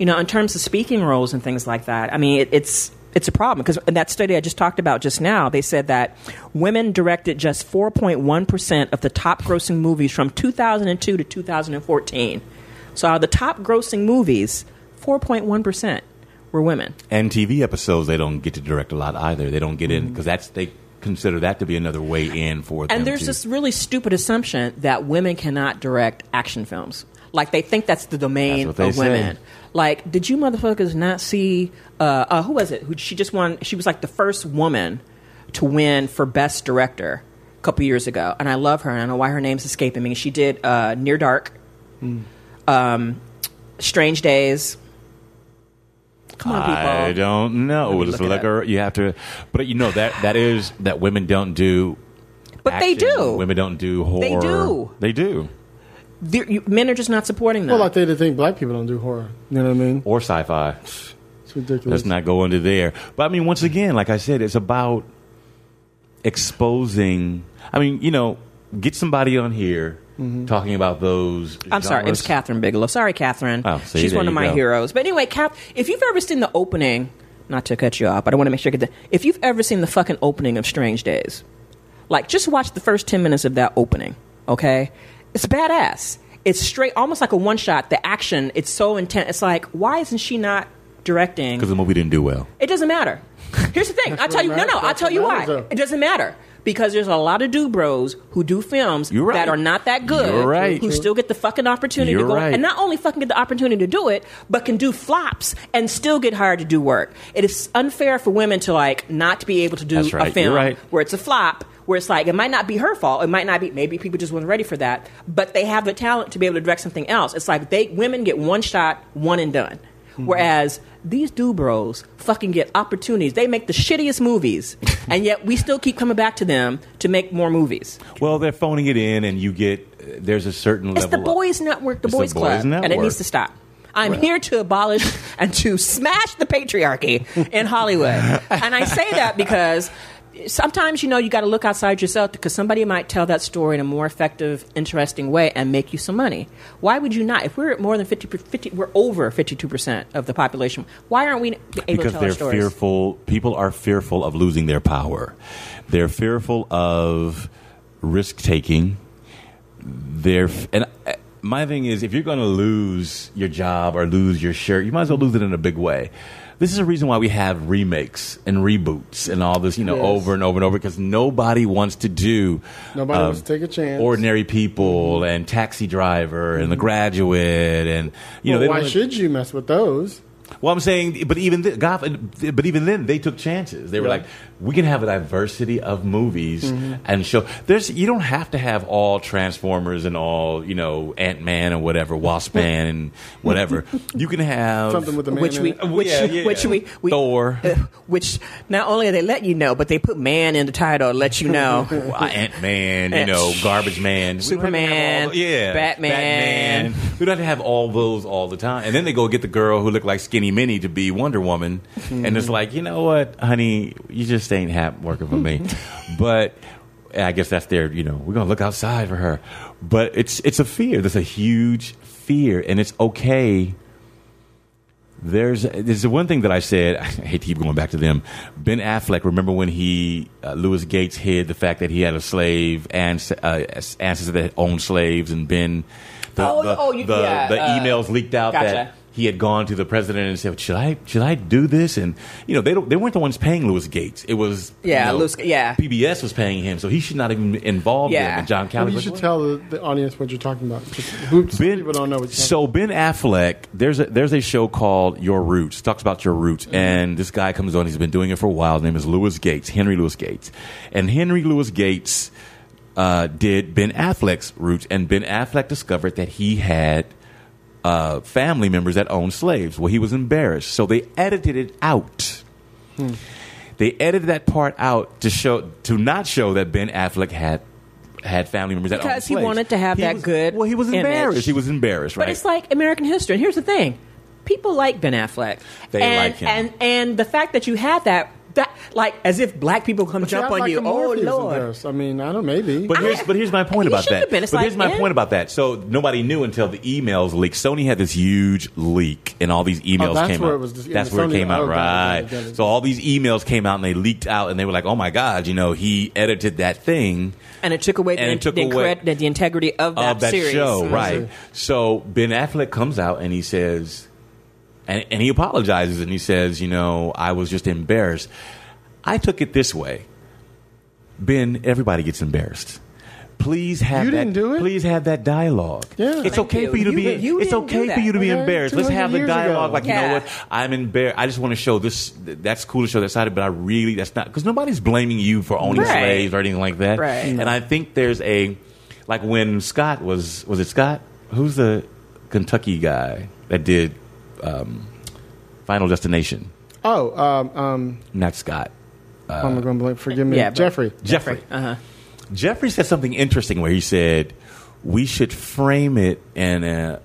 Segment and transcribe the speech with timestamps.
[0.00, 2.90] you know, in terms of speaking roles and things like that, I mean, it, it's
[3.12, 5.88] it's a problem because in that study I just talked about just now, they said
[5.88, 6.16] that
[6.54, 12.40] women directed just 4.1 percent of the top grossing movies from 2002 to 2014.
[12.94, 14.64] So out of the top grossing movies,
[15.00, 16.04] 4.1 percent
[16.52, 16.94] were women.
[17.10, 19.50] And TV episodes, they don't get to direct a lot either.
[19.50, 22.86] They don't get in because that's they consider that to be another way in for
[22.86, 22.96] them.
[22.96, 27.06] And there's to- this really stupid assumption that women cannot direct action films.
[27.32, 29.36] Like they think that's the domain That's of women.
[29.36, 29.42] say.
[29.72, 31.70] Like, did you motherfuckers not see?
[32.00, 32.82] Uh, uh, who was it?
[32.82, 33.58] Who she just won?
[33.62, 35.00] She was like the first woman
[35.52, 37.22] to win for best director
[37.58, 38.90] a couple years ago, and I love her.
[38.90, 40.14] and I don't know why her name's escaping me.
[40.14, 41.52] She did uh, Near Dark,
[42.70, 43.20] um,
[43.78, 44.76] Strange Days.
[46.38, 46.74] Come on, people.
[46.76, 47.90] I don't know.
[47.90, 48.62] Let me It's look it like up.
[48.64, 49.14] a- you have to,
[49.52, 51.96] but you know that that is that women don't do.
[52.62, 53.36] But they do.
[53.36, 54.20] Women don't do horror.
[54.20, 54.90] They do.
[55.00, 55.48] They do.
[56.48, 57.70] You- men are just not supporting them.
[57.70, 59.28] Well, like they didn't think black people don't do horror.
[59.50, 60.02] You know what I mean?
[60.04, 60.76] Or sci-fi.
[60.82, 61.14] It's
[61.56, 61.86] ridiculous.
[61.86, 62.92] Let's not go into there.
[63.16, 65.04] But I mean, once again, like I said, it's about
[66.24, 67.44] exposing.
[67.72, 68.38] I mean, you know,
[68.78, 70.44] get somebody on here Mm-hmm.
[70.46, 71.58] talking about those.
[71.72, 72.20] I'm sorry, it was.
[72.20, 72.88] Kathryn Bigelow.
[72.88, 73.62] Sorry, Catherine.
[73.64, 74.54] Oh, see, She's one of my go.
[74.54, 74.92] heroes.
[74.92, 77.10] But anyway, Cap, if you've ever seen the opening,
[77.48, 78.90] not to cut you off, but I want to make sure I get the.
[79.10, 81.42] If you've ever seen the fucking opening of Strange Days,
[82.10, 84.14] like just watch the first 10 minutes of that opening,
[84.46, 84.90] okay?
[85.32, 86.18] It's badass.
[86.44, 87.88] It's straight, almost like a one shot.
[87.88, 89.30] The action, it's so intense.
[89.30, 90.68] It's like, why isn't she not
[91.04, 91.56] directing?
[91.58, 92.46] because the movie didn't do well.
[92.58, 93.22] It doesn't matter.
[93.72, 94.18] Here's the thing.
[94.20, 94.50] I'll tell you.
[94.54, 94.78] No, no.
[94.78, 95.44] I'll tell you why.
[95.70, 96.36] It doesn't matter
[96.70, 99.34] because there's a lot of dude bros who do films right.
[99.34, 100.44] that are not that good.
[100.44, 100.80] Right.
[100.80, 102.52] Who still get the fucking opportunity You're to go right.
[102.52, 105.90] and not only fucking get the opportunity to do it, but can do flops and
[105.90, 107.12] still get hired to do work.
[107.34, 110.78] It is unfair for women to like not be able to do a film right.
[110.90, 111.64] where it's a flop.
[111.86, 113.72] Where it's like it might not be her fault, it might not be.
[113.72, 116.54] Maybe people just weren't ready for that, but they have the talent to be able
[116.54, 117.34] to direct something else.
[117.34, 119.80] It's like they women get one shot, one and done.
[120.12, 120.26] Mm-hmm.
[120.26, 123.34] Whereas these dubros fucking get opportunities.
[123.34, 124.76] They make the shittiest movies,
[125.08, 127.98] and yet we still keep coming back to them to make more movies.
[128.20, 131.32] Well, they're phoning it in, and you get uh, there's a certain It's the level.
[131.32, 133.52] of- boys' network, the It's the boys' club, boys' and it needs to stop.
[133.92, 135.04] I'm here to abolish
[135.38, 138.06] and to smash the patriarchy in Hollywood,
[138.50, 139.90] and I say that because
[140.46, 143.76] sometimes you know you got to look outside yourself because somebody might tell that story
[143.76, 146.48] in a more effective, interesting way and make you some money.
[146.80, 147.44] Why would you not?
[147.44, 150.86] If we're at more than 50, 50 we're over fifty-two percent of the population.
[151.08, 152.60] Why aren't we able because to tell they're our stories?
[152.60, 153.14] fearful.
[153.26, 155.34] People are fearful of losing their power.
[155.88, 157.48] They're fearful of
[158.00, 158.96] risk taking.
[159.82, 164.42] They're and uh, my thing is, if you're going to lose your job or lose
[164.42, 166.10] your shirt, you might as well lose it in a big way.
[166.60, 169.96] This is a reason why we have remakes and reboots and all this, you know,
[169.96, 170.04] Yes.
[170.04, 172.60] over and over and over because nobody wants to do.
[172.94, 174.00] Nobody um, wants to take a chance.
[174.02, 179.16] Ordinary people and Taxi Driver and The Graduate and you know Well, they why should
[179.16, 180.20] you mess with those?
[180.60, 182.00] well, I'm saying, but even th- God,
[182.54, 183.90] but even then, they took chances.
[183.90, 184.14] They were Yeah.
[184.14, 184.24] like,
[184.60, 186.64] we can have a diversity of movies
[187.04, 187.46] and show.
[187.66, 191.82] There's you don't have to have all Transformers and all you know Ant Man and
[191.82, 193.10] whatever Wasp Man and
[193.42, 193.84] whatever.
[194.14, 195.84] You can have Something with the man which in we, it.
[195.88, 196.44] which, Yeah, yeah.
[196.44, 197.60] which we, we Thor.
[197.62, 197.74] uh,
[198.06, 198.38] which
[198.68, 201.16] not only are they let you know, but they put man in the title, to
[201.16, 201.86] let you know.
[202.20, 206.10] Ant Man, you know, Garbage Man, We don't have to have Superman, all- yeah, Batman.
[206.92, 206.94] Batman.
[207.18, 208.84] We don't have to have all those all the time.
[208.84, 211.40] And then they go get the girl who looked like Skinny Minnie to be Wonder
[211.40, 211.80] Woman,
[212.10, 215.60] and it's like, you know what, honey, you just ain't hap- working for me.
[216.18, 216.54] but
[217.16, 219.40] I guess that's their, you know, we're gonna look outside for her.
[219.82, 221.00] But it's it's a fear.
[221.00, 223.74] There's a huge fear, and it's okay.
[225.22, 226.96] There's there's the one thing that I said.
[227.00, 228.22] I hate to keep going back to them.
[228.56, 229.24] Ben Affleck.
[229.24, 233.20] Remember when he uh, Louis Gates hid the fact that he had a slave and
[233.42, 233.64] uh,
[233.98, 235.84] ancestors that owned slaves, and Ben.
[236.36, 238.66] The, Oh, the, oh, you- the, yeah, the uh, emails leaked out gotcha.
[238.66, 241.96] that he had gone to the president and said, "Should I should I do this?"
[241.96, 242.14] And
[242.46, 244.24] you know they don't, they weren't the ones paying Louis Gates.
[244.24, 245.74] It was Yeah, you know, Louis- yeah.
[245.74, 248.28] PBS was paying him, so he should not even involve Yeah.
[248.28, 248.38] them.
[248.40, 248.92] And John Well, Calloway.
[248.92, 250.88] you should like, tell the, the audience what you're talking about.
[250.92, 254.32] Just, who, Ben, people don't know what you're talking so Ben Affleck, there's a there's
[254.32, 255.80] a show called Your Roots.
[255.82, 256.74] Talks about your roots, Mm-hmm.
[256.76, 257.86] and this guy comes on.
[257.86, 258.74] He's been doing it for a while.
[258.74, 260.52] His name is Louis Gates, Henry Louis Gates,
[260.92, 262.30] and Henry Louis Gates
[262.96, 267.06] uh, did Ben Affleck's roots, and Ben Affleck discovered that he had
[267.84, 269.78] uh, family members that owned slaves.
[269.78, 272.42] Well, he was embarrassed, so they edited it out.
[272.96, 273.14] Hmm.
[273.78, 277.62] They edited that part out to show to not show that Ben Affleck had.
[278.22, 279.44] Had family members that owned Because he slaves.
[279.46, 280.98] wanted to have He that was- good Well, he was image.
[281.06, 281.46] embarrassed.
[281.46, 282.24] He was embarrassed, right?
[282.26, 283.36] But it's like American history.
[283.36, 283.96] And here's the thing:
[284.44, 285.56] people like Ben Affleck.
[285.90, 286.48] They and, like him.
[286.48, 290.22] and and the fact that you had that that like as if black people come
[290.22, 290.30] about.
[290.30, 290.78] jump on like you.
[290.78, 291.62] Oh Morpheus Lord.
[291.62, 291.84] this.
[291.84, 292.86] I mean, I don't maybe.
[292.86, 294.20] But here's but here's my point He about that.
[294.22, 294.42] have been.
[294.42, 294.98] It's But like, here's my man.
[294.98, 295.50] point about that.
[295.50, 297.56] So nobody knew until the emails leaked.
[297.56, 300.54] Sony had this huge leak, and all these emails Oh, that's came where out.
[300.54, 302.18] it was just- that's yeah, where it came out, oh, got it, got right?
[302.18, 302.56] it, got it.
[302.56, 304.96] So all these emails came out, and they leaked out, and they were like, "Oh
[304.96, 307.32] my God, you know, he edited that thing."
[307.62, 310.10] And it took away And the, it took the, away- incred- the integrity of that,
[310.16, 310.52] of that series.
[310.52, 311.28] show, right?
[311.52, 314.08] So Ben Affleck comes out and he says,
[314.90, 318.28] and, and he apologizes and he says, you know, I was just embarrassed.
[319.04, 320.04] I took it this way,
[321.18, 321.60] Ben.
[321.64, 322.80] Everybody gets embarrassed.
[323.38, 324.16] Please have You that.
[324.18, 324.58] didn't do it?
[324.58, 325.86] Please have that dialogue.
[325.96, 326.20] Yeah.
[326.24, 326.70] it's Thank okay you.
[326.70, 327.14] for you to You be.
[327.14, 328.74] you it's okay for you to be Okay, embarrassed.
[328.74, 329.70] Let's have the dialogue.
[329.70, 329.72] ago.
[329.72, 330.26] Like you know what?
[330.50, 331.18] I'm embarrassed.
[331.18, 332.12] I just want to show this.
[332.22, 335.40] That's cool to show that side, but I really that's not because nobody's blaming you
[335.40, 335.88] for owning Right.
[335.88, 336.98] slaves or anything like that.
[336.98, 337.24] Right.
[337.28, 338.58] And I think there's a
[339.06, 341.00] like when Scott was was it Scott?
[341.30, 341.86] Who's the
[342.28, 343.94] Kentucky guy that did
[344.42, 344.86] um,
[345.66, 346.50] Final Destination?
[346.84, 348.70] oh, um, um, Not Scott.
[349.28, 349.98] I'm going to blank.
[349.98, 350.92] Forgive me, Yeah, but- Jeffrey.
[351.04, 351.40] Jeffrey.
[351.50, 351.74] Uh huh.
[352.32, 354.32] Jeffrey said something interesting where he said
[354.82, 357.00] we should frame it in a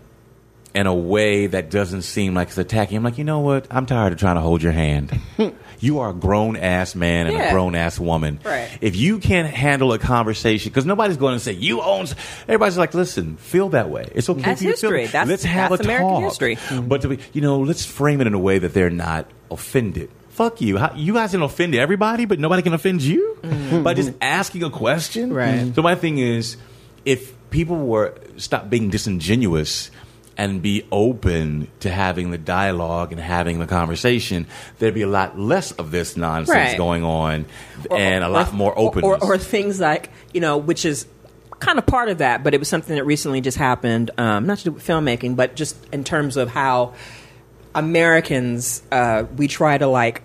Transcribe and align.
in 0.75 0.87
a 0.87 0.93
way 0.93 1.47
that 1.47 1.71
doesn't 1.71 2.01
seem 2.01 2.33
like 2.33 2.49
it's 2.49 2.57
attacking. 2.57 2.97
I'm 2.97 3.03
like, 3.03 3.17
you 3.17 3.23
know 3.23 3.39
what? 3.39 3.65
I'm 3.71 3.85
tired 3.85 4.11
of 4.11 4.19
trying 4.19 4.35
to 4.35 4.41
hold 4.41 4.61
your 4.61 4.73
hand. 4.73 5.17
you 5.79 5.99
are 5.99 6.09
a 6.09 6.13
grown 6.13 6.57
ass 6.57 6.95
man 6.95 7.27
and 7.27 7.37
a 7.37 7.51
grown 7.51 7.75
ass 7.75 7.97
woman. 7.97 8.41
Right. 8.43 8.77
If 8.81 8.97
you 8.97 9.19
can't 9.19 9.47
handle 9.47 9.93
a 9.93 9.99
conversation, 9.99 10.69
because 10.69 10.85
nobody's 10.85 11.15
going 11.15 11.35
to 11.35 11.39
say 11.39 11.53
you 11.53 11.81
own. 11.81 12.07
Everybody's 12.43 12.77
like, 12.77 12.93
listen, 12.93 13.37
feel 13.37 13.69
that 13.69 13.89
way. 13.89 14.09
It's 14.13 14.29
okay. 14.29 14.41
That's 14.41 14.61
for 14.61 14.67
you 14.67 14.73
to 14.73 14.77
feel 14.77 14.91
history. 14.91 15.05
That's- 15.07 15.29
let's 15.29 15.43
have 15.43 15.69
that's 15.69 15.81
a 15.81 15.85
American 15.85 16.09
talk. 16.09 16.23
history. 16.23 16.57
But 16.81 17.01
to 17.03 17.07
be, 17.07 17.19
you 17.31 17.39
know, 17.39 17.61
let's 17.61 17.85
frame 17.85 18.19
it 18.19 18.27
in 18.27 18.33
a 18.33 18.39
way 18.39 18.59
that 18.59 18.73
they're 18.73 18.89
not 18.89 19.31
offended. 19.49 20.11
Fuck 20.29 20.59
you. 20.59 20.77
How, 20.77 20.93
you 20.93 21.13
guys 21.13 21.31
can 21.31 21.41
offend 21.41 21.73
everybody, 21.73 22.25
but 22.25 22.37
nobody 22.37 22.61
can 22.61 22.73
offend 22.73 23.01
you 23.01 23.37
mm-hmm. 23.41 23.83
by 23.83 23.93
just 23.93 24.11
asking 24.19 24.63
a 24.63 24.69
question. 24.69 25.31
Right. 25.31 25.73
So 25.73 25.81
my 25.81 25.95
thing 25.95 26.17
is, 26.17 26.57
if 27.05 27.33
people 27.49 27.77
were 27.77 28.13
stop 28.35 28.69
being 28.69 28.89
disingenuous 28.89 29.89
and 30.37 30.61
be 30.61 30.85
open 30.91 31.67
to 31.79 31.89
having 31.89 32.31
the 32.31 32.37
dialogue 32.37 33.11
and 33.11 33.21
having 33.21 33.59
the 33.59 33.65
conversation, 33.67 34.45
there'd 34.79 34.93
be 34.93 35.01
a 35.03 35.07
lot 35.07 35.39
less 35.39 35.71
of 35.71 35.91
this 35.91 36.17
nonsense 36.17 36.55
Right. 36.55 36.77
going 36.77 37.03
on 37.03 37.45
and 37.89 38.23
a 38.23 38.29
lot 38.29 38.53
more 38.53 38.73
or- 38.73 38.87
openness. 38.89 39.21
Or, 39.21 39.33
or 39.35 39.37
things 39.37 39.79
like, 39.79 40.09
you 40.33 40.41
know, 40.41 40.57
which 40.57 40.83
is 40.85 41.05
kind 41.59 41.79
of 41.79 41.85
part 41.85 42.09
of 42.09 42.17
that, 42.17 42.43
but 42.43 42.53
it 42.53 42.59
was 42.59 42.67
something 42.67 42.95
that 42.97 43.05
recently 43.05 43.39
just 43.39 43.57
happened, 43.57 44.11
um, 44.17 44.45
not 44.45 44.57
to 44.57 44.65
do 44.65 44.71
with 44.73 44.85
filmmaking, 44.85 45.37
but 45.37 45.55
just 45.55 45.77
in 45.93 46.03
terms 46.03 46.35
of 46.35 46.49
how 46.49 46.93
Americans, 47.73 48.81
uh, 48.91 49.23
we 49.37 49.47
try 49.47 49.77
to 49.77 49.87
like. 49.87 50.21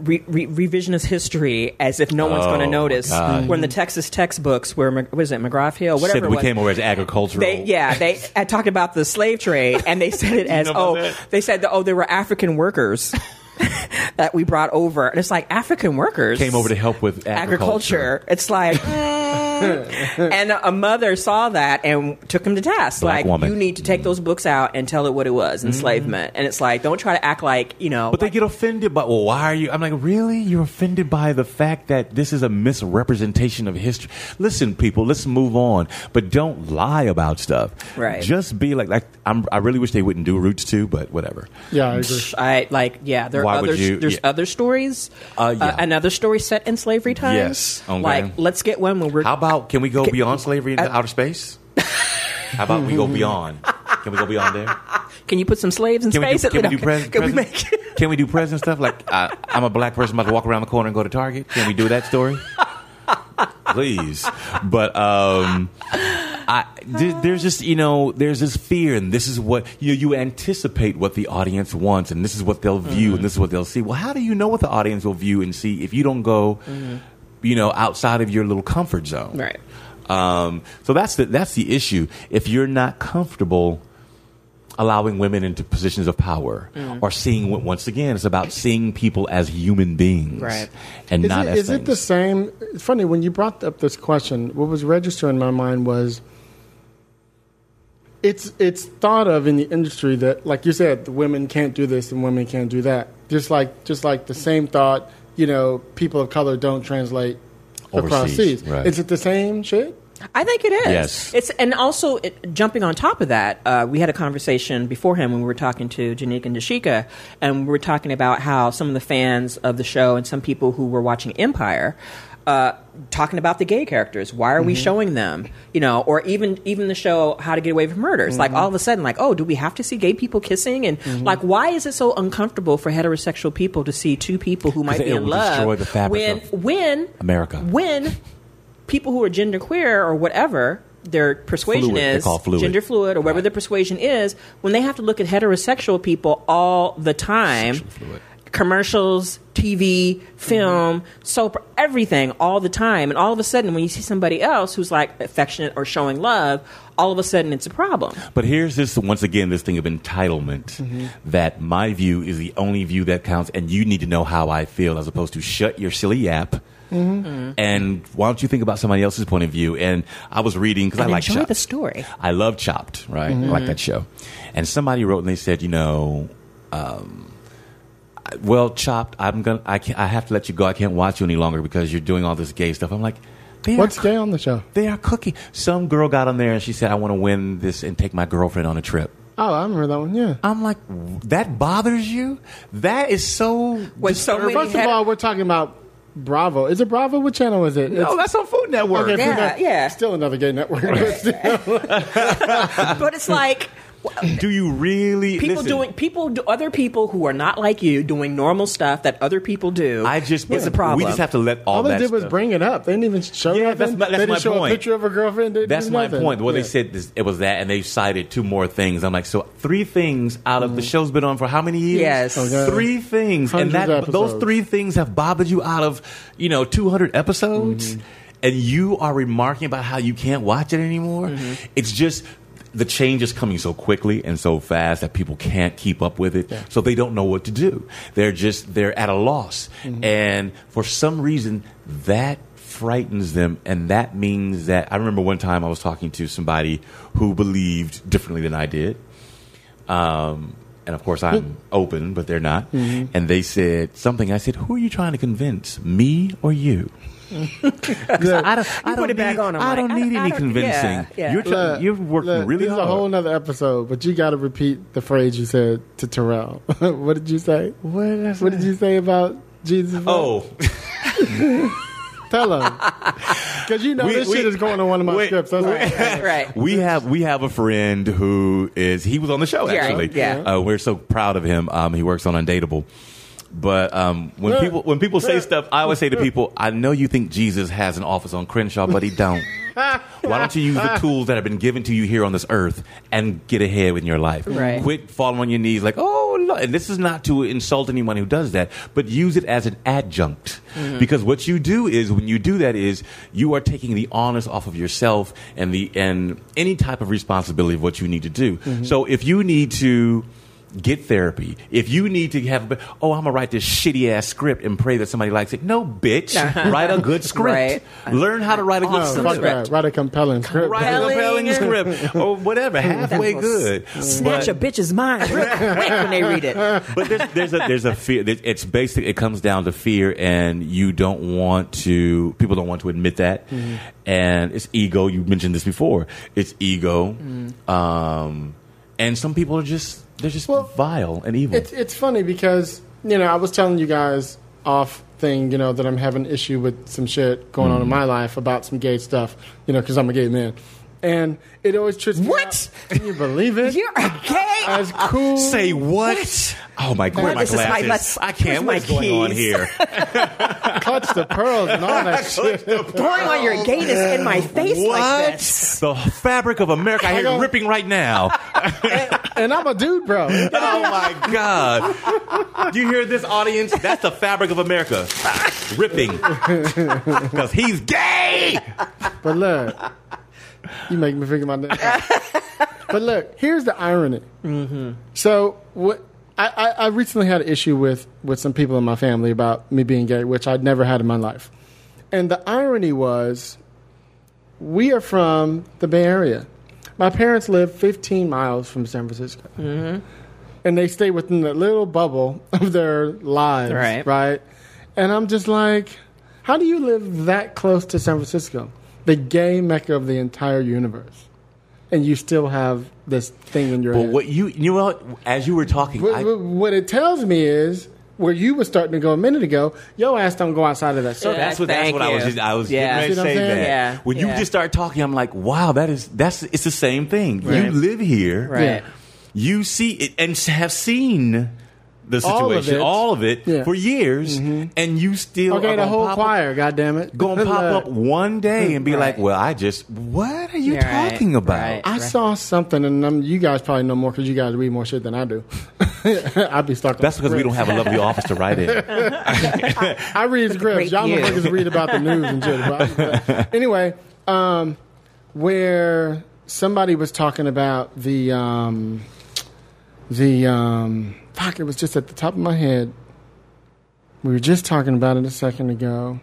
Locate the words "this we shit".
274.14-274.46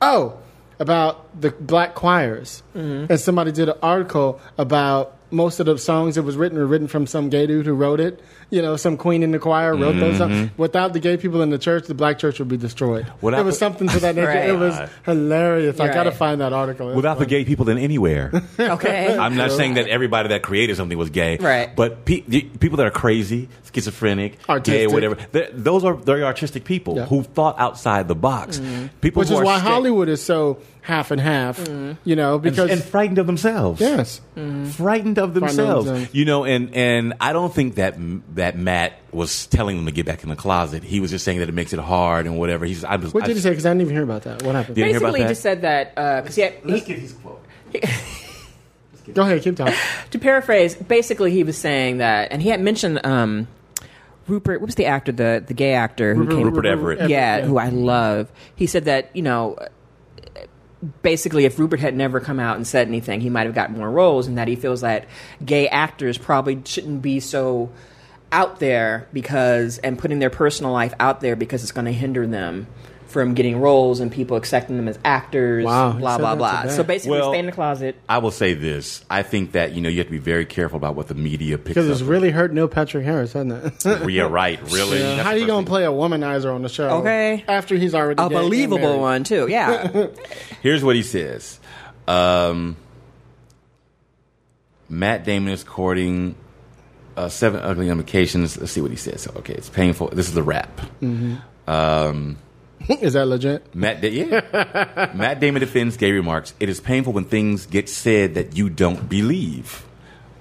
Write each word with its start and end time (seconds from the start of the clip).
Oh, 0.00 0.38
about 0.78 1.40
the 1.40 1.50
black 1.50 1.94
choirs, 1.94 2.62
and 3.08 3.20
somebody 3.20 3.52
did 3.52 3.68
an 3.68 3.78
article 3.82 4.40
about 4.58 5.15
most 5.36 5.60
of 5.60 5.66
the 5.66 5.78
songs 5.78 6.16
that 6.16 6.22
was 6.24 6.36
written 6.36 6.58
were 6.58 6.66
written 6.66 6.88
from 6.88 7.06
some 7.06 7.28
gay 7.28 7.46
dude 7.46 7.66
who 7.66 7.74
wrote 7.74 8.00
it. 8.00 8.20
You 8.50 8.62
know, 8.62 8.76
some 8.76 8.96
queen 8.96 9.22
in 9.22 9.32
the 9.32 9.38
choir 9.38 9.74
wrote 9.76 9.96
those 9.98 10.18
songs. 10.18 10.32
Mm-hmm. 10.34 10.60
Without 10.62 10.92
the 10.92 11.00
gay 11.00 11.16
people 11.16 11.42
in 11.42 11.50
the 11.50 11.58
church, 11.58 11.86
the 11.86 11.94
black 11.94 12.18
church 12.18 12.38
would 12.38 12.48
be 12.48 12.56
destroyed. 12.56 13.04
What 13.20 13.34
it 13.34 13.38
I- 13.38 13.42
was 13.42 13.58
something 13.58 13.88
to 13.88 13.98
that 14.00 14.14
nature. 14.20 14.28
Right. 14.28 14.48
It 14.50 14.58
was 14.58 14.76
hilarious. 15.04 15.78
I 15.80 15.84
You're 15.86 15.94
got 15.94 16.04
to 16.04 16.12
find 16.12 16.40
that 16.40 16.52
article. 16.52 16.88
It's 16.90 16.96
Without 16.96 17.18
the 17.18 17.26
gay 17.26 17.44
people 17.44 17.68
in 17.68 17.78
anywhere. 17.78 18.32
Okay. 18.58 19.16
I'm 19.16 19.36
not 19.36 19.52
saying 19.52 19.74
that 19.74 19.88
everybody 19.88 20.28
that 20.30 20.42
created 20.42 20.76
something 20.76 20.96
was 20.98 21.10
gay, 21.10 21.36
Right. 21.36 21.74
But 21.74 22.04
pe- 22.04 22.22
the 22.26 22.42
people 22.42 22.78
that 22.78 22.86
are 22.86 22.90
crazy, 22.90 23.48
schizophrenic, 23.72 24.32
gay, 24.38 24.44
Artistic. 24.48 24.92
whatever, 24.92 25.16
they're- 25.32 25.50
those 25.52 25.84
are 25.84 25.94
very 25.94 26.22
artistic 26.24 26.64
people 26.64 26.96
Yeah. 26.96 27.04
who 27.06 27.22
thought 27.22 27.58
outside 27.58 28.08
the 28.08 28.14
box. 28.14 28.58
Mm-hmm. 28.58 28.86
People 29.00 29.20
which 29.20 29.28
who 29.28 29.34
is 29.34 29.40
are 29.40 29.44
why 29.44 29.58
sta- 29.58 29.68
Hollywood 29.70 30.08
is 30.08 30.22
so 30.22 30.58
half 30.86 31.10
and 31.10 31.20
half. 31.20 31.58
Mm-hmm. 31.58 31.92
You 32.04 32.14
know, 32.14 32.38
because 32.38 32.70
and 32.70 32.82
frightened 32.82 33.18
of 33.18 33.26
themselves. 33.26 33.80
yes, 33.80 34.20
mm-hmm. 34.36 34.66
frightened 34.66 35.18
of 35.18 35.34
themselves. 35.34 35.86
themselves. 35.86 36.14
You 36.14 36.24
know, 36.24 36.44
and 36.44 36.74
and 36.74 37.14
I 37.20 37.32
don't 37.32 37.52
think 37.52 37.74
that 37.74 37.96
that 38.36 38.56
Matt 38.56 38.94
was 39.12 39.46
telling 39.46 39.76
them 39.76 39.86
to 39.86 39.92
get 39.92 40.06
back 40.06 40.22
in 40.22 40.28
the 40.28 40.36
closet. 40.36 40.84
He 40.84 41.00
was 41.00 41.10
just 41.10 41.24
saying 41.24 41.40
that 41.40 41.48
it 41.48 41.54
makes 41.54 41.72
it 41.72 41.80
hard 41.80 42.26
and 42.26 42.38
whatever. 42.38 42.64
He's 42.64 42.84
I 42.84 42.96
was. 42.96 43.12
what 43.12 43.24
I, 43.24 43.26
did 43.26 43.36
he 43.36 43.42
say? 43.42 43.50
Because 43.50 43.66
I 43.66 43.70
didn't 43.70 43.82
even 43.82 43.94
hear 43.94 44.04
about 44.04 44.22
that. 44.22 44.44
What 44.44 44.54
happened? 44.54 44.78
Yeah. 44.78 44.86
about 44.86 45.00
Basically, 45.00 45.22
he 45.22 45.28
just 45.28 45.42
said 45.42 45.62
that 45.62 45.92
uh, 45.96 46.20
because 46.20 46.36
he, 46.36 46.42
had- 46.42 46.54
he, 46.64 46.80
get 46.80 46.98
his 46.98 47.12
quote. 47.12 47.44
Go 49.12 49.22
ahead, 49.22 49.40
keep 49.42 49.56
talking. 49.56 49.74
to 50.10 50.18
paraphrase, 50.18 50.74
basically 50.74 51.30
he 51.30 51.44
was 51.44 51.56
saying 51.56 51.98
that, 51.98 52.32
and 52.32 52.42
he 52.42 52.48
had 52.48 52.60
mentioned 52.60 53.04
um, 53.06 53.46
Rupert. 54.26 54.60
What 54.60 54.66
was 54.66 54.74
the 54.74 54.86
actor, 54.86 55.12
the 55.12 55.44
the 55.46 55.54
gay 55.54 55.74
actor 55.74 56.14
who 56.14 56.26
came? 56.26 56.42
Rupert 56.42 56.66
Everett. 56.66 57.08
Yeah, 57.08 57.42
who 57.42 57.56
I 57.56 57.68
love. 57.68 58.30
He 58.56 58.66
said 58.66 58.86
that 58.86 59.14
you 59.14 59.22
know, 59.22 59.58
basically, 61.02 61.44
if 61.44 61.58
Rupert 61.58 61.80
had 61.80 61.96
never 61.96 62.20
come 62.20 62.38
out 62.38 62.56
and 62.56 62.66
said 62.66 62.88
anything, 62.88 63.20
he 63.20 63.30
might 63.30 63.46
have 63.46 63.54
gotten 63.54 63.76
more 63.76 63.90
roles, 63.90 64.26
and 64.26 64.38
that 64.38 64.48
he 64.48 64.56
feels 64.56 64.82
that 64.82 65.06
gay 65.44 65.68
actors 65.68 66.18
probably 66.18 66.60
shouldn't 66.64 67.02
be 67.02 67.20
so 67.20 67.70
out 68.32 68.58
there 68.58 69.08
because 69.12 69.78
and 69.78 69.98
putting 69.98 70.18
their 70.18 70.30
personal 70.30 70.72
life 70.72 70.92
out 70.98 71.20
there 71.20 71.36
because 71.36 71.62
it's 71.62 71.72
going 71.72 71.84
to 71.84 71.92
hinder 71.92 72.26
them 72.26 72.66
from 73.16 73.32
getting 73.34 73.58
roles 73.60 74.00
and 74.00 74.12
people 74.12 74.36
accepting 74.36 74.76
them 74.76 74.88
as 74.88 74.98
actors. 75.04 75.64
Wow, 75.64 75.92
blah 75.92 76.18
blah 76.18 76.34
blah. 76.36 76.68
So 76.68 76.82
basically, 76.82 77.18
Well, 77.18 77.30
stay 77.32 77.38
in 77.38 77.46
the 77.46 77.52
closet. 77.52 77.96
I 78.10 78.18
will 78.18 78.30
say 78.30 78.52
this. 78.52 79.02
I 79.08 79.22
think 79.22 79.52
that 79.52 79.72
you 79.72 79.80
know 79.80 79.88
you 79.88 79.98
have 79.98 80.06
to 80.08 80.10
be 80.12 80.18
very 80.18 80.44
careful 80.44 80.76
about 80.76 80.94
what 80.96 81.08
the 81.08 81.14
media 81.14 81.56
picks 81.56 81.68
Because 81.68 81.88
it's 81.88 82.02
up. 82.02 82.08
really 82.08 82.30
hurt 82.30 82.52
Neil 82.52 82.68
Patrick 82.68 83.04
Harris, 83.04 83.32
hasn't 83.32 83.52
it? 83.84 84.08
yeah, 84.10 84.24
right. 84.24 84.60
Really. 84.70 84.98
Yeah, 85.00 85.22
How 85.22 85.32
the 85.32 85.40
you 85.40 85.46
gonna 85.46 85.60
thing. 85.62 85.66
play 85.66 85.84
a 85.84 85.88
womanizer 85.90 86.54
on 86.54 86.60
the 86.62 86.68
show? 86.68 86.88
Okay. 87.00 87.42
after 87.48 87.74
he's 87.76 87.94
already 87.94 88.22
A 88.22 88.28
gay 88.28 88.34
believable 88.34 88.78
married? 88.82 89.00
one 89.00 89.24
too. 89.24 89.46
Yeah. 89.48 90.08
Here's 90.62 90.84
what 90.84 90.94
he 90.94 91.02
says. 91.02 91.58
Um, 92.06 92.76
Matt 94.88 95.24
Damon 95.24 95.52
is 95.52 95.64
courting 95.64 96.34
uh, 97.16 97.28
seven 97.28 97.60
ugly 97.60 97.88
implications. 97.88 98.58
Let's 98.58 98.72
see 98.72 98.80
what 98.80 98.90
he 98.90 98.96
says. 98.96 99.26
Okay, 99.36 99.54
it's 99.54 99.68
painful. 99.70 100.08
This 100.08 100.28
is 100.28 100.34
the 100.34 100.42
rap. 100.42 100.80
Um, 101.66 102.36
Is 103.00 103.14
that 103.14 103.26
legit? 103.26 103.74
Matt, 103.74 104.00
da- 104.00 104.10
yeah. 104.10 105.12
Matt 105.14 105.40
Damon 105.40 105.60
defends 105.60 105.96
gay 105.96 106.12
remarks. 106.12 106.54
It 106.60 106.68
is 106.68 106.80
painful 106.80 107.12
when 107.12 107.24
things 107.24 107.66
get 107.66 107.88
said 107.88 108.34
that 108.34 108.56
you 108.56 108.70
don't 108.70 109.08
believe. 109.08 109.84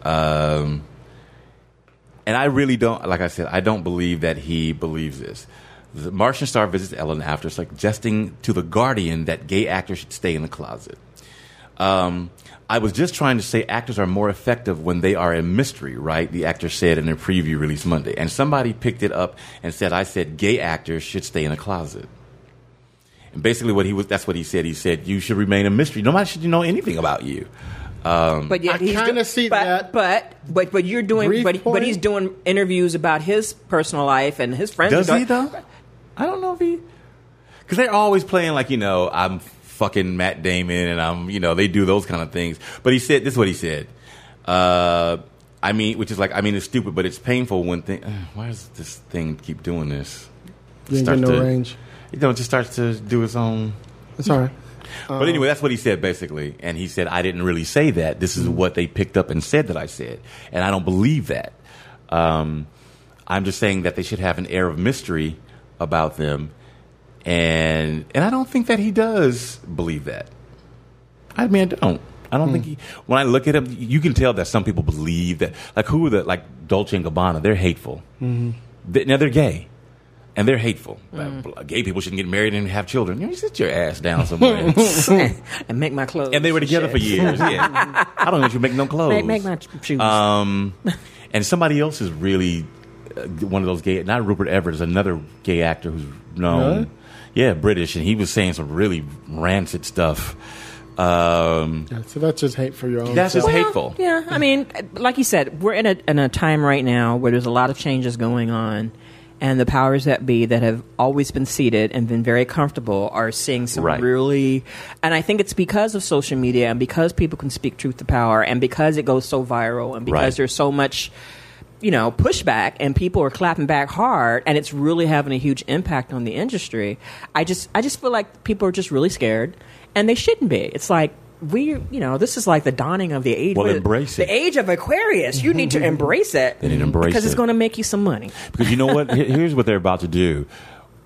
Um, 0.04 0.84
and 2.26 2.38
I 2.38 2.46
really 2.46 2.78
don't, 2.78 3.08
like 3.08 3.22
I 3.22 3.28
said, 3.28 3.48
I 3.48 3.62
don't 3.62 3.84
believe 3.84 4.22
that 4.22 4.38
he 4.38 4.74
believes 4.74 5.20
this. 5.20 5.48
The 5.96 6.12
Martian 6.12 6.46
star 6.46 6.68
visits 6.68 6.94
Ellen 6.94 7.22
after 7.22 7.50
suggesting 7.50 8.38
to 8.44 8.54
The 8.54 8.62
Guardian 8.62 9.26
that 9.26 9.48
gay 9.48 9.68
actors 9.68 10.00
should 10.00 10.14
stay 10.14 10.36
in 10.36 10.42
the 10.42 10.48
closet. 10.48 10.98
Um, 11.78 12.30
I 12.70 12.80
was 12.80 12.92
just 12.92 13.14
trying 13.14 13.38
to 13.38 13.44
say 13.44 13.64
actors 13.64 14.00
are 14.00 14.08
more 14.08 14.30
effective 14.30 14.84
when 14.84 15.02
they 15.02 15.16
are 15.16 15.34
a 15.34 15.44
mystery, 15.44 15.98
right? 15.98 16.32
The 16.32 16.46
actor 16.46 16.70
said 16.70 16.98
in 16.98 17.08
a 17.10 17.16
preview 17.16 17.60
released 17.60 17.86
Monday. 17.86 18.16
And 18.18 18.32
somebody 18.32 18.74
picked 18.74 19.04
it 19.04 19.12
up 19.12 19.38
and 19.64 19.74
said, 19.74 19.94
I 19.94 20.04
said 20.04 20.38
gay 20.38 20.60
actors 20.60 21.04
should 21.04 21.24
stay 21.24 21.46
in 21.46 21.52
a 21.52 21.58
closet. 21.58 22.10
And 23.36 23.44
basically 23.44 23.74
what 23.74 23.86
he 23.86 23.94
was, 23.94 24.08
that's 24.08 24.26
what 24.26 24.36
he 24.36 24.44
said. 24.44 24.66
He 24.66 24.74
said, 24.74 25.06
you 25.06 25.20
should 25.20 25.38
remain 25.38 25.68
a 25.68 25.70
mystery. 25.70 26.02
Nobody 26.02 26.26
should 26.26 26.44
know 26.46 26.64
anything 26.64 26.98
about 26.98 27.24
you. 27.24 27.48
but 28.04 28.64
yeah, 28.64 28.74
I 28.74 28.78
he's 28.78 28.96
kinda 28.96 29.26
see 29.26 29.50
but, 29.50 29.64
that 29.64 29.92
But 29.92 30.34
but 30.48 30.72
but 30.72 30.86
you're 30.86 31.02
doing 31.02 31.44
but, 31.44 31.64
but 31.64 31.84
he's 31.84 31.98
doing 31.98 32.36
interviews 32.46 32.96
about 32.96 33.22
his 33.22 33.54
personal 33.54 34.06
life 34.06 34.40
and 34.40 34.54
his 34.56 34.74
friends. 34.74 34.94
Does 34.94 35.10
he 35.10 35.24
though? 35.26 35.52
I 36.18 36.26
don't 36.26 36.42
know 36.42 36.54
if 36.54 36.60
he. 36.60 36.80
Because 37.60 37.78
they're 37.78 37.92
always 37.92 38.24
playing 38.24 38.54
like 38.54 38.70
you 38.70 38.78
know 38.78 39.10
I'm 39.12 39.40
fucking 39.40 40.16
Matt 40.16 40.44
Damon 40.44 40.88
and 40.88 41.02
I'm 41.02 41.30
you 41.30 41.40
know 41.40 41.56
they 41.56 41.68
do 41.68 41.86
those 41.86 42.06
kind 42.06 42.22
of 42.22 42.32
things. 42.32 42.60
But 42.84 42.94
he 42.94 43.00
said 43.00 43.24
this 43.24 43.34
is 43.34 43.38
what 43.38 43.48
he 43.48 43.54
said. 43.54 43.88
Uh, 44.46 45.18
I 45.64 45.74
mean, 45.74 45.98
which 45.98 46.12
is 46.12 46.20
like 46.20 46.32
I 46.32 46.42
mean 46.42 46.56
it's 46.56 46.66
stupid, 46.66 46.94
but 46.94 47.06
it's 47.08 47.18
painful 47.20 47.64
when 47.64 47.82
thing. 47.82 48.04
Uh, 48.06 48.12
why 48.36 48.48
does 48.48 48.68
this 48.76 48.98
thing 49.10 49.36
keep 49.36 49.64
doing 49.64 49.90
this? 49.90 50.30
You 50.90 50.98
ain't 50.98 51.06
Starts 51.08 51.22
no 51.22 51.32
to- 51.32 51.42
range. 51.42 51.76
You 52.16 52.22
know, 52.22 52.30
it 52.30 52.38
just 52.38 52.50
starts 52.50 52.78
to 52.78 52.96
do 52.96 53.24
its 53.24 53.36
own. 53.36 53.74
It's 54.18 54.30
all 54.30 54.40
right. 54.40 54.52
But 55.08 55.24
uh, 55.24 55.26
anyway, 55.26 55.48
that's 55.48 55.62
what 55.62 55.72
he 55.72 55.78
said 55.78 56.02
basically. 56.02 56.56
And 56.62 56.78
he 56.78 56.88
said, 56.88 57.08
I 57.08 57.22
didn't 57.22 57.44
really 57.44 57.66
say 57.66 57.92
that. 57.92 58.22
This 58.22 58.38
is 58.38 58.46
mm-hmm. 58.46 58.56
what 58.56 58.76
they 58.76 58.88
picked 58.88 59.18
up 59.18 59.30
and 59.30 59.44
said 59.44 59.68
that 59.68 59.76
I 59.76 59.88
said. 59.88 60.22
And 60.54 60.64
I 60.64 60.72
don't 60.72 60.86
believe 60.86 61.28
that. 61.28 61.52
Um, 62.10 62.68
I'm 63.28 63.44
just 63.44 63.60
saying 63.60 63.82
that 63.82 63.98
they 63.98 64.04
should 64.04 64.20
have 64.20 64.38
an 64.38 64.48
air 64.48 64.68
of 64.68 64.80
mystery 64.80 65.36
about 65.80 66.16
them. 66.16 66.52
And 67.26 68.06
and 68.16 68.24
I 68.24 68.30
don't 68.30 68.48
think 68.48 68.68
that 68.68 68.80
he 68.80 68.92
does 68.92 69.58
believe 69.58 70.06
that. 70.06 70.30
I 71.36 71.48
mean, 71.48 71.64
I 71.64 71.66
don't. 71.66 72.02
I 72.32 72.38
don't 72.38 72.52
think 72.52 72.64
hmm. 72.64 72.72
he. 72.72 72.78
When 73.08 73.20
I 73.20 73.24
look 73.24 73.48
at 73.48 73.56
him, 73.56 73.66
you 73.70 74.00
can 74.00 74.14
tell 74.14 74.34
that 74.34 74.46
some 74.46 74.64
people 74.64 74.84
believe 74.84 75.40
that. 75.40 75.54
Like 75.76 75.88
who 75.88 76.06
are 76.06 76.10
the 76.10 76.24
like 76.24 76.68
Dolce 76.68 76.96
and 76.96 77.06
Gabbana? 77.06 77.42
They're 77.42 77.56
hateful. 77.56 78.04
Mm-hmm. 78.22 78.52
They, 78.88 79.06
now 79.06 79.18
they're 79.18 79.30
gay, 79.30 79.68
and 80.36 80.48
they're 80.48 80.58
hateful. 80.58 81.00
Like, 81.12 81.68
Gay 81.68 81.84
people 81.84 82.02
shouldn't 82.02 82.18
get 82.18 82.28
married 82.28 82.54
and 82.54 82.68
have 82.68 82.88
children. 82.88 83.22
You 83.22 83.28
know, 83.28 83.34
sit 83.34 83.58
your 83.60 83.70
ass 83.72 84.00
down 84.00 84.26
somewhere. 84.28 84.74
and 85.70 85.80
make 85.80 85.94
my 85.94 86.06
clothes. 86.06 86.32
and 86.34 86.44
they 86.44 86.52
were 86.52 86.60
together 86.60 86.88
for 86.90 86.98
years. 86.98 87.40
Yeah, 87.40 88.06
I 88.18 88.32
don't 88.32 88.42
know 88.42 88.48
if 88.48 88.54
you 88.54 88.60
make 88.60 88.74
no 88.74 88.88
clothes. 88.88 89.14
Make, 89.14 89.26
make 89.26 89.44
my 89.44 89.58
shoes. 89.82 90.00
Um, 90.00 90.74
and 91.34 91.46
somebody 91.46 91.80
else 91.80 92.02
is 92.02 92.12
really 92.12 92.66
uh, 93.16 93.22
one 93.28 93.62
of 93.62 93.66
those 93.68 93.82
gay. 93.82 94.02
Not 94.04 94.26
Rupert 94.26 94.48
Everett 94.48 94.76
is 94.76 94.82
another 94.82 95.20
gay 95.44 95.62
actor 95.62 95.92
who's 95.92 96.06
known. 96.36 96.76
Really? 96.76 96.90
Yeah, 97.34 97.54
British, 97.54 97.96
and 97.98 98.06
he 98.06 98.16
was 98.16 98.30
saying 98.30 98.54
some 98.54 98.72
really 98.72 99.04
rancid 99.28 99.86
stuff. 99.86 100.36
Um, 100.98 101.86
Yeah, 101.92 102.02
so 102.04 102.22
that's 102.22 102.40
just 102.40 102.56
hate 102.56 102.74
for 102.74 102.88
your 102.88 103.02
own. 103.02 103.16
That's 103.16 103.34
self. 103.34 103.46
just 103.46 103.54
hateful. 103.54 103.96
Yeah, 103.98 104.24
I 104.30 104.38
mean, 104.38 104.66
like 104.94 105.18
you 105.18 105.26
said, 105.26 105.62
we're 105.62 105.74
in 105.74 105.86
a 105.86 105.98
in 106.08 106.20
a 106.20 106.30
time 106.30 106.64
right 106.64 106.84
now 106.86 107.18
where 107.18 107.32
there's 107.32 107.46
a 107.46 107.52
lot 107.52 107.70
of 107.70 107.78
changes 107.78 108.16
going 108.16 108.52
on, 108.52 108.94
and 109.46 109.60
the 109.60 109.66
powers 109.66 110.06
that 110.06 110.26
be 110.26 110.46
that 110.46 110.64
have 110.64 110.82
always 110.98 111.30
been 111.30 111.46
seated 111.46 111.92
and 111.92 112.08
been 112.08 112.24
very 112.24 112.46
comfortable 112.46 113.10
are 113.14 113.32
seeing 113.32 113.68
some 113.68 113.84
Right. 113.84 114.02
really, 114.02 114.64
and 115.04 115.14
I 115.14 115.22
think 115.22 115.40
it's 115.40 115.54
because 115.54 115.94
of 115.94 116.02
social 116.04 116.36
media 116.38 116.70
and 116.72 116.80
because 116.80 117.14
people 117.14 117.38
can 117.38 117.52
speak 117.52 117.78
truth 117.78 117.98
to 117.98 118.06
power 118.06 118.44
and 118.44 118.60
because 118.60 118.98
it 118.98 119.06
goes 119.06 119.26
so 119.26 119.46
viral 119.46 119.96
and 119.96 120.04
because 120.06 120.20
Right. 120.22 120.36
there's 120.36 120.54
so 120.56 120.72
much. 120.72 121.12
You 121.82 121.92
know, 121.92 122.10
pushback 122.10 122.76
and 122.80 122.96
people 122.96 123.22
are 123.22 123.30
clapping 123.30 123.66
back 123.68 123.90
hard, 123.90 124.44
and 124.48 124.58
it's 124.58 124.74
really 124.74 125.06
having 125.06 125.34
a 125.34 125.38
huge 125.38 125.64
impact 125.68 126.14
on 126.14 126.24
the 126.24 126.34
industry. 126.34 126.98
I 127.36 127.44
just, 127.44 127.70
I 127.76 127.82
just 127.82 128.00
feel 128.02 128.12
like 128.12 128.44
people 128.46 128.68
are 128.68 128.72
just 128.72 128.90
really 128.92 129.10
scared, 129.10 129.56
and 129.94 130.08
they 130.10 130.16
shouldn't 130.16 130.50
be. 130.50 130.62
It's 130.62 130.90
like 130.90 131.12
we, 131.42 131.64
you 131.64 132.00
know, 132.00 132.18
this 132.18 132.38
is 132.38 132.48
like 132.48 132.64
the 132.64 132.72
dawning 132.72 133.12
of 133.12 133.24
the 133.24 133.36
age. 133.36 133.58
Well, 133.58 133.68
embrace 133.68 134.20
it. 134.20 134.28
The 134.28 134.34
age 134.34 134.58
of 134.58 134.70
Aquarius. 134.70 135.42
You 135.44 135.54
need 135.54 135.72
to 135.72 135.84
embrace 135.84 136.36
it. 136.36 136.60
They 136.60 136.70
need 136.70 136.78
to 136.78 136.84
embrace 136.84 137.08
because 137.08 137.26
it's 137.26 137.36
going 137.36 137.50
to 137.50 137.54
make 137.54 137.78
you 137.78 137.84
some 137.84 138.04
money. 138.04 138.32
because 138.52 138.70
you 138.72 138.78
know 138.78 138.88
what? 138.88 139.12
Here's 139.14 139.56
what 139.56 139.66
they're 139.66 139.76
about 139.76 140.02
to 140.02 140.08
do. 140.08 140.46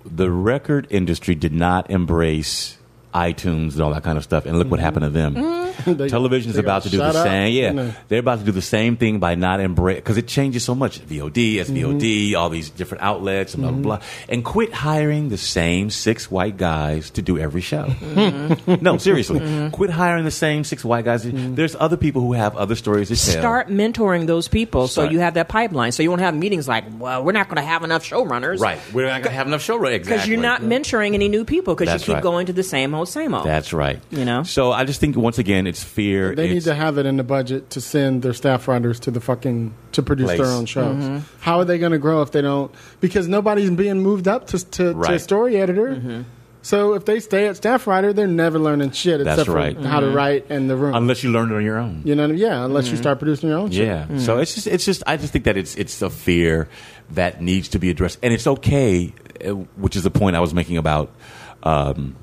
The 0.04 0.30
record 0.30 0.86
industry 0.90 1.34
did 1.34 1.52
not 1.52 1.90
embrace 1.90 2.78
iTunes 3.12 3.72
and 3.72 3.80
all 3.80 3.92
that 3.92 4.04
kind 4.04 4.16
of 4.16 4.24
stuff, 4.24 4.46
and 4.46 4.58
look 4.58 4.70
what 4.70 4.80
happened 4.80 5.04
to 5.04 5.10
them. 5.10 5.34
Mm. 5.34 5.59
They- 6.00 6.08
Television's 6.08 6.54
they 6.54 6.60
about 6.60 6.84
to 6.84 6.90
do 6.90 6.98
the 6.98 7.12
shut 7.12 7.16
up, 7.16 7.26
same. 7.26 7.52
Yeah, 7.52 7.68
didn't 7.68 7.76
they? 7.76 7.96
they're 8.08 8.20
about 8.20 8.38
to 8.38 8.44
do 8.44 8.52
the 8.52 8.62
same 8.62 8.96
thing 8.96 9.18
by 9.18 9.34
not 9.34 9.60
embrace 9.60 9.96
because 9.96 10.16
it 10.16 10.26
changes 10.26 10.64
so 10.64 10.74
much. 10.74 11.00
VOD, 11.00 11.56
SVOD, 11.56 12.00
mm-hmm. 12.00 12.38
all 12.38 12.48
these 12.48 12.70
different 12.70 13.02
outlets, 13.02 13.54
and 13.54 13.62
blah 13.62 13.70
blah 13.70 13.78
mm-hmm. 13.78 14.00
blah, 14.00 14.00
and 14.28 14.44
quit 14.44 14.72
hiring 14.72 15.28
the 15.28 15.38
same 15.38 15.90
six 15.90 16.30
white 16.30 16.56
guys 16.56 17.10
to 17.10 17.22
do 17.22 17.38
every 17.38 17.60
show. 17.60 17.86
no, 18.80 18.98
seriously, 18.98 19.40
mm-hmm. 19.40 19.70
quit 19.70 19.90
hiring 19.90 20.24
the 20.24 20.30
same 20.30 20.64
six 20.64 20.84
white 20.84 21.04
guys. 21.04 21.24
There's 21.24 21.76
other 21.76 21.96
people 21.96 22.22
who 22.22 22.32
have 22.32 22.56
other 22.56 22.74
stories 22.74 23.08
to 23.08 23.16
tell. 23.16 23.40
Start 23.40 23.68
mentoring 23.68 24.26
those 24.26 24.48
people 24.48 24.88
Start. 24.88 25.08
so 25.08 25.12
you 25.12 25.20
have 25.20 25.34
that 25.34 25.48
pipeline. 25.48 25.92
So 25.92 26.02
you 26.02 26.10
won't 26.10 26.22
have 26.22 26.34
meetings 26.34 26.68
like, 26.68 26.84
well, 26.98 27.24
we're 27.24 27.32
not 27.32 27.48
going 27.48 27.56
to 27.56 27.62
have 27.62 27.82
enough 27.82 28.04
showrunners. 28.08 28.60
Right, 28.60 28.80
we're 28.92 29.06
not 29.06 29.22
gonna 29.22 29.34
have 29.34 29.46
enough 29.46 29.62
showrunners 29.62 29.98
Because 29.98 30.08
exactly 30.08 30.32
you're 30.32 30.42
not 30.42 30.62
mentoring 30.62 31.14
any 31.14 31.28
new 31.28 31.44
people 31.44 31.74
because 31.74 31.92
you 31.92 32.06
keep 32.06 32.14
right. 32.14 32.22
going 32.22 32.46
to 32.46 32.52
the 32.52 32.62
same 32.62 32.94
old, 32.94 33.08
same 33.08 33.34
old. 33.34 33.46
That's 33.46 33.72
right. 33.72 34.00
You 34.10 34.24
know? 34.24 34.42
So 34.42 34.72
I 34.72 34.84
just 34.84 35.00
think 35.00 35.16
once 35.16 35.38
again, 35.38 35.66
it's 35.70 35.82
fear. 35.82 36.34
They 36.34 36.48
need 36.48 36.58
it's, 36.58 36.66
to 36.66 36.74
have 36.74 36.98
it 36.98 37.06
in 37.06 37.16
the 37.16 37.24
budget 37.24 37.70
to 37.70 37.80
send 37.80 38.20
their 38.22 38.34
staff 38.34 38.68
writers 38.68 39.00
to 39.00 39.10
the 39.10 39.20
fucking 39.20 39.72
to 39.92 40.02
produce 40.02 40.26
Place. 40.26 40.38
their 40.38 40.48
own 40.50 40.66
shows. 40.66 41.02
Mm-hmm. 41.02 41.18
How 41.40 41.58
are 41.60 41.64
they 41.64 41.78
going 41.78 41.92
to 41.92 41.98
grow 41.98 42.20
if 42.20 42.30
they 42.32 42.42
don't? 42.42 42.70
Because 43.00 43.26
nobody's 43.28 43.70
being 43.70 44.02
moved 44.02 44.28
up 44.28 44.48
to 44.48 44.58
to, 44.58 44.92
to 44.92 44.94
Right. 44.94 45.20
story 45.20 45.56
editor. 45.56 45.94
Mm-hmm. 45.96 46.22
So 46.62 46.92
if 46.92 47.06
they 47.06 47.20
stay 47.20 47.48
at 47.48 47.56
staff 47.56 47.86
writer, 47.86 48.12
they're 48.12 48.26
never 48.26 48.58
learning 48.58 48.90
shit 48.90 49.24
That's 49.24 49.40
except 49.40 49.56
right. 49.56 49.74
for 49.74 49.82
how 49.88 50.00
Mm-hmm. 50.00 50.10
to 50.10 50.14
write 50.14 50.50
in 50.50 50.68
the 50.68 50.76
room. 50.76 50.94
unless 50.94 51.24
you 51.24 51.30
learn 51.32 51.50
it 51.50 51.54
on 51.56 51.64
your 51.64 51.78
own. 51.78 52.02
you 52.04 52.14
know, 52.14 52.24
what 52.24 52.28
I 52.30 52.32
mean? 52.32 52.42
yeah. 52.42 52.64
Unless 52.66 52.84
Mm-hmm. 52.84 52.92
you 52.96 53.02
start 53.02 53.18
producing 53.18 53.48
your 53.48 53.58
own 53.58 53.70
shit. 53.70 53.86
Yeah. 53.86 54.18
So 54.18 54.36
it's 54.38 54.52
just 54.54 54.66
it's 54.66 54.84
just 54.84 55.02
I 55.06 55.16
just 55.16 55.32
think 55.32 55.46
that 55.46 55.56
it's 55.56 55.74
it's 55.76 56.02
a 56.02 56.10
fear 56.10 56.68
that 57.12 57.40
needs 57.40 57.68
to 57.70 57.78
be 57.78 57.88
addressed, 57.88 58.18
and 58.22 58.34
it's 58.34 58.46
okay. 58.46 59.14
uh, 59.44 59.54
Which 59.80 59.96
is 59.96 60.02
the 60.02 60.10
point 60.10 60.36
I 60.36 60.40
was 60.40 60.52
making 60.52 60.76
about 60.76 61.10
um, 61.62 62.14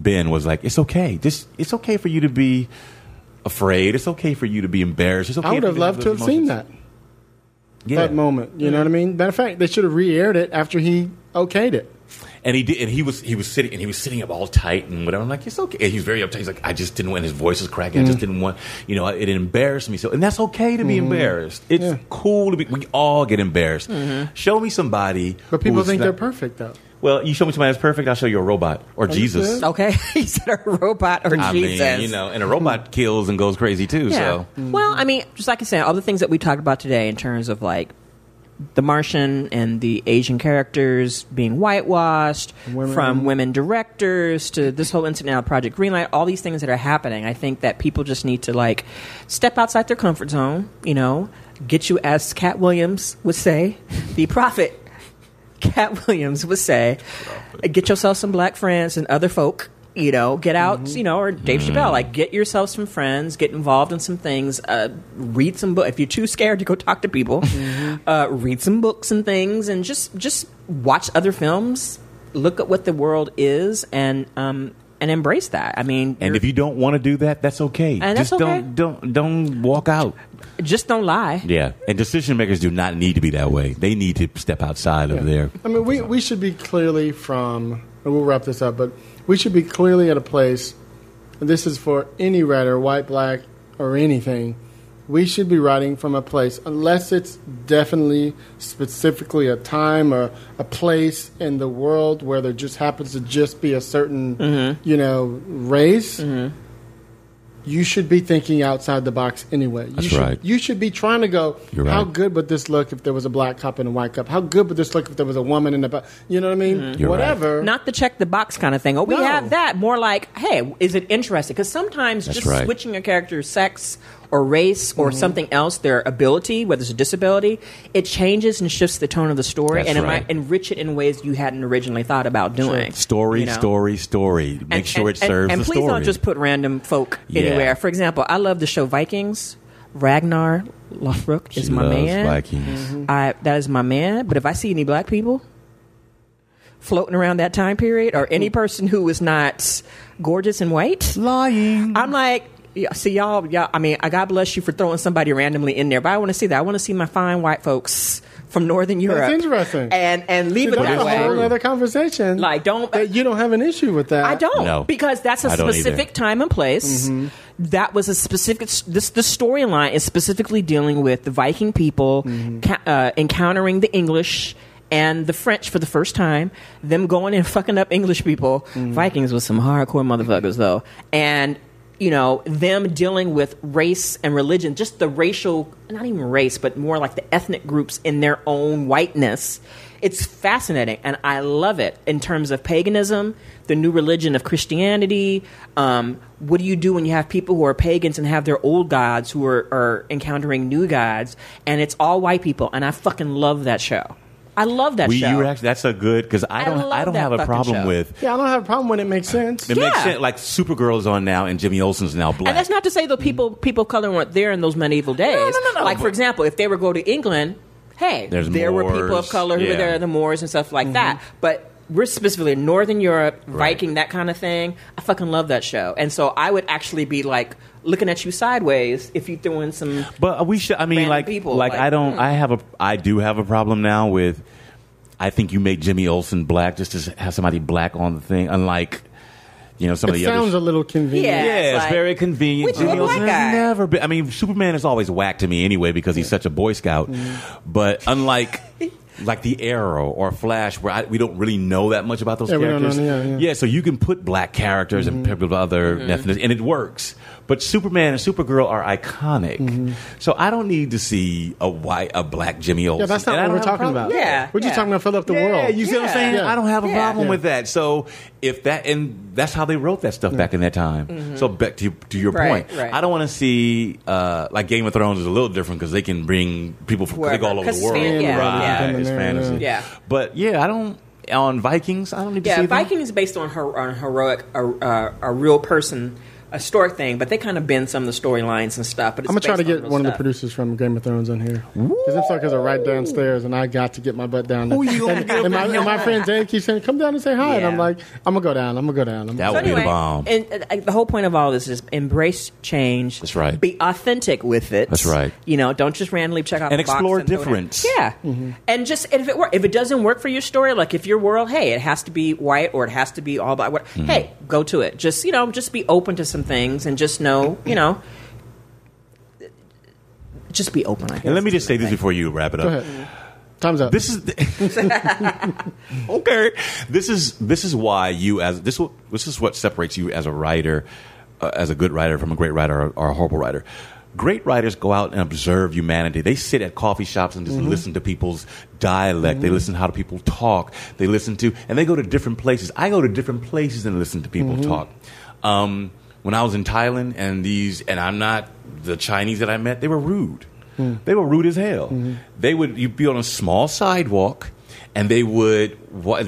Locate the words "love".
138.36-138.60, 191.40-191.78, 203.34-203.64, 204.64-204.98, 206.78-206.92, 225.30-225.48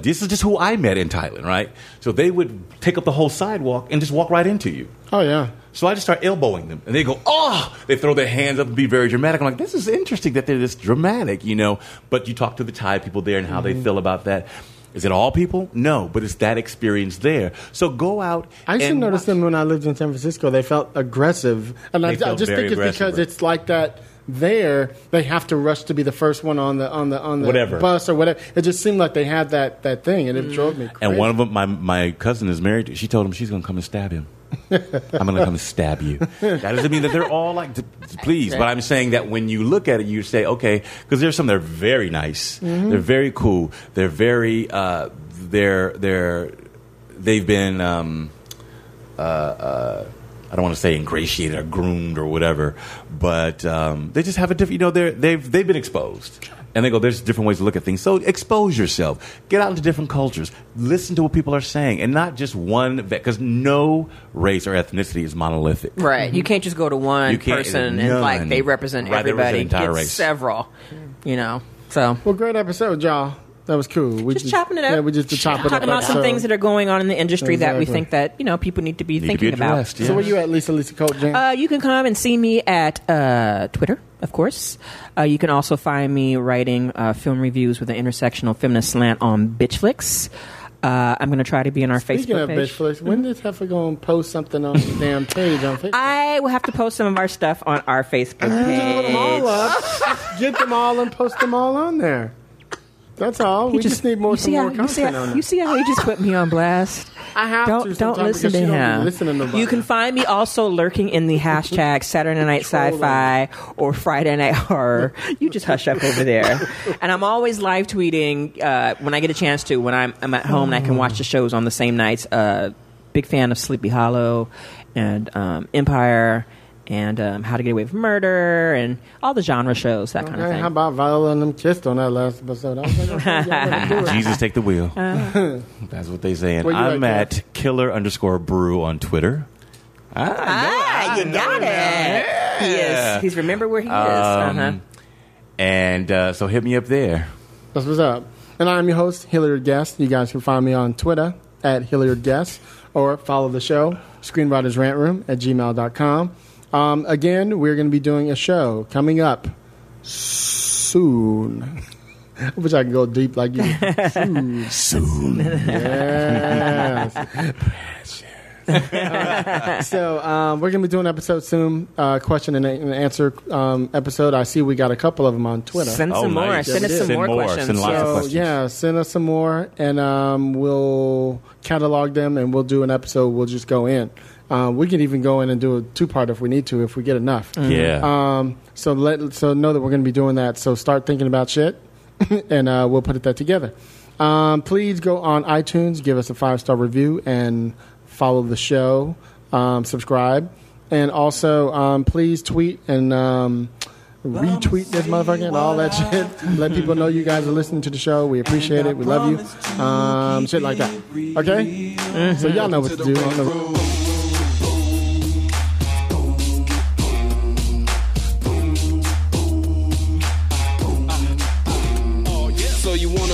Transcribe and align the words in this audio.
This 0.02 0.22
is 0.22 0.28
just 0.28 0.42
who 0.42 0.58
I 0.58 0.76
met 0.76 0.98
in 0.98 1.08
Thailand, 1.08 1.44
right? 1.44 1.70
So 2.00 2.12
they 2.12 2.30
would 2.30 2.80
take 2.80 2.98
up 2.98 3.04
the 3.04 3.12
whole 3.12 3.28
sidewalk 3.28 3.88
and 3.90 4.00
just 4.00 4.12
walk 4.12 4.30
right 4.30 4.46
into 4.46 4.70
you. 4.70 4.88
oh 5.12 5.20
yeah. 5.20 5.50
So 5.72 5.86
I 5.86 5.94
just 5.94 6.04
start 6.04 6.22
elbowing 6.22 6.68
them, 6.68 6.82
and 6.86 6.94
they 6.94 7.02
go, 7.02 7.18
"Oh!" 7.24 7.74
They 7.86 7.96
throw 7.96 8.14
their 8.14 8.28
hands 8.28 8.58
up 8.58 8.66
and 8.66 8.76
be 8.76 8.86
very 8.86 9.08
dramatic. 9.08 9.40
I'm 9.40 9.46
like, 9.46 9.58
"This 9.58 9.74
is 9.74 9.88
interesting 9.88 10.34
that 10.34 10.46
they're 10.46 10.58
this 10.58 10.74
dramatic," 10.74 11.44
you 11.44 11.54
know. 11.54 11.78
But 12.10 12.28
you 12.28 12.34
talk 12.34 12.58
to 12.58 12.64
the 12.64 12.72
Thai 12.72 12.98
people 12.98 13.22
there 13.22 13.38
and 13.38 13.46
how 13.46 13.60
they 13.60 13.72
mm-hmm. 13.72 13.82
feel 13.82 13.98
about 13.98 14.24
that. 14.24 14.48
Is 14.94 15.04
it 15.06 15.12
all 15.12 15.32
people? 15.32 15.70
No, 15.72 16.10
but 16.12 16.22
it's 16.22 16.34
that 16.36 16.58
experience 16.58 17.18
there. 17.18 17.52
So 17.72 17.88
go 17.88 18.20
out. 18.20 18.50
I 18.66 18.74
used 18.74 18.88
to 18.88 18.94
notice 18.94 19.22
watch- 19.22 19.26
them 19.26 19.40
when 19.40 19.54
I 19.54 19.62
lived 19.62 19.86
in 19.86 19.96
San 19.96 20.08
Francisco. 20.08 20.50
They 20.50 20.62
felt 20.62 20.90
aggressive, 20.94 21.74
and 21.92 22.04
I, 22.04 22.14
They 22.14 22.24
I 22.24 22.26
felt 22.26 22.38
just 22.38 22.52
think 22.52 22.72
it's 22.72 22.98
because 22.98 23.18
it's 23.18 23.42
like 23.42 23.66
that. 23.66 24.00
There, 24.28 24.94
they 25.10 25.24
have 25.24 25.48
to 25.48 25.56
rush 25.56 25.82
to 25.84 25.94
be 25.94 26.04
the 26.04 26.12
first 26.12 26.44
one 26.44 26.60
on 26.60 26.78
the 26.78 26.88
on 26.88 27.10
the 27.10 27.20
on 27.20 27.40
the 27.40 27.48
Whatever. 27.48 27.80
bus 27.80 28.08
or 28.08 28.14
whatever. 28.14 28.38
It 28.54 28.62
just 28.62 28.80
seemed 28.80 28.98
like 28.98 29.14
they 29.14 29.24
had 29.24 29.50
that 29.50 29.82
that 29.82 30.04
thing, 30.04 30.28
and 30.28 30.38
it 30.38 30.52
drove 30.52 30.78
me 30.78 30.86
crazy. 30.86 31.10
And 31.10 31.18
one 31.18 31.28
of 31.28 31.38
them, 31.38 31.52
my 31.52 31.66
my 31.66 32.12
cousin 32.12 32.48
is 32.48 32.60
married. 32.60 32.96
She 32.96 33.08
told 33.08 33.26
him 33.26 33.32
she's 33.32 33.50
going 33.50 33.62
to 33.62 33.66
come 33.66 33.76
and 33.76 33.84
stab 33.84 34.12
him. 34.12 34.28
I'm 34.70 35.26
going 35.26 35.34
to 35.36 35.44
come 35.44 35.56
stab 35.58 36.02
you. 36.02 36.18
That 36.40 36.60
doesn't 36.62 36.90
mean 36.90 37.02
that 37.02 37.12
they're 37.12 37.28
all 37.28 37.54
like, 37.54 37.74
"D- 37.74 37.82
d- 37.82 38.16
please. 38.22 38.52
But 38.54 38.62
I'm 38.68 38.80
saying 38.80 39.10
that 39.10 39.28
when 39.28 39.48
you 39.48 39.64
look 39.64 39.88
at 39.88 40.00
it, 40.00 40.06
you 40.06 40.22
say, 40.22 40.44
okay, 40.46 40.82
because 41.04 41.20
there's 41.20 41.36
some 41.36 41.46
that 41.48 41.56
are 41.56 41.58
very 41.58 42.10
nice. 42.10 42.58
They're 42.58 42.98
very 42.98 43.32
cool. 43.34 43.72
They're 43.94 44.08
very, 44.08 44.70
uh, 44.70 45.10
they're 45.32 45.92
they're 45.94 46.52
they've 47.18 47.46
been. 47.46 47.80
Um, 47.80 48.30
uh, 49.18 49.22
uh, 49.22 50.04
I 50.50 50.54
don't 50.56 50.64
want 50.64 50.74
to 50.74 50.80
say 50.80 50.96
ingratiated 50.96 51.58
or 51.58 51.62
groomed 51.62 52.18
or 52.18 52.26
whatever, 52.26 52.74
but 53.18 53.64
um, 53.64 54.10
they 54.12 54.22
just 54.22 54.36
have 54.38 54.50
a 54.50 54.54
different. 54.54 54.72
You 54.72 54.78
know, 54.86 54.90
they're, 54.90 55.10
they've 55.12 55.50
they've 55.50 55.66
been 55.66 55.76
exposed, 55.76 56.46
and 56.74 56.84
they 56.84 56.90
go. 56.90 56.98
There's 56.98 57.20
different 57.20 57.48
ways 57.48 57.58
to 57.58 57.64
look 57.64 57.76
at 57.76 57.82
things. 57.82 58.00
So 58.00 58.16
expose 58.16 58.76
yourself. 58.78 59.40
Get 59.48 59.60
out 59.60 59.70
into 59.70 59.82
different 59.82 60.10
cultures. 60.10 60.50
Listen 60.76 61.16
to 61.16 61.22
what 61.22 61.32
people 61.32 61.54
are 61.54 61.60
saying, 61.60 62.00
and 62.00 62.12
not 62.12 62.34
just 62.36 62.54
one. 62.54 62.96
Because 63.06 63.38
no 63.38 64.08
race 64.34 64.66
or 64.66 64.72
ethnicity 64.74 65.22
is 65.24 65.34
monolithic. 65.34 65.92
Right. 65.96 66.32
You 66.32 66.42
mm-hmm. 66.42 66.46
can't 66.46 66.64
just 66.64 66.76
go 66.76 66.88
to 66.88 66.96
one 66.96 67.32
You 67.32 67.38
can't- 67.38 67.58
person 67.58 67.98
and 67.98 68.20
like 68.20 68.48
they 68.48 68.62
represent 68.62 69.08
Right, 69.08 69.24
they 69.24 69.30
everybody. 69.30 69.58
represent 69.58 69.72
entire 69.72 69.90
It's 69.90 69.98
race. 69.98 70.12
several. 70.12 70.68
You 71.24 71.36
know. 71.36 71.62
So 71.90 72.16
Well, 72.24 72.34
great 72.34 72.56
episode, 72.56 73.02
y'all. 73.02 73.34
That 73.66 73.76
was 73.76 73.86
cool. 73.86 74.24
We 74.24 74.34
just 74.34 74.50
chopping 74.50 74.76
it 74.78 74.84
up. 74.84 74.90
Yeah, 74.92 75.00
we 75.00 75.12
just 75.12 75.28
to 75.30 75.36
chop 75.36 75.60
it 75.60 75.66
up. 75.66 75.70
talking 75.70 75.88
about 75.88 76.02
some 76.02 76.16
episode. 76.16 76.22
things 76.22 76.42
that 76.42 76.50
are 76.50 76.56
going 76.56 76.88
on 76.88 77.00
in 77.00 77.06
the 77.08 77.16
industry 77.16 77.56
that 77.56 77.78
we 77.78 77.84
think 77.84 78.10
that 78.10 78.34
you 78.38 78.44
know 78.44 78.58
people 78.58 78.82
need 78.82 78.98
to 78.98 79.04
be 79.04 79.14
Need 79.14 79.20
to 79.20 79.26
thinking 79.28 79.50
be 79.50 79.54
about. 79.54 79.72
addressed. 79.74 79.98
So 79.98 80.04
yeah. 80.04 80.10
where 80.12 80.24
you 80.24 80.36
at, 80.36 80.48
Lisa? 80.48 80.72
Lisa 80.72 80.94
Colt 80.94 81.16
James? 81.18 81.36
Uh, 81.36 81.54
you 81.56 81.68
can 81.68 81.80
come 81.80 82.04
and 82.04 82.18
see 82.18 82.36
me 82.36 82.60
at 82.62 83.08
uh, 83.08 83.68
Twitter, 83.68 84.00
of 84.20 84.32
course. 84.32 84.78
Uh, 85.16 85.22
you 85.22 85.38
can 85.38 85.48
also 85.50 85.76
find 85.76 86.12
me 86.12 86.34
writing 86.36 86.90
uh, 86.96 87.12
film 87.12 87.40
reviews 87.40 87.78
with 87.78 87.88
an 87.88 87.96
intersectional 88.04 88.56
feminist 88.56 88.90
slant 88.90 89.22
on 89.22 89.48
Bitch 89.48 89.76
Flicks. 89.76 90.28
Uh, 90.82 91.14
I'm 91.20 91.28
going 91.28 91.38
to 91.38 91.44
try 91.44 91.62
to 91.62 91.70
be 91.70 91.84
in 91.84 91.92
our 91.92 92.00
Speaking 92.00 92.34
Facebook 92.34 92.42
of 92.42 92.48
page. 92.48 92.58
bitch 92.58 92.72
flicks, 92.72 93.00
when 93.00 93.24
is 93.24 93.38
Heifer 93.38 93.66
going 93.66 93.94
to 93.96 94.00
post 94.04 94.32
something 94.32 94.64
on 94.64 94.72
the 94.74 94.96
damn 94.98 95.24
page 95.26 95.62
on 95.62 95.76
Facebook? 95.76 95.90
I 95.94 96.40
will 96.40 96.48
have 96.48 96.62
to 96.64 96.72
post 96.72 96.96
some 96.96 97.06
of 97.06 97.16
our 97.16 97.28
stuff 97.28 97.62
on 97.64 97.82
our 97.86 98.02
Facebook 98.02 98.40
Put 98.40 98.48
them 98.48 99.14
all 99.16 99.40
page. 99.40 99.44
up. 99.44 100.18
Get 100.40 100.58
them 100.58 100.72
all 100.72 100.98
and 100.98 101.12
post 101.12 101.38
them 101.38 101.54
all 101.54 101.76
on 101.76 101.98
there. 101.98 102.34
That's 103.16 103.40
all. 103.40 103.70
We 103.70 103.78
just, 103.78 104.02
need 104.04 104.18
more 104.18 104.32
you 104.32 104.36
some 104.36 104.44
see 104.44 104.52
more 104.52 104.70
how, 104.70 104.82
you 104.82 104.88
see 104.88 105.02
how, 105.02 105.22
on 105.22 105.36
You 105.36 105.42
see 105.42 105.58
how 105.58 105.74
he 105.76 105.84
just 105.84 106.00
put 106.00 106.18
me 106.18 106.34
on 106.34 106.48
blast? 106.48 107.10
I 107.36 107.46
have 107.46 107.66
don't 107.66 107.88
to 107.88 107.94
don't 107.94 108.18
listen 108.18 108.50
to 108.50 108.58
she 108.58 108.64
don't 108.64 108.72
be 108.72 108.76
him. 108.76 109.04
listening 109.04 109.34
to 109.34 109.38
nobody. 109.38 109.58
You 109.58 109.66
can 109.66 109.82
find 109.82 110.14
me 110.14 110.24
also 110.24 110.68
lurking 110.68 111.08
in 111.08 111.26
the 111.26 111.38
hashtag 111.38 112.04
Saturday 112.04 112.44
Night 112.44 112.62
Sci-Fi 112.62 113.48
or 113.76 113.92
Friday 113.92 114.34
Night 114.36 114.54
Horror. 114.54 115.12
You 115.40 115.50
just 115.50 115.66
hush 115.66 115.88
up 115.88 116.02
over 116.02 116.24
there. 116.24 116.60
And 117.00 117.10
I'm 117.10 117.24
always 117.24 117.58
live 117.58 117.86
tweeting 117.86 118.60
uh, 118.62 118.94
when 119.00 119.12
I 119.14 119.20
get 119.20 119.30
a 119.30 119.34
chance 119.34 119.64
to. 119.64 119.76
When 119.76 119.94
I'm, 119.94 120.14
I'm 120.22 120.34
at 120.34 120.46
home 120.46 120.72
and 120.72 120.74
I 120.74 120.86
can 120.86 120.96
watch 120.96 121.18
the 121.18 121.24
shows 121.24 121.52
on 121.52 121.64
the 121.64 121.70
same 121.70 121.96
nights. 121.96 122.26
Uh, 122.30 122.70
big 123.12 123.26
fan 123.26 123.50
of 123.50 123.58
Sleepy 123.58 123.88
Hollow 123.88 124.48
and 124.94 125.34
um, 125.36 125.68
Empire. 125.74 126.46
And 126.88 127.20
um, 127.20 127.42
How 127.44 127.56
to 127.56 127.62
Get 127.62 127.70
Away 127.70 127.84
with 127.84 127.94
Murder, 127.94 128.74
and 128.74 128.98
all 129.22 129.34
the 129.34 129.42
genre 129.42 129.74
shows, 129.74 130.12
that 130.12 130.26
kind 130.26 130.40
of 130.42 130.48
thing. 130.50 130.60
how 130.60 130.66
about 130.66 130.94
Viola 130.94 131.30
and 131.30 131.40
them 131.40 131.52
kissed 131.52 131.86
on 131.86 131.96
that 131.96 132.10
last 132.10 132.42
episode? 132.42 132.76
I 132.78 132.82
was 132.82 132.98
like, 132.98 133.08
okay, 133.10 133.34
y'all 133.36 133.70
better 133.70 133.94
do 134.00 134.06
it. 134.06 134.12
Jesus 134.12 134.36
take 134.36 134.54
the 134.54 134.62
wheel. 134.62 134.90
Uh-huh. 134.96 135.60
That's 135.82 136.08
what 136.08 136.22
they 136.22 136.34
say. 136.34 136.60
Where 136.60 136.74
you 136.74 136.78
I'm 136.80 137.04
at, 137.04 137.38
at 137.38 137.52
killer 137.52 137.92
underscore 137.92 138.40
brew 138.40 138.82
on 138.82 138.98
Twitter. 138.98 139.46
Ah, 140.14 141.16
you 141.16 141.24
got 141.32 141.62
it. 141.62 142.26
He 142.62 142.72
is. 142.74 143.22
He's 143.22 143.36
remember 143.36 143.68
where 143.68 143.80
he 143.80 143.88
is. 143.88 143.92
Um, 143.92 144.58
uh-huh. 144.58 144.72
And 145.58 146.10
uh, 146.10 146.32
so 146.32 146.46
hit 146.48 146.64
me 146.64 146.76
up 146.76 146.86
there. 146.86 147.28
That's 147.72 147.86
what's 147.86 147.98
up. 147.98 148.24
And 148.58 148.68
I'm 148.68 148.86
your 148.88 148.96
host, 148.96 149.24
Hilliard 149.24 149.64
Guess. 149.64 149.98
You 149.98 150.08
guys 150.08 150.30
can 150.30 150.40
find 150.40 150.64
me 150.64 150.72
on 150.72 150.94
Twitter 150.94 151.34
at 151.64 151.84
Hilliard 151.84 152.22
Guess 152.22 152.60
or 152.94 153.16
follow 153.16 153.48
the 153.48 153.60
show, 153.60 153.96
Screenwriters 154.20 154.76
Rant 154.76 154.98
Room 154.98 155.24
at 155.28 155.38
gmail.com. 155.38 156.34
Um, 156.72 157.04
again, 157.06 157.58
we're 157.58 157.74
going 157.76 157.88
to 157.88 157.90
be 157.92 158.00
doing 158.00 158.30
a 158.30 158.36
show 158.36 158.86
coming 158.90 159.20
up 159.20 159.46
soon. 160.02 161.82
I 162.40 162.50
wish 162.56 162.72
I 162.72 162.82
could 162.84 162.92
go 162.92 163.06
deep 163.06 163.36
like 163.36 163.54
you. 163.54 163.62
Soon. 164.10 164.70
Soon. 164.70 165.36
Yes. 168.66 169.88
so 169.88 170.20
um, 170.20 170.60
we're 170.60 170.70
gonna 170.70 170.82
be 170.82 170.88
doing 170.88 171.06
an 171.06 171.08
episode 171.08 171.42
soon, 171.42 171.88
uh, 171.98 172.20
question 172.20 172.54
and, 172.54 172.64
and 172.64 172.94
answer 172.94 173.34
um, 173.52 173.90
episode. 173.92 174.34
I 174.34 174.44
see 174.44 174.62
we 174.62 174.76
got 174.76 174.92
a 174.92 174.96
couple 174.96 175.26
of 175.26 175.34
them 175.34 175.46
on 175.46 175.62
Twitter. 175.62 175.90
Send 175.90 176.12
Oh, 176.12 176.22
some 176.22 176.34
more. 176.34 176.46
nice. 176.46 176.66
Send 176.70 176.84
us 176.84 176.96
some 176.96 177.06
Send 177.08 177.18
more, 177.18 177.26
more. 177.26 177.42
questions. 177.42 177.66
Send 177.66 177.80
lots 177.80 177.92
of 177.94 178.06
so 178.06 178.12
questions. 178.12 178.34
yeah, 178.34 178.66
send 178.68 178.96
us 178.98 179.08
some 179.08 179.24
more, 179.24 179.68
and 179.78 179.98
um, 179.98 180.52
we'll 180.54 181.42
catalog 181.64 182.14
them, 182.14 182.36
and 182.38 182.54
we'll 182.54 182.62
do 182.62 182.84
an 182.84 182.90
episode. 182.92 183.30
We'll 183.30 183.46
just 183.46 183.66
go 183.66 183.86
in. 183.86 184.10
Um, 184.50 184.76
we 184.76 184.86
can 184.86 185.00
even 185.00 185.22
go 185.22 185.40
in 185.40 185.50
and 185.50 185.60
do 185.60 185.78
a 185.78 185.82
two 185.82 186.06
part 186.06 186.28
if 186.28 186.40
we 186.40 186.48
need 186.48 186.66
to, 186.66 186.82
if 186.82 186.96
we 186.96 187.02
get 187.02 187.16
enough. 187.16 187.52
Yeah. 187.56 188.00
Um, 188.02 188.58
so 188.74 188.92
let 188.92 189.32
so 189.32 189.54
know 189.54 189.72
that 189.72 189.80
we're 189.80 189.90
going 189.90 190.02
to 190.02 190.04
be 190.04 190.12
doing 190.12 190.34
that. 190.36 190.58
So 190.58 190.74
start 190.74 191.06
thinking 191.06 191.26
about 191.26 191.48
shit, 191.48 191.80
and 192.50 192.68
uh, 192.68 192.86
we'll 192.90 193.02
put 193.02 193.16
it 193.16 193.22
that 193.22 193.36
together. 193.36 193.72
Um, 194.20 194.62
please 194.62 195.00
go 195.00 195.18
on 195.18 195.44
iTunes, 195.44 196.02
give 196.02 196.18
us 196.18 196.30
a 196.30 196.34
five 196.34 196.60
star 196.60 196.76
review, 196.76 197.22
and 197.24 197.74
follow 198.06 198.42
the 198.42 198.56
show. 198.56 199.16
Um, 199.52 199.84
subscribe, 199.84 200.50
and 200.90 201.10
also 201.10 201.72
um, 201.72 202.04
please 202.04 202.42
tweet 202.42 202.80
and 202.88 203.12
um, 203.12 203.68
retweet 204.24 204.90
this 204.90 205.06
motherfucker 205.06 205.46
and 205.48 205.56
all 205.56 205.76
that 205.76 205.92
shit. 205.92 206.58
Let 206.58 206.72
people 206.72 206.94
know 206.94 207.08
you 207.08 207.24
guys 207.24 207.46
are 207.46 207.52
listening 207.52 207.82
to 207.82 207.90
the 207.90 207.98
show. 207.98 208.26
We 208.26 208.40
appreciate 208.40 208.86
it. 208.86 208.96
We 208.96 209.04
love 209.04 209.30
you. 209.30 209.82
Um, 209.82 210.46
shit 210.46 210.62
like 210.62 210.78
that. 210.78 210.90
Okay. 211.38 211.96
So 212.36 212.48
y'all 212.48 212.68
know 212.68 212.80
what 212.80 212.92
to 212.92 212.96
do. 212.96 214.01